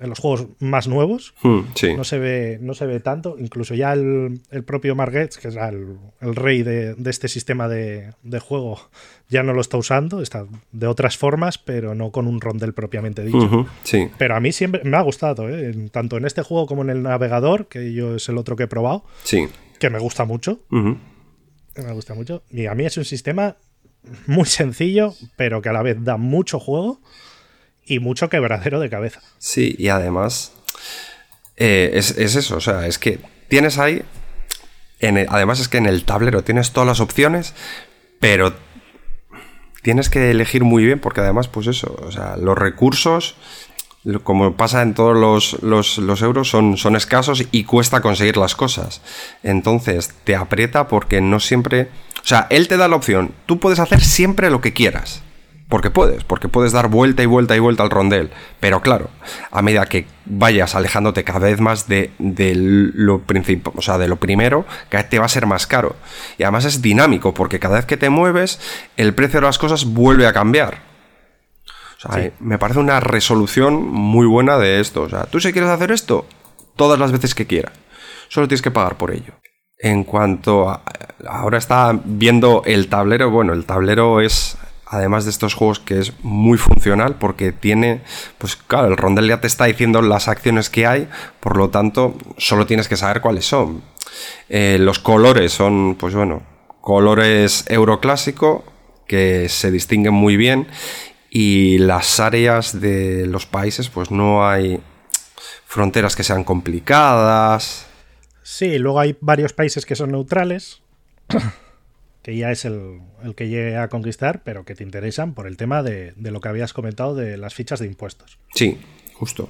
en 0.01 0.09
los 0.09 0.19
juegos 0.19 0.47
más 0.59 0.89
nuevos. 0.89 1.35
Hmm, 1.43 1.61
no, 1.97 2.05
se 2.05 2.19
ve, 2.19 2.59
no 2.61 2.75
se 2.75 2.87
ve 2.87 3.01
tanto. 3.01 3.37
Incluso 3.39 3.75
ya 3.75 3.93
el, 3.93 4.41
propio 4.67 4.97
Marguerite, 4.97 5.39
que 5.41 5.49
es 5.49 5.57
el, 5.57 6.35
rey 6.35 6.63
de, 6.63 6.97
este 7.05 7.29
sistema 7.29 7.69
de, 7.69 8.13
juego, 8.41 8.81
ya 9.29 9.43
no 9.43 9.53
lo 9.53 9.61
está 9.61 9.77
usando. 9.77 10.23
Está 10.23 10.47
de 10.73 10.87
otras 10.87 11.19
formas, 11.19 11.59
pero 11.59 11.95
no 11.95 12.11
con 12.11 12.27
un 12.27 12.41
rondel 12.41 12.73
propiamente 12.73 13.25
dicho. 13.25 13.67
sí. 13.85 14.09
Pero 14.17 14.37
a 14.37 14.41
mí 14.41 14.53
siempre 14.53 14.83
me 14.85 14.97
ha 14.97 15.03
gustado, 15.03 15.49
¿eh? 15.49 15.75
tanto 15.93 16.17
en 16.17 16.25
este 16.25 16.43
juego 16.43 16.67
como 16.67 16.83
en 16.83 16.91
el 16.91 17.03
navegador, 17.03 17.67
que 17.67 17.93
yo 17.93 18.17
es 18.17 18.29
el 18.29 18.39
otro 18.39 18.57
que 18.57 18.65
he 18.65 18.69
probado. 18.69 19.05
Sí. 19.25 19.49
Que 19.79 19.91
me 19.91 19.99
gusta 19.99 20.25
mucho. 20.25 20.61
Me 20.71 21.93
gusta 21.93 22.15
mucho. 22.15 22.43
Y 22.51 22.67
a 22.67 22.75
mí 22.75 22.87
es 22.87 22.97
un 22.97 23.05
sistema 23.05 23.57
muy 24.27 24.47
sencillo, 24.47 25.15
pero 25.37 25.61
que 25.61 25.69
a 25.69 25.73
la 25.73 25.83
vez 25.83 26.03
da 26.03 26.17
mucho 26.17 26.59
juego 26.59 27.01
y 27.91 27.99
mucho 27.99 28.29
quebradero 28.29 28.79
de 28.79 28.89
cabeza. 28.89 29.21
Sí, 29.39 29.75
y 29.77 29.89
además 29.89 30.53
eh, 31.57 31.91
es, 31.95 32.17
eso, 32.17 32.57
o 32.57 32.61
sea, 32.61 32.87
es 32.87 32.99
que 32.99 33.19
tienes 33.49 33.79
ahí, 33.79 34.03
en 35.01 35.27
además 35.29 35.59
es 35.59 35.69
que 35.69 35.79
en 35.79 35.87
el 35.87 36.05
tablero 36.05 36.45
tienes 36.45 36.71
todas 36.71 36.87
las 36.87 37.01
opciones, 37.01 37.53
pero 38.21 38.55
tienes 39.83 40.09
que 40.09 40.31
elegir 40.31 40.63
muy 40.63 40.85
bien 40.85 41.01
porque 41.01 41.21
además, 41.21 41.49
pues 41.49 41.67
eso, 41.67 41.99
o 42.07 42.13
sea, 42.13 42.37
los 42.37 42.57
recursos, 42.57 43.35
como 44.23 44.57
pasa 44.57 44.83
en 44.83 44.95
todos 44.95 45.17
los, 45.17 45.61
los, 45.99 46.23
euros, 46.23 46.49
son, 46.49 46.77
son 46.77 46.95
escasos 46.95 47.45
y 47.51 47.65
cuesta 47.65 48.01
conseguir 48.01 48.37
las 48.37 48.55
cosas. 48.55 49.03
Entonces, 49.43 50.15
te 50.23 50.37
aprieta 50.37 50.87
porque 50.87 51.21
no 51.21 51.41
siempre... 51.41 51.89
O 52.23 52.27
sea, 52.27 52.47
él 52.51 52.69
te 52.69 52.77
da 52.77 52.87
la 52.87 52.97
opción, 52.97 53.33
tú 53.47 53.59
puedes 53.59 53.81
hacer 53.81 54.01
siempre 54.01 54.49
lo 54.49 54.61
que 54.61 54.73
quieras. 54.73 55.23
Porque 55.71 55.89
puedes, 55.89 56.25
porque 56.25 56.49
puedes 56.49 56.73
dar 56.73 56.89
vuelta 56.89 57.23
y 57.23 57.27
vuelta 57.27 57.55
y 57.55 57.61
vuelta 57.61 57.85
al 57.85 57.91
rondel. 57.91 58.31
Pero 58.59 58.83
claro, 58.83 59.09
a 59.53 59.63
medida 59.63 59.87
que 59.87 60.05
vayas 60.27 60.75
alejándote 60.75 61.23
cada 61.23 61.47
vez 61.47 61.61
más 61.61 61.87
de, 61.87 62.11
lo 62.19 63.21
principal, 63.21 63.73
o 63.77 63.81
sea, 63.81 63.97
de 63.97 64.09
lo 64.09 64.17
primero, 64.17 64.67
cada 64.89 65.05
vez 65.05 65.11
te 65.11 65.19
va 65.21 65.27
a 65.27 65.29
ser 65.29 65.47
más 65.47 65.69
caro. 65.69 65.95
Y 66.39 66.43
además 66.43 66.65
es 66.65 66.83
dinámico, 66.83 67.33
porque 67.33 67.61
cada 67.61 67.77
vez 67.77 67.87
que 67.87 67.97
te 67.97 68.11
mueves, 68.11 68.61
el 68.97 69.15
precio 69.15 69.41
de 69.41 69.47
las 69.47 69.59
cosas 69.59 69.85
vuelve 69.85 70.27
a 70.27 70.33
cambiar. 70.33 70.79
O 71.97 72.01
sea, 72.01 72.33
me 72.41 72.59
parece 72.59 72.81
una 72.81 72.99
resolución 72.99 73.87
muy 73.89 74.27
buena 74.27 74.59
de 74.59 74.81
esto. 74.81 75.03
O 75.03 75.09
sea, 75.09 75.27
tú 75.27 75.39
si 75.39 75.53
quieres 75.53 75.71
hacer 75.71 75.93
esto, 75.93 76.27
todas 76.75 76.99
las 76.99 77.13
veces 77.13 77.33
que 77.33 77.47
quieras. 77.47 77.75
Solo 78.29 78.49
tienes 78.49 78.63
que 78.63 78.73
pagar 78.73 78.97
por 78.97 79.13
ello. 79.13 79.35
En 79.79 80.03
cuanto 80.03 80.69
a. 80.69 80.83
Ahora 81.29 81.59
está 81.59 81.97
viendo 82.05 82.63
el 82.67 82.89
tablero. 82.89 83.31
Bueno, 83.31 83.53
el 83.53 83.67
tablero 83.67 84.21
es 84.21 84.57
además 84.91 85.25
de 85.25 85.31
estos 85.31 85.55
juegos 85.55 85.79
que 85.79 86.01
es 86.01 86.13
muy 86.23 86.59
funcional 86.59 87.15
porque 87.15 87.53
tiene, 87.53 88.03
pues 88.39 88.57
claro, 88.57 88.89
el 88.89 88.97
rondel 88.97 89.29
ya 89.29 89.41
te 89.41 89.47
está 89.47 89.67
diciendo 89.67 90.03
las 90.03 90.27
acciones 90.27 90.69
que 90.69 90.87
hay, 90.87 91.09
por 91.39 91.57
lo 91.57 91.71
tanto, 91.71 92.19
solo 92.37 92.67
tienes 92.67 92.89
que 92.89 92.97
saber 92.97 93.21
cuáles 93.21 93.47
son. 93.47 93.83
Eh, 94.49 94.79
los 94.81 94.99
colores 94.99 95.53
son, 95.53 95.95
pues 95.95 96.15
bueno, 96.15 96.43
colores 96.81 97.65
euroclásico 97.69 98.65
que 99.07 99.49
se 99.49 99.71
distinguen 99.71 100.13
muy 100.13 100.37
bien 100.37 100.67
y 101.31 101.79
las 101.79 102.19
áreas 102.19 102.81
de 102.81 103.27
los 103.27 103.47
países, 103.47 103.89
pues 103.89 104.11
no 104.11 104.49
hay 104.49 104.81
fronteras 105.67 106.17
que 106.17 106.25
sean 106.25 106.43
complicadas. 106.43 107.87
Sí, 108.43 108.77
luego 108.79 108.99
hay 108.99 109.17
varios 109.21 109.53
países 109.53 109.87
que 109.87 109.95
son 109.95 110.11
neutrales 110.11 110.83
que 112.23 112.37
ya 112.37 112.51
es 112.51 112.65
el, 112.65 113.01
que 113.37 113.49
llegue 113.49 113.77
a 113.77 113.89
conquistar, 113.89 114.43
pero 114.43 114.65
que 114.65 114.75
te 114.75 114.85
interesan 114.85 115.35
por 115.35 115.47
el 115.47 115.57
tema 115.57 115.83
de, 115.83 116.13
lo 116.17 116.41
que 116.41 116.49
habías 116.49 116.73
comentado 116.73 117.15
de 117.15 117.37
las 117.37 117.55
fichas 117.55 117.81
de 117.81 117.87
impuestos. 117.87 118.39
Sí, 118.55 118.79
justo. 119.15 119.49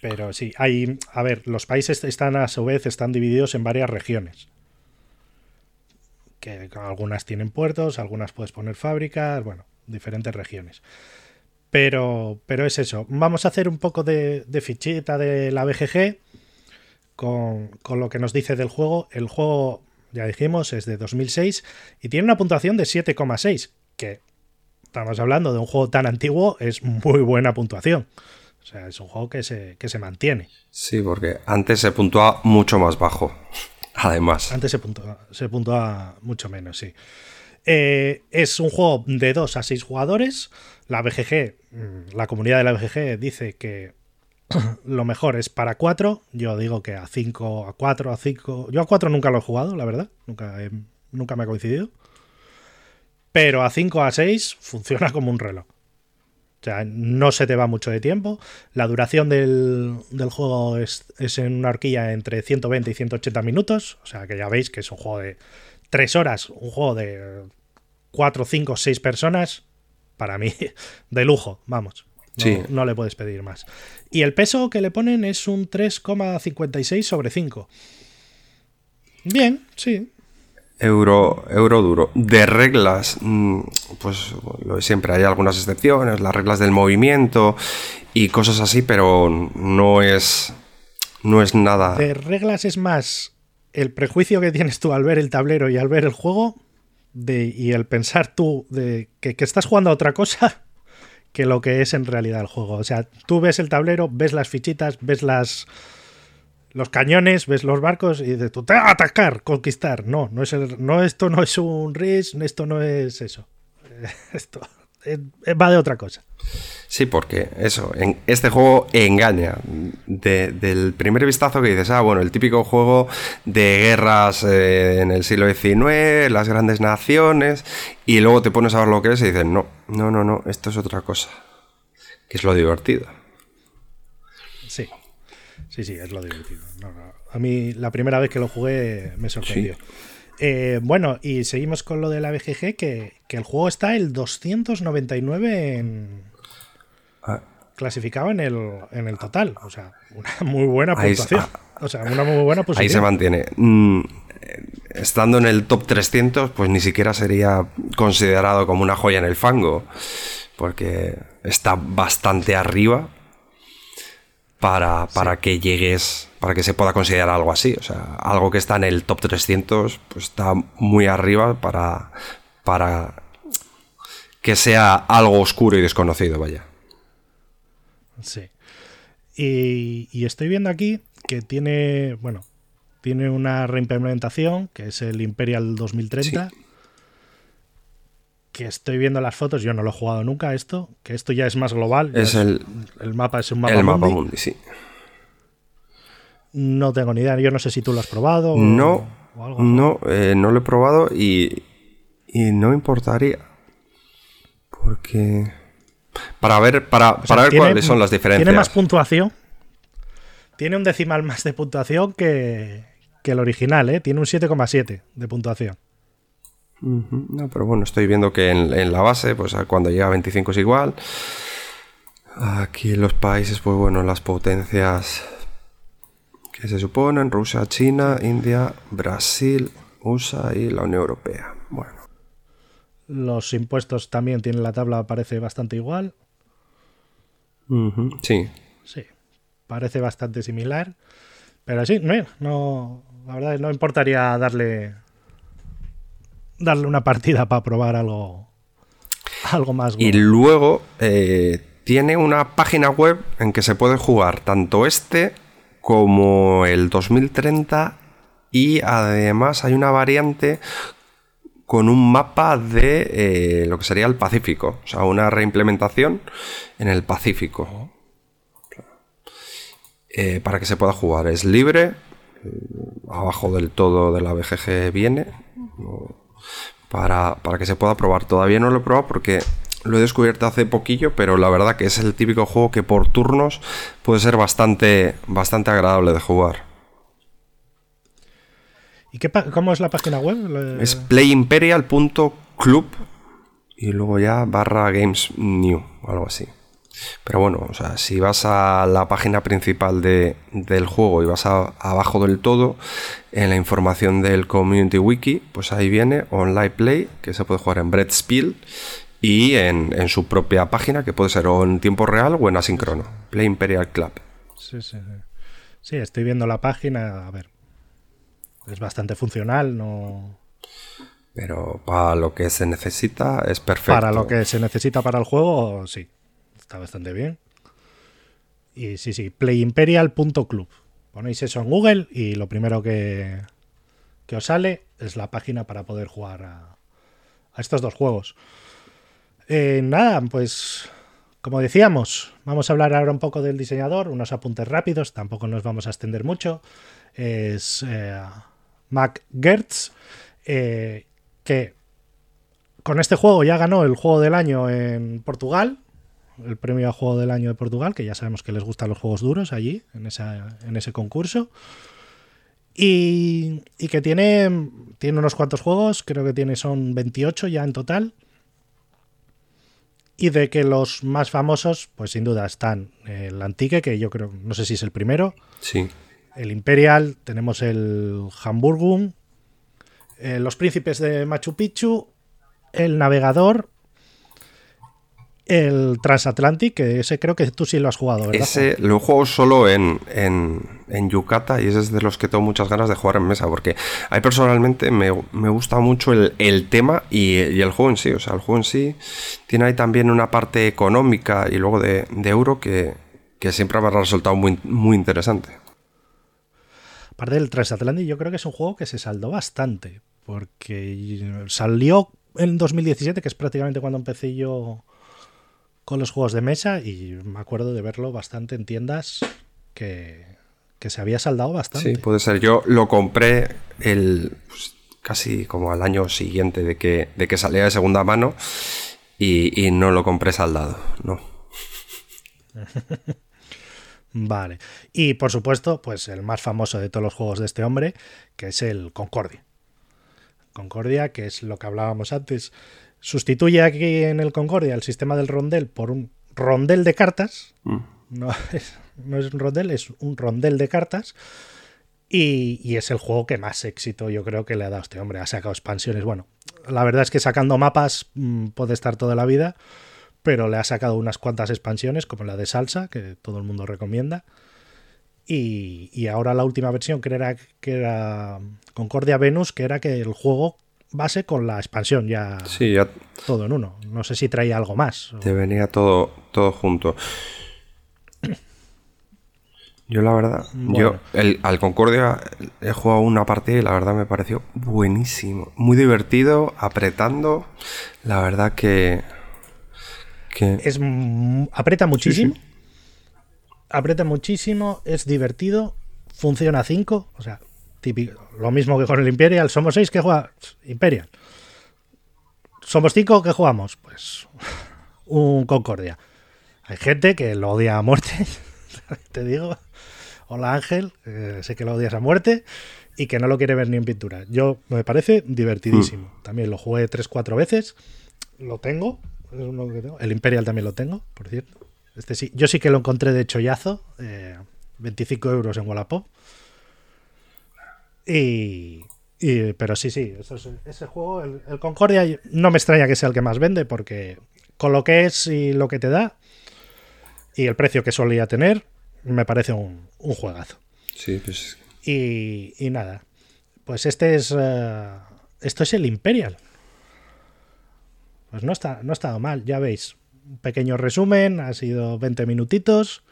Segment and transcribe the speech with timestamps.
[0.00, 0.98] Pero sí, hay.
[1.12, 4.48] A ver, los países están a su vez están divididos en varias regiones.
[6.38, 10.82] Que algunas tienen puertos, algunas puedes poner fábricas, bueno, diferentes regiones.
[11.70, 13.06] Pero, pero es eso.
[13.08, 16.18] Vamos a hacer un poco de, de fichita de la BGG
[17.16, 19.08] con, con, lo que nos dice del juego.
[19.10, 19.85] El juego
[20.16, 21.62] ya dijimos, es de 2006
[22.00, 24.20] y tiene una puntuación de 7,6, que
[24.82, 28.06] estamos hablando de un juego tan antiguo, es muy buena puntuación.
[28.62, 30.48] O sea, es un juego que se, que se mantiene.
[30.70, 33.32] Sí, porque antes se puntuaba mucho más bajo,
[33.94, 34.50] además.
[34.50, 35.48] Antes se puntuaba, se
[36.22, 36.94] mucho menos, sí.
[37.66, 40.50] Eh, es un juego de 2 a 6 jugadores.
[40.88, 43.92] La BGG, mm, la comunidad de la BGG dice que
[44.84, 46.22] lo mejor es para 4.
[46.32, 48.70] Yo digo que a 5, a 4, a 5.
[48.70, 50.08] Yo a 4 nunca lo he jugado, la verdad.
[50.26, 50.56] Nunca,
[51.12, 51.90] nunca me ha coincidido.
[53.32, 55.66] Pero a 5 a 6 funciona como un reloj.
[56.60, 58.40] O sea, no se te va mucho de tiempo.
[58.72, 59.98] La duración del,
[60.30, 63.98] juego es, es, en una horquilla entre 120 y 180 minutos.
[64.02, 65.36] O sea, que ya veis que es un juego de
[65.90, 66.50] 3 horas.
[66.50, 67.44] Un juego de
[68.10, 69.64] 4, 5, 6 personas.
[70.16, 70.54] Para mí,
[71.10, 72.05] de lujo, vamos.
[72.68, 73.64] No, le puedes pedir más.
[74.10, 77.68] Y el peso que le ponen es un 3,56 sobre 5.
[79.24, 80.12] Bien, sí.
[80.78, 82.10] Euro, euro duro.
[82.14, 83.60] De reglas, mm,
[83.98, 84.34] pues
[84.80, 87.56] siempre hay algunas excepciones, las reglas del movimiento
[88.12, 90.52] y cosas así, pero no es,
[91.22, 91.96] no es nada.
[91.96, 93.34] De reglas es más
[93.72, 96.56] el prejuicio que tienes tú al ver el tablero y al ver el juego
[97.14, 100.65] de, y el pensar tú de que, que estás jugando a otra cosa
[101.36, 102.76] que lo que es en realidad el juego.
[102.76, 105.66] O sea, tú ves el tablero, ves las fichitas, ves las
[106.72, 110.06] los cañones, ves los barcos y dices tú, atacar, conquistar.
[110.06, 113.46] No, no es no, esto no es un RIS, esto no es eso.
[114.32, 114.60] Esto
[115.60, 116.22] va de otra cosa.
[116.88, 119.56] Sí, porque eso, en este juego engaña.
[120.06, 123.08] del primer vistazo que dices, ah, bueno, el típico juego
[123.44, 127.64] de guerras eh, en el siglo XIX, las grandes naciones,
[128.06, 130.42] y luego te pones a ver lo que es y dices, no, no, no, no,
[130.46, 131.28] esto es otra cosa.
[132.28, 133.06] Que es lo divertido.
[134.68, 134.88] Sí,
[135.68, 136.62] sí, sí, es lo divertido.
[137.32, 139.76] A mí la primera vez que lo jugué me sorprendió.
[140.38, 145.76] Eh, bueno, y seguimos con lo de la BGG, que, el juego está el 299
[145.76, 146.22] en...
[147.22, 147.40] Ah.
[147.74, 148.56] clasificado en el,
[148.92, 149.54] en el total.
[149.62, 151.44] O sea, una muy buena puntuación.
[151.80, 152.82] o sea, una muy buena posición.
[152.82, 153.46] Ahí se mantiene.
[153.56, 154.02] Mm,
[154.90, 159.36] estando en el top 300, pues ni siquiera sería considerado como una joya en el
[159.36, 159.84] fango,
[160.56, 163.08] porque está bastante arriba
[164.66, 167.76] para, para que llegues, para que se pueda considerar algo así.
[167.78, 172.10] O sea, algo que está en el top 300, pues está muy arriba para,
[172.64, 173.22] para
[174.42, 176.64] que sea algo oscuro y desconocido, vaya.
[178.20, 178.48] Sí.
[179.36, 182.40] Y, y estoy viendo aquí que tiene, bueno,
[183.02, 186.50] tiene una reimplementación, que es el Imperial 2030.
[188.56, 191.46] Que estoy viendo las fotos, yo no lo he jugado nunca esto, que esto ya
[191.46, 192.16] es más global.
[192.16, 192.64] Es el,
[193.00, 194.56] el mapa es un mapa el mapa mundi, sí.
[196.54, 198.56] No tengo ni idea, yo no sé si tú lo has probado.
[198.56, 199.06] No,
[199.58, 201.64] no, eh, no lo he probado y,
[202.26, 203.40] y no importaría.
[204.70, 205.52] Porque...
[206.40, 208.46] Para ver, para, para ver cuáles son las diferencias.
[208.46, 209.32] Tiene más puntuación.
[210.56, 212.86] Tiene un decimal más de puntuación que,
[213.22, 214.00] que el original, ¿eh?
[214.00, 215.76] Tiene un 7,7 de puntuación.
[216.80, 220.56] No, pero bueno, estoy viendo que en, la base, pues cuando llega a 25 es
[220.58, 220.94] igual.
[222.34, 225.24] Aquí en los países, pues bueno, las potencias
[226.52, 231.54] que se suponen, Rusia, China, India, Brasil, USA y la Unión Europea.
[231.70, 231.92] Bueno.
[233.08, 236.14] Los impuestos también tienen la tabla, parece bastante igual.
[238.22, 238.48] Sí.
[238.84, 239.04] Sí,
[239.66, 240.94] parece bastante similar.
[241.64, 242.00] Pero sí,
[242.38, 244.94] no, la verdad no importaría darle
[246.58, 248.46] darle una partida para probar algo
[249.52, 249.94] algo más.
[249.98, 255.32] Y luego eh, tiene una página web en que se puede jugar tanto este
[255.80, 257.96] como el 2030
[258.50, 260.60] y además hay una variante
[261.64, 266.20] con un mapa de eh, lo que sería el Pacífico, o sea, una reimplementación
[266.78, 267.90] en el Pacífico.
[270.18, 271.26] Eh, para que se pueda jugar.
[271.26, 271.92] Es libre,
[273.10, 275.26] abajo del todo de la BGG viene
[276.88, 278.24] para, que se pueda probar.
[278.24, 279.40] Todavía no lo he probado porque
[279.84, 283.08] lo he descubierto hace poquillo, pero la verdad que es el típico juego que por
[283.08, 283.60] turnos
[284.02, 286.64] puede ser bastante, bastante agradable de jugar.
[289.12, 290.78] ¿Y qué, cómo es la página web?
[290.80, 292.84] Es playimperial.club
[293.76, 296.46] y luego ya barra games new, algo así.
[297.24, 302.26] Pero bueno, o sea, si vas a la página principal del juego y vas abajo
[302.26, 302.76] del todo,
[303.32, 307.78] en la información del Community Wiki, pues ahí viene Online Play, que se puede jugar
[307.78, 308.56] en Bread Spiel,
[309.20, 313.04] y en, su propia página, que puede ser o en tiempo real o en asíncrono.
[313.30, 314.12] Play Imperial Club.
[314.56, 315.22] Sí, sí, sí.
[315.80, 317.48] Sí, estoy viendo la página, a ver.
[318.66, 320.38] Es bastante funcional, no.
[321.34, 323.92] Pero para lo que se necesita es perfecto.
[323.92, 326.08] Para lo que se necesita para el juego, sí
[326.66, 327.38] está bastante bien.
[328.74, 330.68] Y sí, sí, playimperial.club.
[331.12, 333.40] Ponéis eso en Google y lo primero que,
[334.26, 336.76] que os sale es la página para poder jugar a,
[337.56, 338.34] estos dos juegos.
[339.48, 340.90] Eh, nada, pues
[341.40, 345.62] como decíamos, vamos a hablar ahora un poco del diseñador, unos apuntes rápidos, tampoco nos
[345.62, 346.60] vamos a extender mucho.
[347.14, 348.20] Es eh,
[348.90, 349.92] Mac Gertz,
[350.44, 351.06] eh,
[351.44, 351.74] que
[352.82, 355.78] con este juego ya ganó el juego del año en Portugal,
[356.44, 358.98] el premio a juego del año de Portugal, que ya sabemos que les gustan los
[358.98, 360.08] juegos duros allí, en,
[360.66, 361.50] en ese concurso.
[362.78, 368.12] Y, que tiene, tiene unos cuantos juegos, creo que tiene son 28 ya en total.
[370.18, 374.32] Y de que los más famosos, pues sin duda están el Antique, que yo creo,
[374.42, 375.34] no sé si es el primero.
[375.60, 375.88] Sí.
[376.36, 379.12] El Imperial, tenemos el Hamburgum,
[380.18, 382.08] eh, los Príncipes de Machu Picchu,
[382.72, 383.70] el Navegador
[385.46, 388.42] el Transatlantic, que ese creo que tú sí lo has jugado, ¿verdad?
[388.42, 392.42] Ese lo juego solo en, en, en Yucata y ese es de los que tengo
[392.42, 393.76] muchas ganas de jugar en mesa, porque
[394.10, 395.10] ahí personalmente me,
[395.48, 398.10] gusta mucho el, tema y, el juego en sí.
[398.10, 398.96] O sea, el juego en sí
[399.46, 402.94] tiene ahí también una parte económica y luego de, euro que,
[403.50, 405.50] siempre me ha resultado muy, muy interesante.
[407.12, 412.10] Aparte del Transatlantic, yo creo que es un juego que se saldó bastante, porque salió
[412.34, 414.84] en 2017, que es prácticamente cuando empecé yo
[415.86, 419.20] con los juegos de mesa y me acuerdo de verlo bastante en tiendas
[419.72, 420.26] que,
[420.80, 421.94] se había saldado bastante.
[421.94, 422.38] Sí, puede ser.
[422.38, 427.64] Yo lo compré el pues, casi como al año siguiente de que, de que salía
[427.64, 428.34] de segunda mano
[429.18, 431.20] y, no lo compré saldado, no.
[434.12, 434.58] vale.
[434.92, 437.94] Y por supuesto, pues el más famoso de todos los juegos de este hombre,
[438.34, 439.44] que es el Concordia.
[440.52, 442.52] Concordia, que es lo que hablábamos antes.
[443.00, 447.54] Sustituye aquí en el Concordia el sistema del rondel por un rondel de cartas.
[447.64, 447.78] Mm.
[448.10, 451.14] No, es, no es un rondel, es un rondel de cartas.
[452.08, 455.00] Y, y, es el juego que más éxito yo creo que le ha dado este
[455.00, 455.18] hombre.
[455.18, 456.04] Ha sacado expansiones.
[456.04, 456.26] Bueno,
[456.68, 459.56] la verdad es que sacando mapas mmm, puede estar toda la vida,
[460.22, 463.66] pero le ha sacado unas cuantas expansiones, como la de Salsa, que todo el mundo
[463.66, 464.24] recomienda.
[465.26, 468.38] Y, y, ahora la última versión, que era, que era
[468.74, 470.58] Concordia Venus, que era que el juego
[470.92, 472.88] base con la expansión ya, sí, ya
[473.26, 473.76] todo en uno.
[473.88, 475.14] No sé si traía algo más.
[475.20, 476.96] Te venía todo, todo junto.
[479.88, 480.78] Yo la verdad, bueno.
[480.78, 482.20] yo el, al Concordia
[482.60, 485.52] he jugado una partida y la verdad me pareció buenísimo.
[485.54, 487.46] Muy divertido, apretando.
[488.02, 489.04] La verdad que...
[490.34, 490.58] que...
[490.64, 490.80] Es,
[491.52, 492.34] aprieta muchísimo.
[492.34, 492.46] Sí, sí.
[493.68, 495.76] Aprieta muchísimo, es divertido,
[496.12, 497.40] funciona a 5, o sea,
[497.80, 499.50] típico, lo mismo que con el Imperial.
[499.50, 500.32] Somos 6 que juega
[500.64, 501.08] Imperial.
[502.62, 504.28] Somos 5 que jugamos, pues
[505.06, 505.98] un Concordia.
[506.64, 508.10] Hay gente que lo odia a muerte,
[509.12, 509.56] te digo.
[510.28, 512.44] Hola Ángel, eh, sé que lo odias a muerte
[512.96, 514.24] y que no lo quiere ver ni en pintura.
[514.28, 516.08] Yo me parece divertidísimo.
[516.08, 516.22] Mm.
[516.22, 517.76] También lo jugué 3-4 veces.
[518.38, 518.98] Lo tengo,
[519.30, 520.00] es uno que tengo.
[520.00, 521.58] El Imperial también lo tengo, por cierto.
[521.94, 524.36] Este sí, yo sí que lo encontré de chollazo, eh,
[524.78, 526.06] 25 euros en Wallapop.
[528.06, 528.84] Y,
[529.18, 532.96] y, pero sí, sí, eso es, ese juego, el, el, Concordia, no me extraña que
[532.96, 534.18] sea el que más vende, porque
[534.56, 536.16] con lo que es y lo que te da,
[537.34, 538.64] y el precio que solía tener,
[539.04, 540.58] me parece un, un juegazo.
[540.94, 541.58] Sí, pues.
[541.84, 543.04] Y, y, nada,
[543.64, 544.30] pues este es.
[544.30, 544.98] Uh,
[545.40, 546.36] esto es el Imperial.
[548.30, 549.96] Pues no está, no ha estado mal, ya veis.
[550.28, 553.04] Un pequeño resumen, ha sido 20 minutitos.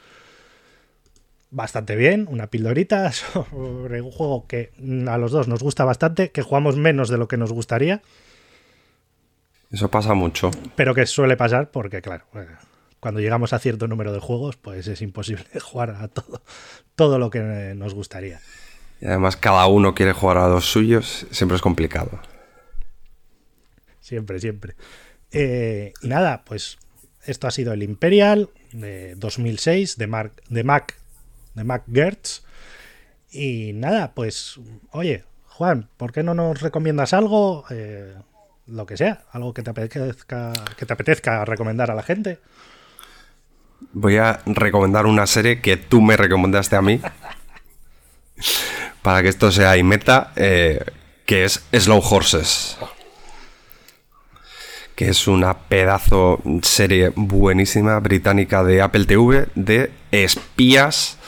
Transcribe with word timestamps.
Bastante 1.54 1.94
bien, 1.94 2.26
una 2.28 2.48
pildorita 2.48 3.12
sobre 3.12 4.02
un 4.02 4.10
juego 4.10 4.44
que 4.48 4.72
a 5.06 5.18
los 5.18 5.30
dos 5.30 5.46
nos 5.46 5.62
gusta 5.62 5.84
bastante, 5.84 6.32
que 6.32 6.42
jugamos 6.42 6.74
menos 6.74 7.08
de 7.08 7.16
lo 7.16 7.28
que 7.28 7.36
nos 7.36 7.52
gustaría. 7.52 8.02
Eso 9.70 9.88
pasa 9.88 10.14
mucho. 10.14 10.50
Pero 10.74 10.96
que 10.96 11.06
suele 11.06 11.36
pasar 11.36 11.70
porque, 11.70 12.02
claro, 12.02 12.24
cuando 12.98 13.20
llegamos 13.20 13.52
a 13.52 13.60
cierto 13.60 13.86
número 13.86 14.12
de 14.12 14.18
juegos, 14.18 14.56
pues 14.56 14.88
es 14.88 15.00
imposible 15.00 15.44
jugar 15.60 15.90
a 15.90 16.08
todo, 16.08 16.42
todo 16.96 17.20
lo 17.20 17.30
que 17.30 17.38
nos 17.76 17.94
gustaría. 17.94 18.40
Y 19.00 19.06
además 19.06 19.36
cada 19.36 19.66
uno 19.68 19.94
quiere 19.94 20.12
jugar 20.12 20.38
a 20.38 20.48
los 20.48 20.64
suyos, 20.64 21.24
siempre 21.30 21.54
es 21.54 21.62
complicado. 21.62 22.18
Siempre, 24.00 24.40
siempre. 24.40 24.74
Eh, 25.30 25.92
y 26.02 26.08
nada, 26.08 26.42
pues 26.44 26.78
esto 27.24 27.46
ha 27.46 27.52
sido 27.52 27.72
el 27.72 27.84
Imperial 27.84 28.50
de 28.72 29.14
2006 29.14 29.98
de, 29.98 30.06
Mark, 30.08 30.32
de 30.48 30.64
Mac 30.64 30.96
de 31.54 31.64
Mac 31.64 31.84
Gertz. 31.92 32.42
Y 33.30 33.72
nada, 33.74 34.12
pues 34.14 34.60
oye, 34.90 35.24
Juan, 35.48 35.88
¿por 35.96 36.12
qué 36.12 36.22
no 36.22 36.34
nos 36.34 36.60
recomiendas 36.60 37.12
algo? 37.12 37.64
Eh, 37.70 38.14
lo 38.66 38.86
que 38.86 38.96
sea, 38.96 39.24
algo 39.32 39.52
que 39.52 39.62
te 39.62 39.70
apetezca, 39.70 40.52
que 40.76 40.86
te 40.86 40.92
apetezca 40.92 41.44
recomendar 41.44 41.90
a 41.90 41.94
la 41.94 42.02
gente. 42.02 42.38
Voy 43.92 44.16
a 44.16 44.40
recomendar 44.46 45.06
una 45.06 45.26
serie 45.26 45.60
que 45.60 45.76
tú 45.76 46.00
me 46.00 46.16
recomendaste 46.16 46.76
a 46.76 46.82
mí. 46.82 47.00
para 49.04 49.22
que 49.22 49.28
esto 49.28 49.52
sea 49.52 49.76
y 49.76 49.82
meta, 49.82 50.32
eh, 50.34 50.82
que 51.26 51.44
es 51.44 51.62
Slow 51.72 52.00
Horses. 52.00 52.78
Que 54.94 55.08
es 55.08 55.26
una 55.26 55.54
pedazo 55.54 56.40
serie 56.62 57.12
buenísima 57.14 57.98
británica 58.00 58.62
de 58.62 58.80
Apple 58.80 59.06
TV 59.06 59.48
de 59.54 59.90
espías 60.12 61.18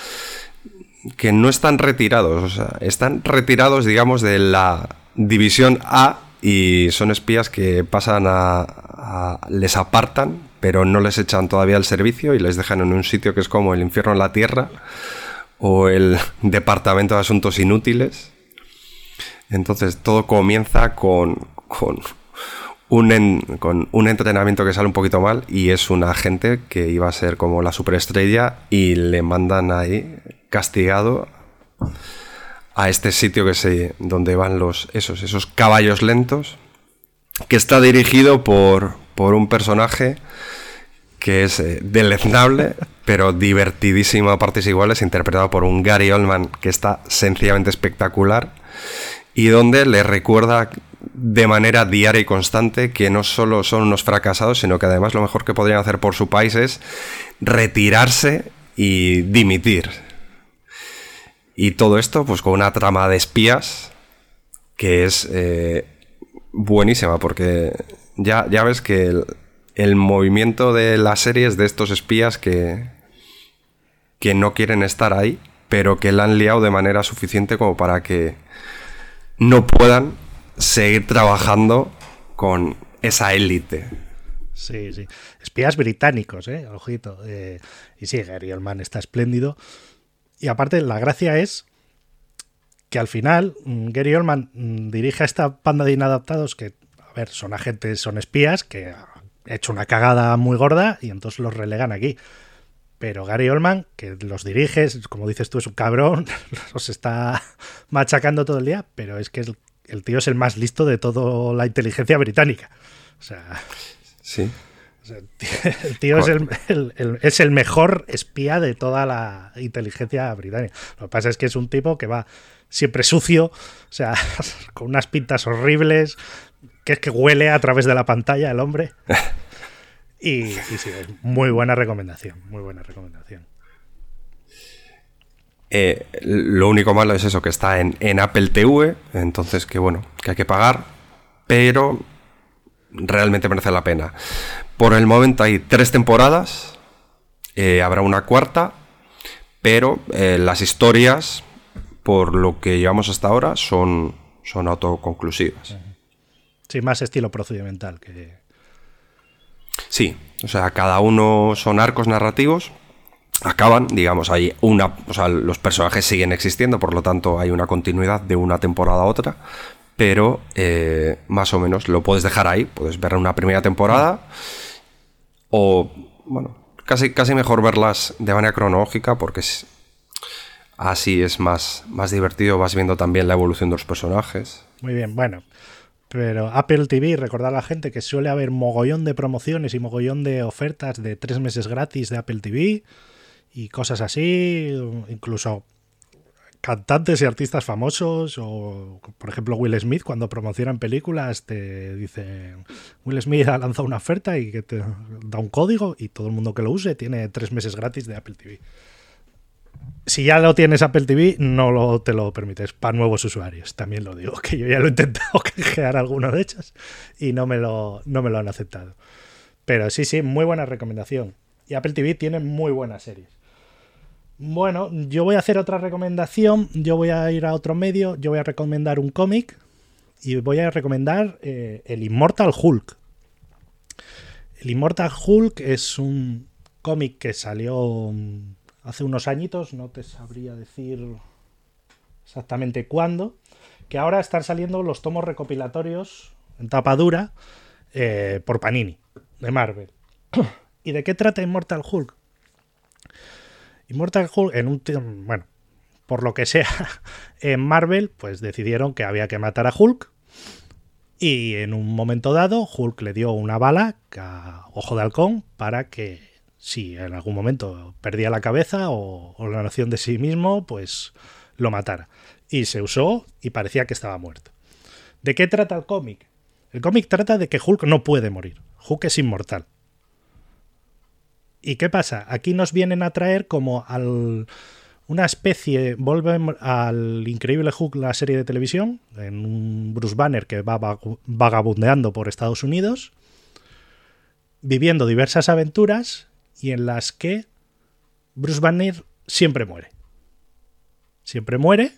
que 1.16 1.32
no 1.32 1.48
están 1.48 1.78
retirados, 1.78 2.42
o 2.42 2.48
sea, 2.48 2.76
están 2.80 3.22
retirados, 3.22 3.84
digamos, 3.84 4.22
de 4.22 4.38
la 4.38 4.88
división 5.14 5.78
A 5.84 6.18
y 6.42 6.88
son 6.90 7.10
espías 7.10 7.50
que 7.50 7.84
pasan 7.84 8.24
a, 8.26 9.38
les 9.48 9.76
apartan, 9.76 10.38
pero 10.60 10.84
no 10.84 11.00
les 11.00 11.18
echan 11.18 11.48
todavía 11.48 11.76
el 11.76 11.84
servicio 11.84 12.34
y 12.34 12.38
les 12.38 12.56
dejan 12.56 12.80
en 12.80 12.92
un 12.92 13.04
sitio 13.04 13.34
que 13.34 13.40
es 13.40 13.48
como 13.48 13.74
el 13.74 13.82
infierno 13.82 14.12
en 14.12 14.18
la 14.18 14.32
tierra 14.32 14.68
o 15.58 15.88
el 15.88 16.18
departamento 16.42 17.14
de 17.14 17.20
asuntos 17.20 17.58
inútiles. 17.58 18.32
Entonces 19.48 19.98
todo 19.98 20.26
comienza 20.26 20.94
con 20.94 21.38
un, 22.88 23.12
en, 23.12 23.40
con 23.58 23.88
un 23.92 24.08
entrenamiento 24.08 24.64
que 24.64 24.72
sale 24.72 24.86
un 24.86 24.92
poquito 24.92 25.20
mal 25.20 25.44
y 25.48 25.70
es 25.70 25.90
un 25.90 26.04
agente 26.04 26.60
que 26.68 26.88
iba 26.88 27.08
a 27.08 27.12
ser 27.12 27.36
como 27.36 27.62
la 27.62 27.72
superestrella 27.72 28.60
y 28.70 28.94
le 28.94 29.22
mandan 29.22 29.72
ahí 29.72 30.18
castigado 30.50 31.28
a 32.74 32.88
este 32.88 33.10
sitio 33.10 33.44
que 33.44 33.54
se 33.54 33.94
donde 33.98 34.36
van 34.36 34.58
los 34.58 34.88
esos 34.92 35.22
esos 35.22 35.46
caballos 35.46 36.02
lentos 36.02 36.56
que 37.48 37.56
está 37.56 37.80
dirigido 37.80 38.44
por, 38.44 38.94
por 39.14 39.34
un 39.34 39.48
personaje 39.48 40.16
que 41.18 41.44
es 41.44 41.58
eh, 41.58 41.80
deleznable 41.82 42.74
pero 43.04 43.32
divertidísimo 43.32 44.30
a 44.30 44.38
partes 44.38 44.66
iguales 44.66 45.02
interpretado 45.02 45.50
por 45.50 45.64
un 45.64 45.82
Gary 45.82 46.10
Oldman 46.12 46.46
que 46.60 46.68
está 46.68 47.00
sencillamente 47.08 47.70
espectacular 47.70 48.52
y 49.36 49.48
donde 49.48 49.84
le 49.84 50.02
recuerda 50.02 50.70
de 51.12 51.46
manera 51.46 51.84
diaria 51.84 52.22
y 52.22 52.24
constante 52.24 52.90
que 52.90 53.10
no 53.10 53.22
solo 53.22 53.62
son 53.64 53.82
unos 53.82 54.02
fracasados, 54.02 54.60
sino 54.60 54.78
que 54.78 54.86
además 54.86 55.12
lo 55.12 55.20
mejor 55.20 55.44
que 55.44 55.52
podrían 55.52 55.78
hacer 55.78 55.98
por 55.98 56.14
su 56.14 56.30
país 56.30 56.54
es 56.54 56.80
retirarse 57.42 58.50
y 58.76 59.20
dimitir. 59.22 59.90
Y 61.54 61.72
todo 61.72 61.98
esto, 61.98 62.24
pues 62.24 62.40
con 62.40 62.54
una 62.54 62.72
trama 62.72 63.08
de 63.10 63.16
espías 63.16 63.92
que 64.74 65.04
es 65.04 65.28
eh, 65.30 65.84
buenísima, 66.52 67.18
porque 67.18 67.72
ya, 68.16 68.46
ya 68.50 68.64
ves 68.64 68.80
que 68.80 69.04
el, 69.04 69.26
el, 69.74 69.96
movimiento 69.96 70.72
de 70.72 70.96
las 70.96 71.20
series 71.20 71.58
de 71.58 71.66
estos 71.66 71.90
espías 71.90 72.38
que, 72.38 72.88
que 74.18 74.32
no 74.32 74.54
quieren 74.54 74.82
estar 74.82 75.12
ahí, 75.12 75.38
pero 75.68 75.98
que 75.98 76.12
la 76.12 76.24
han 76.24 76.38
liado 76.38 76.62
de 76.62 76.70
manera 76.70 77.02
suficiente 77.02 77.58
como 77.58 77.76
para 77.76 78.02
que 78.02 78.46
no 79.38 79.66
puedan 79.66 80.14
seguir 80.56 81.06
trabajando 81.06 81.90
con 82.36 82.76
esa 83.02 83.34
élite. 83.34 83.88
Sí, 84.54 84.92
sí. 84.92 85.06
Espías 85.42 85.76
británicos, 85.76 86.48
¿eh? 86.48 86.66
Ojito. 86.66 87.18
Eh, 87.26 87.60
y 87.98 88.06
sí, 88.06 88.22
Gary 88.22 88.52
Oldman 88.52 88.80
está 88.80 88.98
espléndido. 88.98 89.56
Y 90.40 90.48
aparte, 90.48 90.80
la 90.80 90.98
gracia 90.98 91.38
es 91.38 91.66
que 92.88 92.98
al 92.98 93.08
final 93.08 93.54
mm, 93.64 93.88
Gary 93.90 94.14
Oldman 94.14 94.50
mm, 94.54 94.90
dirige 94.90 95.24
a 95.24 95.26
esta 95.26 95.60
banda 95.62 95.84
de 95.84 95.92
inadaptados 95.92 96.56
que, 96.56 96.74
a 96.98 97.12
ver, 97.14 97.28
son 97.28 97.52
agentes, 97.52 98.00
son 98.00 98.16
espías 98.16 98.64
que 98.64 98.88
han 98.88 99.30
hecho 99.44 99.72
una 99.72 99.86
cagada 99.86 100.36
muy 100.36 100.56
gorda 100.56 100.98
y 101.02 101.10
entonces 101.10 101.40
los 101.40 101.54
relegan 101.54 101.92
aquí. 101.92 102.16
Pero 102.98 103.24
Gary 103.24 103.48
Oldman, 103.48 103.86
que 103.96 104.16
los 104.20 104.44
dirige, 104.44 104.88
como 105.08 105.28
dices 105.28 105.50
tú, 105.50 105.58
es 105.58 105.66
un 105.66 105.74
cabrón, 105.74 106.26
los 106.74 106.88
está 106.88 107.42
machacando 107.90 108.44
todo 108.44 108.58
el 108.58 108.64
día, 108.64 108.86
pero 108.94 109.18
es 109.18 109.28
que 109.28 109.40
el, 109.40 109.56
el 109.86 110.02
tío 110.02 110.18
es 110.18 110.28
el 110.28 110.34
más 110.34 110.56
listo 110.56 110.86
de 110.86 110.98
toda 110.98 111.52
la 111.54 111.66
inteligencia 111.66 112.16
británica. 112.18 112.70
O 113.18 113.22
sea. 113.22 113.62
Sí. 114.22 114.50
el 115.84 115.98
tío 115.98 116.18
es, 116.18 116.28
el, 116.28 117.18
es 117.22 117.40
el 117.40 117.50
mejor 117.50 118.04
espía 118.08 118.58
de 118.60 118.74
toda 118.74 119.06
la 119.06 119.52
inteligencia 119.56 120.34
británica. 120.34 120.74
Lo 120.98 121.06
que 121.06 121.10
pasa 121.10 121.28
es 121.28 121.36
que 121.36 121.46
es 121.46 121.54
un 121.54 121.68
tipo 121.68 121.96
que 121.96 122.06
va 122.06 122.26
siempre 122.68 123.02
sucio, 123.02 123.46
o 123.46 123.52
sea, 123.90 124.14
con 124.74 124.88
unas 124.88 125.06
pintas 125.06 125.46
horribles, 125.46 126.16
que 126.84 126.94
es 126.94 126.98
que 126.98 127.10
huele 127.10 127.50
a 127.50 127.58
través 127.60 127.84
de 127.84 127.94
la 127.94 128.04
pantalla 128.04 128.50
el 128.50 128.60
hombre. 128.60 128.92
Y, 130.20 130.52
sí, 130.52 130.90
muy 131.22 131.50
buena 131.50 131.74
recomendación, 131.74 132.40
muy 132.48 132.62
buena 132.62 132.82
recomendación. 132.82 133.46
Eh, 135.68 136.06
lo 136.22 136.68
único 136.68 136.94
malo 136.94 137.14
es 137.14 137.24
eso, 137.24 137.42
que 137.42 137.48
está 137.48 137.80
en, 137.80 137.96
en, 138.00 138.20
Apple 138.20 138.48
TV, 138.48 138.94
entonces 139.12 139.66
que 139.66 139.78
bueno, 139.78 140.02
que 140.22 140.30
hay 140.30 140.36
que 140.36 140.44
pagar, 140.44 140.84
pero 141.46 142.00
realmente 142.90 143.48
merece 143.48 143.70
la 143.70 143.84
pena. 143.84 144.14
Por 144.76 144.94
el 144.94 145.06
momento 145.06 145.42
hay 145.42 145.58
tres 145.58 145.90
temporadas, 145.90 146.78
eh, 147.56 147.82
habrá 147.82 148.02
una 148.02 148.22
cuarta, 148.22 148.72
pero 149.60 149.98
eh, 150.12 150.38
las 150.38 150.62
historias, 150.62 151.42
por 152.02 152.34
lo 152.34 152.60
que 152.60 152.78
llevamos 152.78 153.08
hasta 153.08 153.28
ahora, 153.28 153.56
son, 153.56 154.14
son 154.44 154.68
autoconclusivas. 154.68 155.76
Sí, 156.68 156.80
más 156.80 157.02
estilo 157.02 157.30
procedimental 157.30 158.00
que... 158.00 158.45
Sí, 159.88 160.16
o 160.42 160.48
sea, 160.48 160.70
cada 160.70 161.00
uno 161.00 161.54
son 161.56 161.80
arcos 161.80 162.08
narrativos 162.08 162.72
acaban, 163.42 163.86
digamos, 163.88 164.30
hay 164.30 164.54
una, 164.60 164.96
o 165.06 165.14
sea, 165.14 165.28
los 165.28 165.58
personajes 165.58 166.04
siguen 166.04 166.32
existiendo, 166.32 166.78
por 166.78 166.94
lo 166.94 167.02
tanto 167.02 167.38
hay 167.38 167.50
una 167.50 167.66
continuidad 167.66 168.20
de 168.20 168.36
una 168.36 168.58
temporada 168.58 169.02
a 169.02 169.06
otra, 169.06 169.36
pero 169.96 170.40
eh, 170.54 171.18
más 171.28 171.52
o 171.54 171.60
menos 171.60 171.88
lo 171.88 172.02
puedes 172.02 172.22
dejar 172.22 172.46
ahí, 172.46 172.64
puedes 172.64 172.98
ver 172.98 173.14
una 173.14 173.34
primera 173.34 173.62
temporada 173.62 174.20
o, 175.50 175.90
bueno, 176.24 176.56
casi, 176.84 177.12
casi 177.12 177.34
mejor 177.34 177.62
verlas 177.62 178.14
de 178.18 178.34
manera 178.34 178.52
cronológica 178.52 179.16
porque 179.16 179.42
así 180.76 181.22
es 181.22 181.40
más, 181.40 181.84
más 181.88 182.10
divertido, 182.10 182.58
vas 182.58 182.74
viendo 182.74 182.96
también 182.96 183.28
la 183.28 183.34
evolución 183.34 183.70
de 183.70 183.74
los 183.74 183.84
personajes. 183.84 184.64
Muy 184.82 184.94
bien, 184.94 185.14
bueno. 185.14 185.42
Pero 186.08 186.48
Apple 186.48 186.86
TV, 186.86 187.16
recordar 187.16 187.52
a 187.52 187.56
la 187.56 187.62
gente 187.62 187.90
que 187.90 188.00
suele 188.00 188.28
haber 188.28 188.50
mogollón 188.50 189.04
de 189.04 189.14
promociones 189.14 189.74
y 189.74 189.80
mogollón 189.80 190.22
de 190.22 190.42
ofertas 190.42 191.02
de 191.02 191.16
tres 191.16 191.40
meses 191.40 191.66
gratis 191.66 192.10
de 192.10 192.16
Apple 192.16 192.40
TV 192.40 192.84
y 193.52 193.68
cosas 193.68 194.00
así, 194.00 194.72
incluso 195.08 195.64
cantantes 196.60 197.22
y 197.22 197.24
artistas 197.24 197.64
famosos 197.64 198.38
o 198.38 199.00
por 199.18 199.30
ejemplo 199.30 199.56
Will 199.56 199.78
Smith 199.78 200.02
cuando 200.02 200.28
promocionan 200.28 200.80
películas 200.80 201.44
te 201.44 201.94
dice 201.94 202.56
Will 203.04 203.22
Smith 203.22 203.46
ha 203.46 203.58
lanzado 203.58 203.86
una 203.86 203.98
oferta 203.98 204.36
y 204.38 204.50
que 204.50 204.62
te 204.62 204.78
da 204.78 205.38
un 205.38 205.48
código 205.48 205.94
y 205.96 206.08
todo 206.08 206.26
el 206.26 206.32
mundo 206.32 206.54
que 206.54 206.62
lo 206.62 206.72
use 206.72 206.96
tiene 206.96 207.28
tres 207.28 207.52
meses 207.52 207.76
gratis 207.76 208.06
de 208.06 208.16
Apple 208.16 208.34
TV. 208.34 208.60
Si 210.06 210.24
ya 210.24 210.38
lo 210.38 210.54
tienes 210.54 210.82
Apple 210.82 211.06
TV, 211.06 211.36
no 211.38 212.00
te 212.00 212.12
lo 212.12 212.32
permites 212.32 212.72
para 212.72 212.96
nuevos 212.96 213.24
usuarios. 213.24 213.74
También 213.74 214.04
lo 214.04 214.14
digo, 214.14 214.34
que 214.42 214.58
yo 214.58 214.66
ya 214.66 214.78
lo 214.78 214.86
he 214.86 214.90
intentado 214.90 215.40
canjear 215.56 215.96
alguno 215.96 216.30
de 216.30 216.40
ellos 216.40 216.74
y 217.18 217.32
no 217.32 217.46
me, 217.46 217.56
lo, 217.56 218.02
no 218.04 218.22
me 218.22 218.30
lo 218.30 218.38
han 218.38 218.48
aceptado. 218.48 218.94
Pero 219.64 219.90
sí, 219.90 220.04
sí, 220.04 220.22
muy 220.22 220.44
buena 220.44 220.64
recomendación. 220.64 221.34
Y 221.68 221.74
Apple 221.74 221.92
TV 221.92 222.14
tiene 222.14 222.38
muy 222.38 222.70
buenas 222.70 223.02
series. 223.02 223.28
Bueno, 224.38 224.90
yo 224.92 225.24
voy 225.24 225.34
a 225.34 225.40
hacer 225.40 225.58
otra 225.58 225.78
recomendación. 225.78 226.68
Yo 226.74 226.96
voy 226.96 227.10
a 227.10 227.30
ir 227.32 227.46
a 227.46 227.54
otro 227.54 227.74
medio. 227.74 228.16
Yo 228.16 228.30
voy 228.30 228.38
a 228.38 228.44
recomendar 228.44 228.98
un 228.98 229.10
cómic. 229.10 229.58
Y 230.22 230.36
voy 230.36 230.60
a 230.60 230.70
recomendar 230.70 231.38
eh, 231.42 231.82
el 231.84 232.02
Immortal 232.02 232.52
Hulk. 232.56 232.96
El 234.60 234.70
Immortal 234.70 235.10
Hulk 235.26 235.60
es 235.60 235.98
un 235.98 236.48
cómic 236.82 237.18
que 237.18 237.32
salió 237.32 238.10
mm, 238.12 238.55
hace 238.86 239.04
unos 239.04 239.28
añitos. 239.28 239.74
No 239.74 239.90
te 239.90 240.02
sabría 240.02 240.54
decir 240.54 241.16
exactamente 242.24 242.88
cuándo. 242.88 243.36
Que 243.88 243.98
ahora 243.98 244.20
están 244.20 244.42
saliendo 244.42 244.82
los 244.82 245.02
tomos 245.02 245.24
recopilatorios 245.24 246.32
en 246.58 246.68
tapa 246.68 246.96
dura 246.96 247.32
eh, 247.92 248.40
por 248.44 248.60
Panini, 248.60 248.98
de 249.40 249.50
Marvel. 249.50 249.92
¿Y 250.82 250.92
de 250.92 251.04
qué 251.04 251.14
trata 251.14 251.42
Immortal 251.42 251.82
Hulk? 251.88 252.14
Immortal 253.88 254.30
Hulk, 254.34 254.54
en 254.54 254.68
un. 254.68 255.26
Bueno, 255.26 255.44
por 256.06 256.22
lo 256.22 256.34
que 256.34 256.46
sea, 256.46 256.68
en 257.40 257.60
Marvel, 257.60 258.10
pues 258.16 258.40
decidieron 258.40 258.94
que 258.94 259.04
había 259.04 259.28
que 259.28 259.38
matar 259.38 259.66
a 259.66 259.74
Hulk. 259.76 260.10
Y 261.18 261.54
en 261.56 261.72
un 261.72 261.94
momento 261.94 262.32
dado, 262.32 262.66
Hulk 262.66 263.00
le 263.02 263.12
dio 263.12 263.32
una 263.32 263.56
bala 263.58 263.96
a 264.18 264.66
Ojo 264.72 264.96
de 264.96 265.02
Halcón 265.02 265.44
para 265.56 265.88
que, 265.88 266.20
si 266.58 266.96
en 266.96 267.14
algún 267.14 267.34
momento 267.34 267.94
perdía 268.00 268.30
la 268.30 268.40
cabeza 268.40 268.90
o, 268.90 269.34
la 269.50 269.62
noción 269.62 269.90
de 269.90 269.96
sí 269.96 270.18
mismo, 270.18 270.66
pues 270.66 271.12
lo 271.56 271.70
matara. 271.70 272.08
Y 272.48 272.64
se 272.66 272.82
usó 272.82 273.26
y 273.40 273.50
parecía 273.50 273.86
que 273.86 273.94
estaba 273.94 274.18
muerto. 274.18 274.50
¿De 275.22 275.34
qué 275.34 275.46
trata 275.46 275.76
el 275.76 275.86
cómic? 275.86 276.26
El 276.72 276.80
cómic 276.80 277.08
trata 277.08 277.38
de 277.38 277.48
que 277.48 277.60
Hulk 277.64 277.84
no 277.84 278.04
puede 278.04 278.30
morir. 278.30 278.60
Hulk 278.88 279.04
es 279.04 279.18
inmortal. 279.18 279.66
¿Y 281.62 281.76
qué 281.76 281.90
pasa? 281.90 282.24
Aquí 282.28 282.54
nos 282.54 282.72
vienen 282.72 283.02
a 283.02 283.10
traer 283.10 283.48
como 283.48 283.84
al 283.88 284.46
una 285.08 285.24
especie, 285.24 285.94
vuelve 285.94 286.38
al 286.60 287.26
increíble 287.28 287.70
Hulk, 287.76 287.94
la 287.94 288.12
serie 288.12 288.36
de 288.36 288.44
televisión, 288.44 289.00
en 289.16 289.44
un 289.44 289.94
Bruce 289.94 290.16
Banner 290.16 290.46
que 290.46 290.62
va 290.62 290.98
vagabundeando 291.26 292.12
por 292.12 292.28
Estados 292.28 292.64
Unidos, 292.64 293.12
viviendo 294.62 295.06
diversas 295.06 295.48
aventuras 295.48 296.26
y 296.60 296.72
en 296.72 296.86
las 296.86 297.12
que 297.12 297.46
Bruce 298.34 298.60
Banner 298.60 299.04
siempre 299.26 299.64
muere. 299.64 299.90
Siempre 301.24 301.58
muere, 301.58 301.92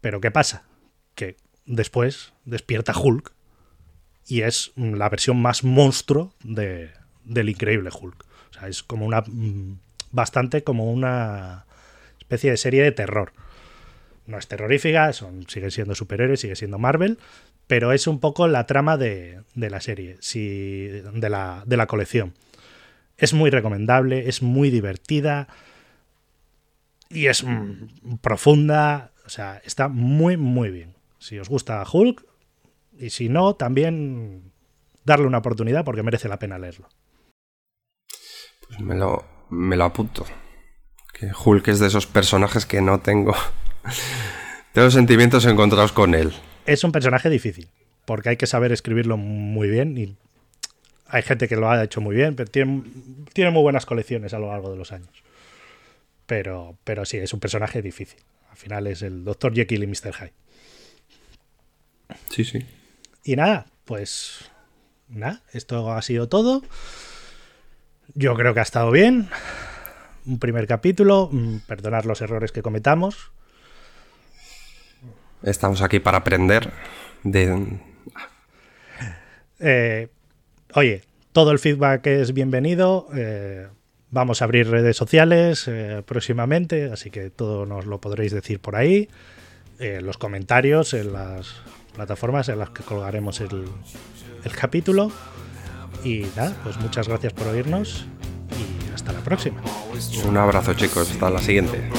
pero 0.00 0.20
¿qué 0.20 0.30
pasa? 0.30 0.64
Que 1.14 1.36
después 1.66 2.32
despierta 2.44 2.98
Hulk 2.98 3.32
y 4.26 4.42
es 4.42 4.72
la 4.76 5.08
versión 5.08 5.40
más 5.40 5.64
monstruo 5.64 6.34
de, 6.44 6.90
del 7.24 7.48
increíble 7.48 7.90
Hulk 7.92 8.28
es 8.66 8.82
como 8.82 9.06
una. 9.06 9.22
Mm, 9.26 9.78
bastante 10.10 10.64
como 10.64 10.90
una 10.90 11.66
especie 12.18 12.50
de 12.50 12.56
serie 12.56 12.82
de 12.82 12.92
terror. 12.92 13.32
No 14.26 14.38
es 14.38 14.48
terrorífica, 14.48 15.12
son, 15.12 15.46
sigue 15.48 15.70
siendo 15.70 15.94
superhéroes, 15.94 16.40
sigue 16.40 16.56
siendo 16.56 16.78
Marvel, 16.78 17.18
pero 17.66 17.92
es 17.92 18.06
un 18.06 18.20
poco 18.20 18.48
la 18.48 18.66
trama 18.66 18.96
de, 18.96 19.42
la 19.54 19.80
serie, 19.80 20.16
si, 20.20 20.86
de, 20.86 21.28
la, 21.30 21.62
de 21.66 21.76
la 21.76 21.86
colección. 21.86 22.34
Es 23.18 23.34
muy 23.34 23.50
recomendable, 23.50 24.28
es 24.28 24.42
muy 24.42 24.70
divertida 24.70 25.48
y 27.10 27.26
es 27.26 27.44
mm, 27.44 28.16
profunda. 28.22 29.12
O 29.26 29.28
sea, 29.28 29.60
está 29.64 29.88
muy, 29.88 30.36
muy 30.36 30.70
bien. 30.70 30.94
Si 31.18 31.38
os 31.38 31.48
gusta 31.48 31.84
Hulk, 31.90 32.24
y 32.98 33.10
si 33.10 33.28
no, 33.28 33.54
también 33.54 34.52
darle 35.04 35.26
una 35.26 35.38
oportunidad 35.38 35.84
porque 35.84 36.02
merece 36.02 36.28
la 36.28 36.38
pena 36.38 36.58
leerlo. 36.58 36.88
Pues 38.66 38.80
me 38.80 38.94
lo, 38.94 39.24
me 39.50 39.76
lo 39.76 39.84
apunto. 39.84 40.26
Que 41.12 41.30
Hulk 41.32 41.68
es 41.68 41.80
de 41.80 41.86
esos 41.86 42.06
personajes 42.06 42.66
que 42.66 42.80
no 42.80 43.00
tengo. 43.00 43.34
tengo 44.72 44.90
sentimientos 44.90 45.44
encontrados 45.46 45.92
con 45.92 46.14
él. 46.14 46.32
Es 46.66 46.84
un 46.84 46.92
personaje 46.92 47.30
difícil, 47.30 47.70
porque 48.04 48.30
hay 48.30 48.36
que 48.36 48.46
saber 48.46 48.72
escribirlo 48.72 49.16
muy 49.16 49.68
bien 49.68 49.96
y 49.96 50.16
hay 51.08 51.22
gente 51.22 51.48
que 51.48 51.56
lo 51.56 51.70
ha 51.70 51.82
hecho 51.82 52.00
muy 52.00 52.14
bien, 52.14 52.36
pero 52.36 52.50
tiene, 52.50 52.82
tiene 53.32 53.50
muy 53.50 53.62
buenas 53.62 53.86
colecciones 53.86 54.34
a 54.34 54.38
lo 54.38 54.48
largo 54.48 54.70
de 54.70 54.76
los 54.76 54.92
años. 54.92 55.22
Pero, 56.26 56.76
pero 56.84 57.04
sí, 57.06 57.16
es 57.16 57.32
un 57.32 57.40
personaje 57.40 57.80
difícil. 57.80 58.20
Al 58.50 58.56
final 58.56 58.86
es 58.86 59.02
el 59.02 59.24
Dr. 59.24 59.54
Jekyll 59.54 59.82
y 59.82 59.86
Mr. 59.86 60.12
Hyde. 60.14 60.32
Sí, 62.28 62.44
sí. 62.44 62.66
Y 63.24 63.36
nada, 63.36 63.66
pues 63.84 64.50
nada, 65.08 65.42
esto 65.52 65.90
ha 65.92 66.02
sido 66.02 66.28
todo. 66.28 66.62
Yo 68.14 68.34
creo 68.34 68.52
que 68.52 68.60
ha 68.60 68.64
estado 68.64 68.90
bien. 68.90 69.28
Un 70.26 70.38
primer 70.38 70.66
capítulo. 70.66 71.30
Mm, 71.32 71.58
perdonar 71.66 72.04
los 72.04 72.20
errores 72.20 72.52
que 72.52 72.62
cometamos. 72.62 73.32
Estamos 75.42 75.80
aquí 75.80 76.00
para 76.00 76.18
aprender 76.18 76.70
de... 77.22 77.78
Eh, 79.60 80.08
oye, 80.74 81.02
todo 81.32 81.52
el 81.52 81.58
feedback 81.58 82.06
es 82.06 82.32
bienvenido. 82.32 83.08
Eh, 83.14 83.66
vamos 84.10 84.42
a 84.42 84.44
abrir 84.44 84.68
redes 84.68 84.96
sociales 84.96 85.64
eh, 85.66 86.02
próximamente, 86.04 86.90
así 86.92 87.10
que 87.10 87.30
todo 87.30 87.66
nos 87.66 87.86
lo 87.86 88.00
podréis 88.00 88.32
decir 88.32 88.60
por 88.60 88.76
ahí. 88.76 89.08
Eh, 89.78 90.00
los 90.02 90.18
comentarios 90.18 90.94
en 90.94 91.12
las 91.12 91.54
plataformas 91.94 92.48
en 92.48 92.58
las 92.58 92.70
que 92.70 92.82
colgaremos 92.82 93.40
el, 93.40 93.64
el 94.44 94.52
capítulo. 94.52 95.12
Y 96.04 96.26
nada, 96.36 96.54
pues 96.62 96.76
muchas 96.78 97.08
gracias 97.08 97.32
por 97.32 97.48
oírnos 97.48 98.06
y 98.52 98.94
hasta 98.94 99.12
la 99.12 99.20
próxima. 99.20 99.60
Un 100.26 100.36
abrazo 100.36 100.74
chicos, 100.74 101.10
hasta 101.10 101.30
la 101.30 101.40
siguiente. 101.40 101.90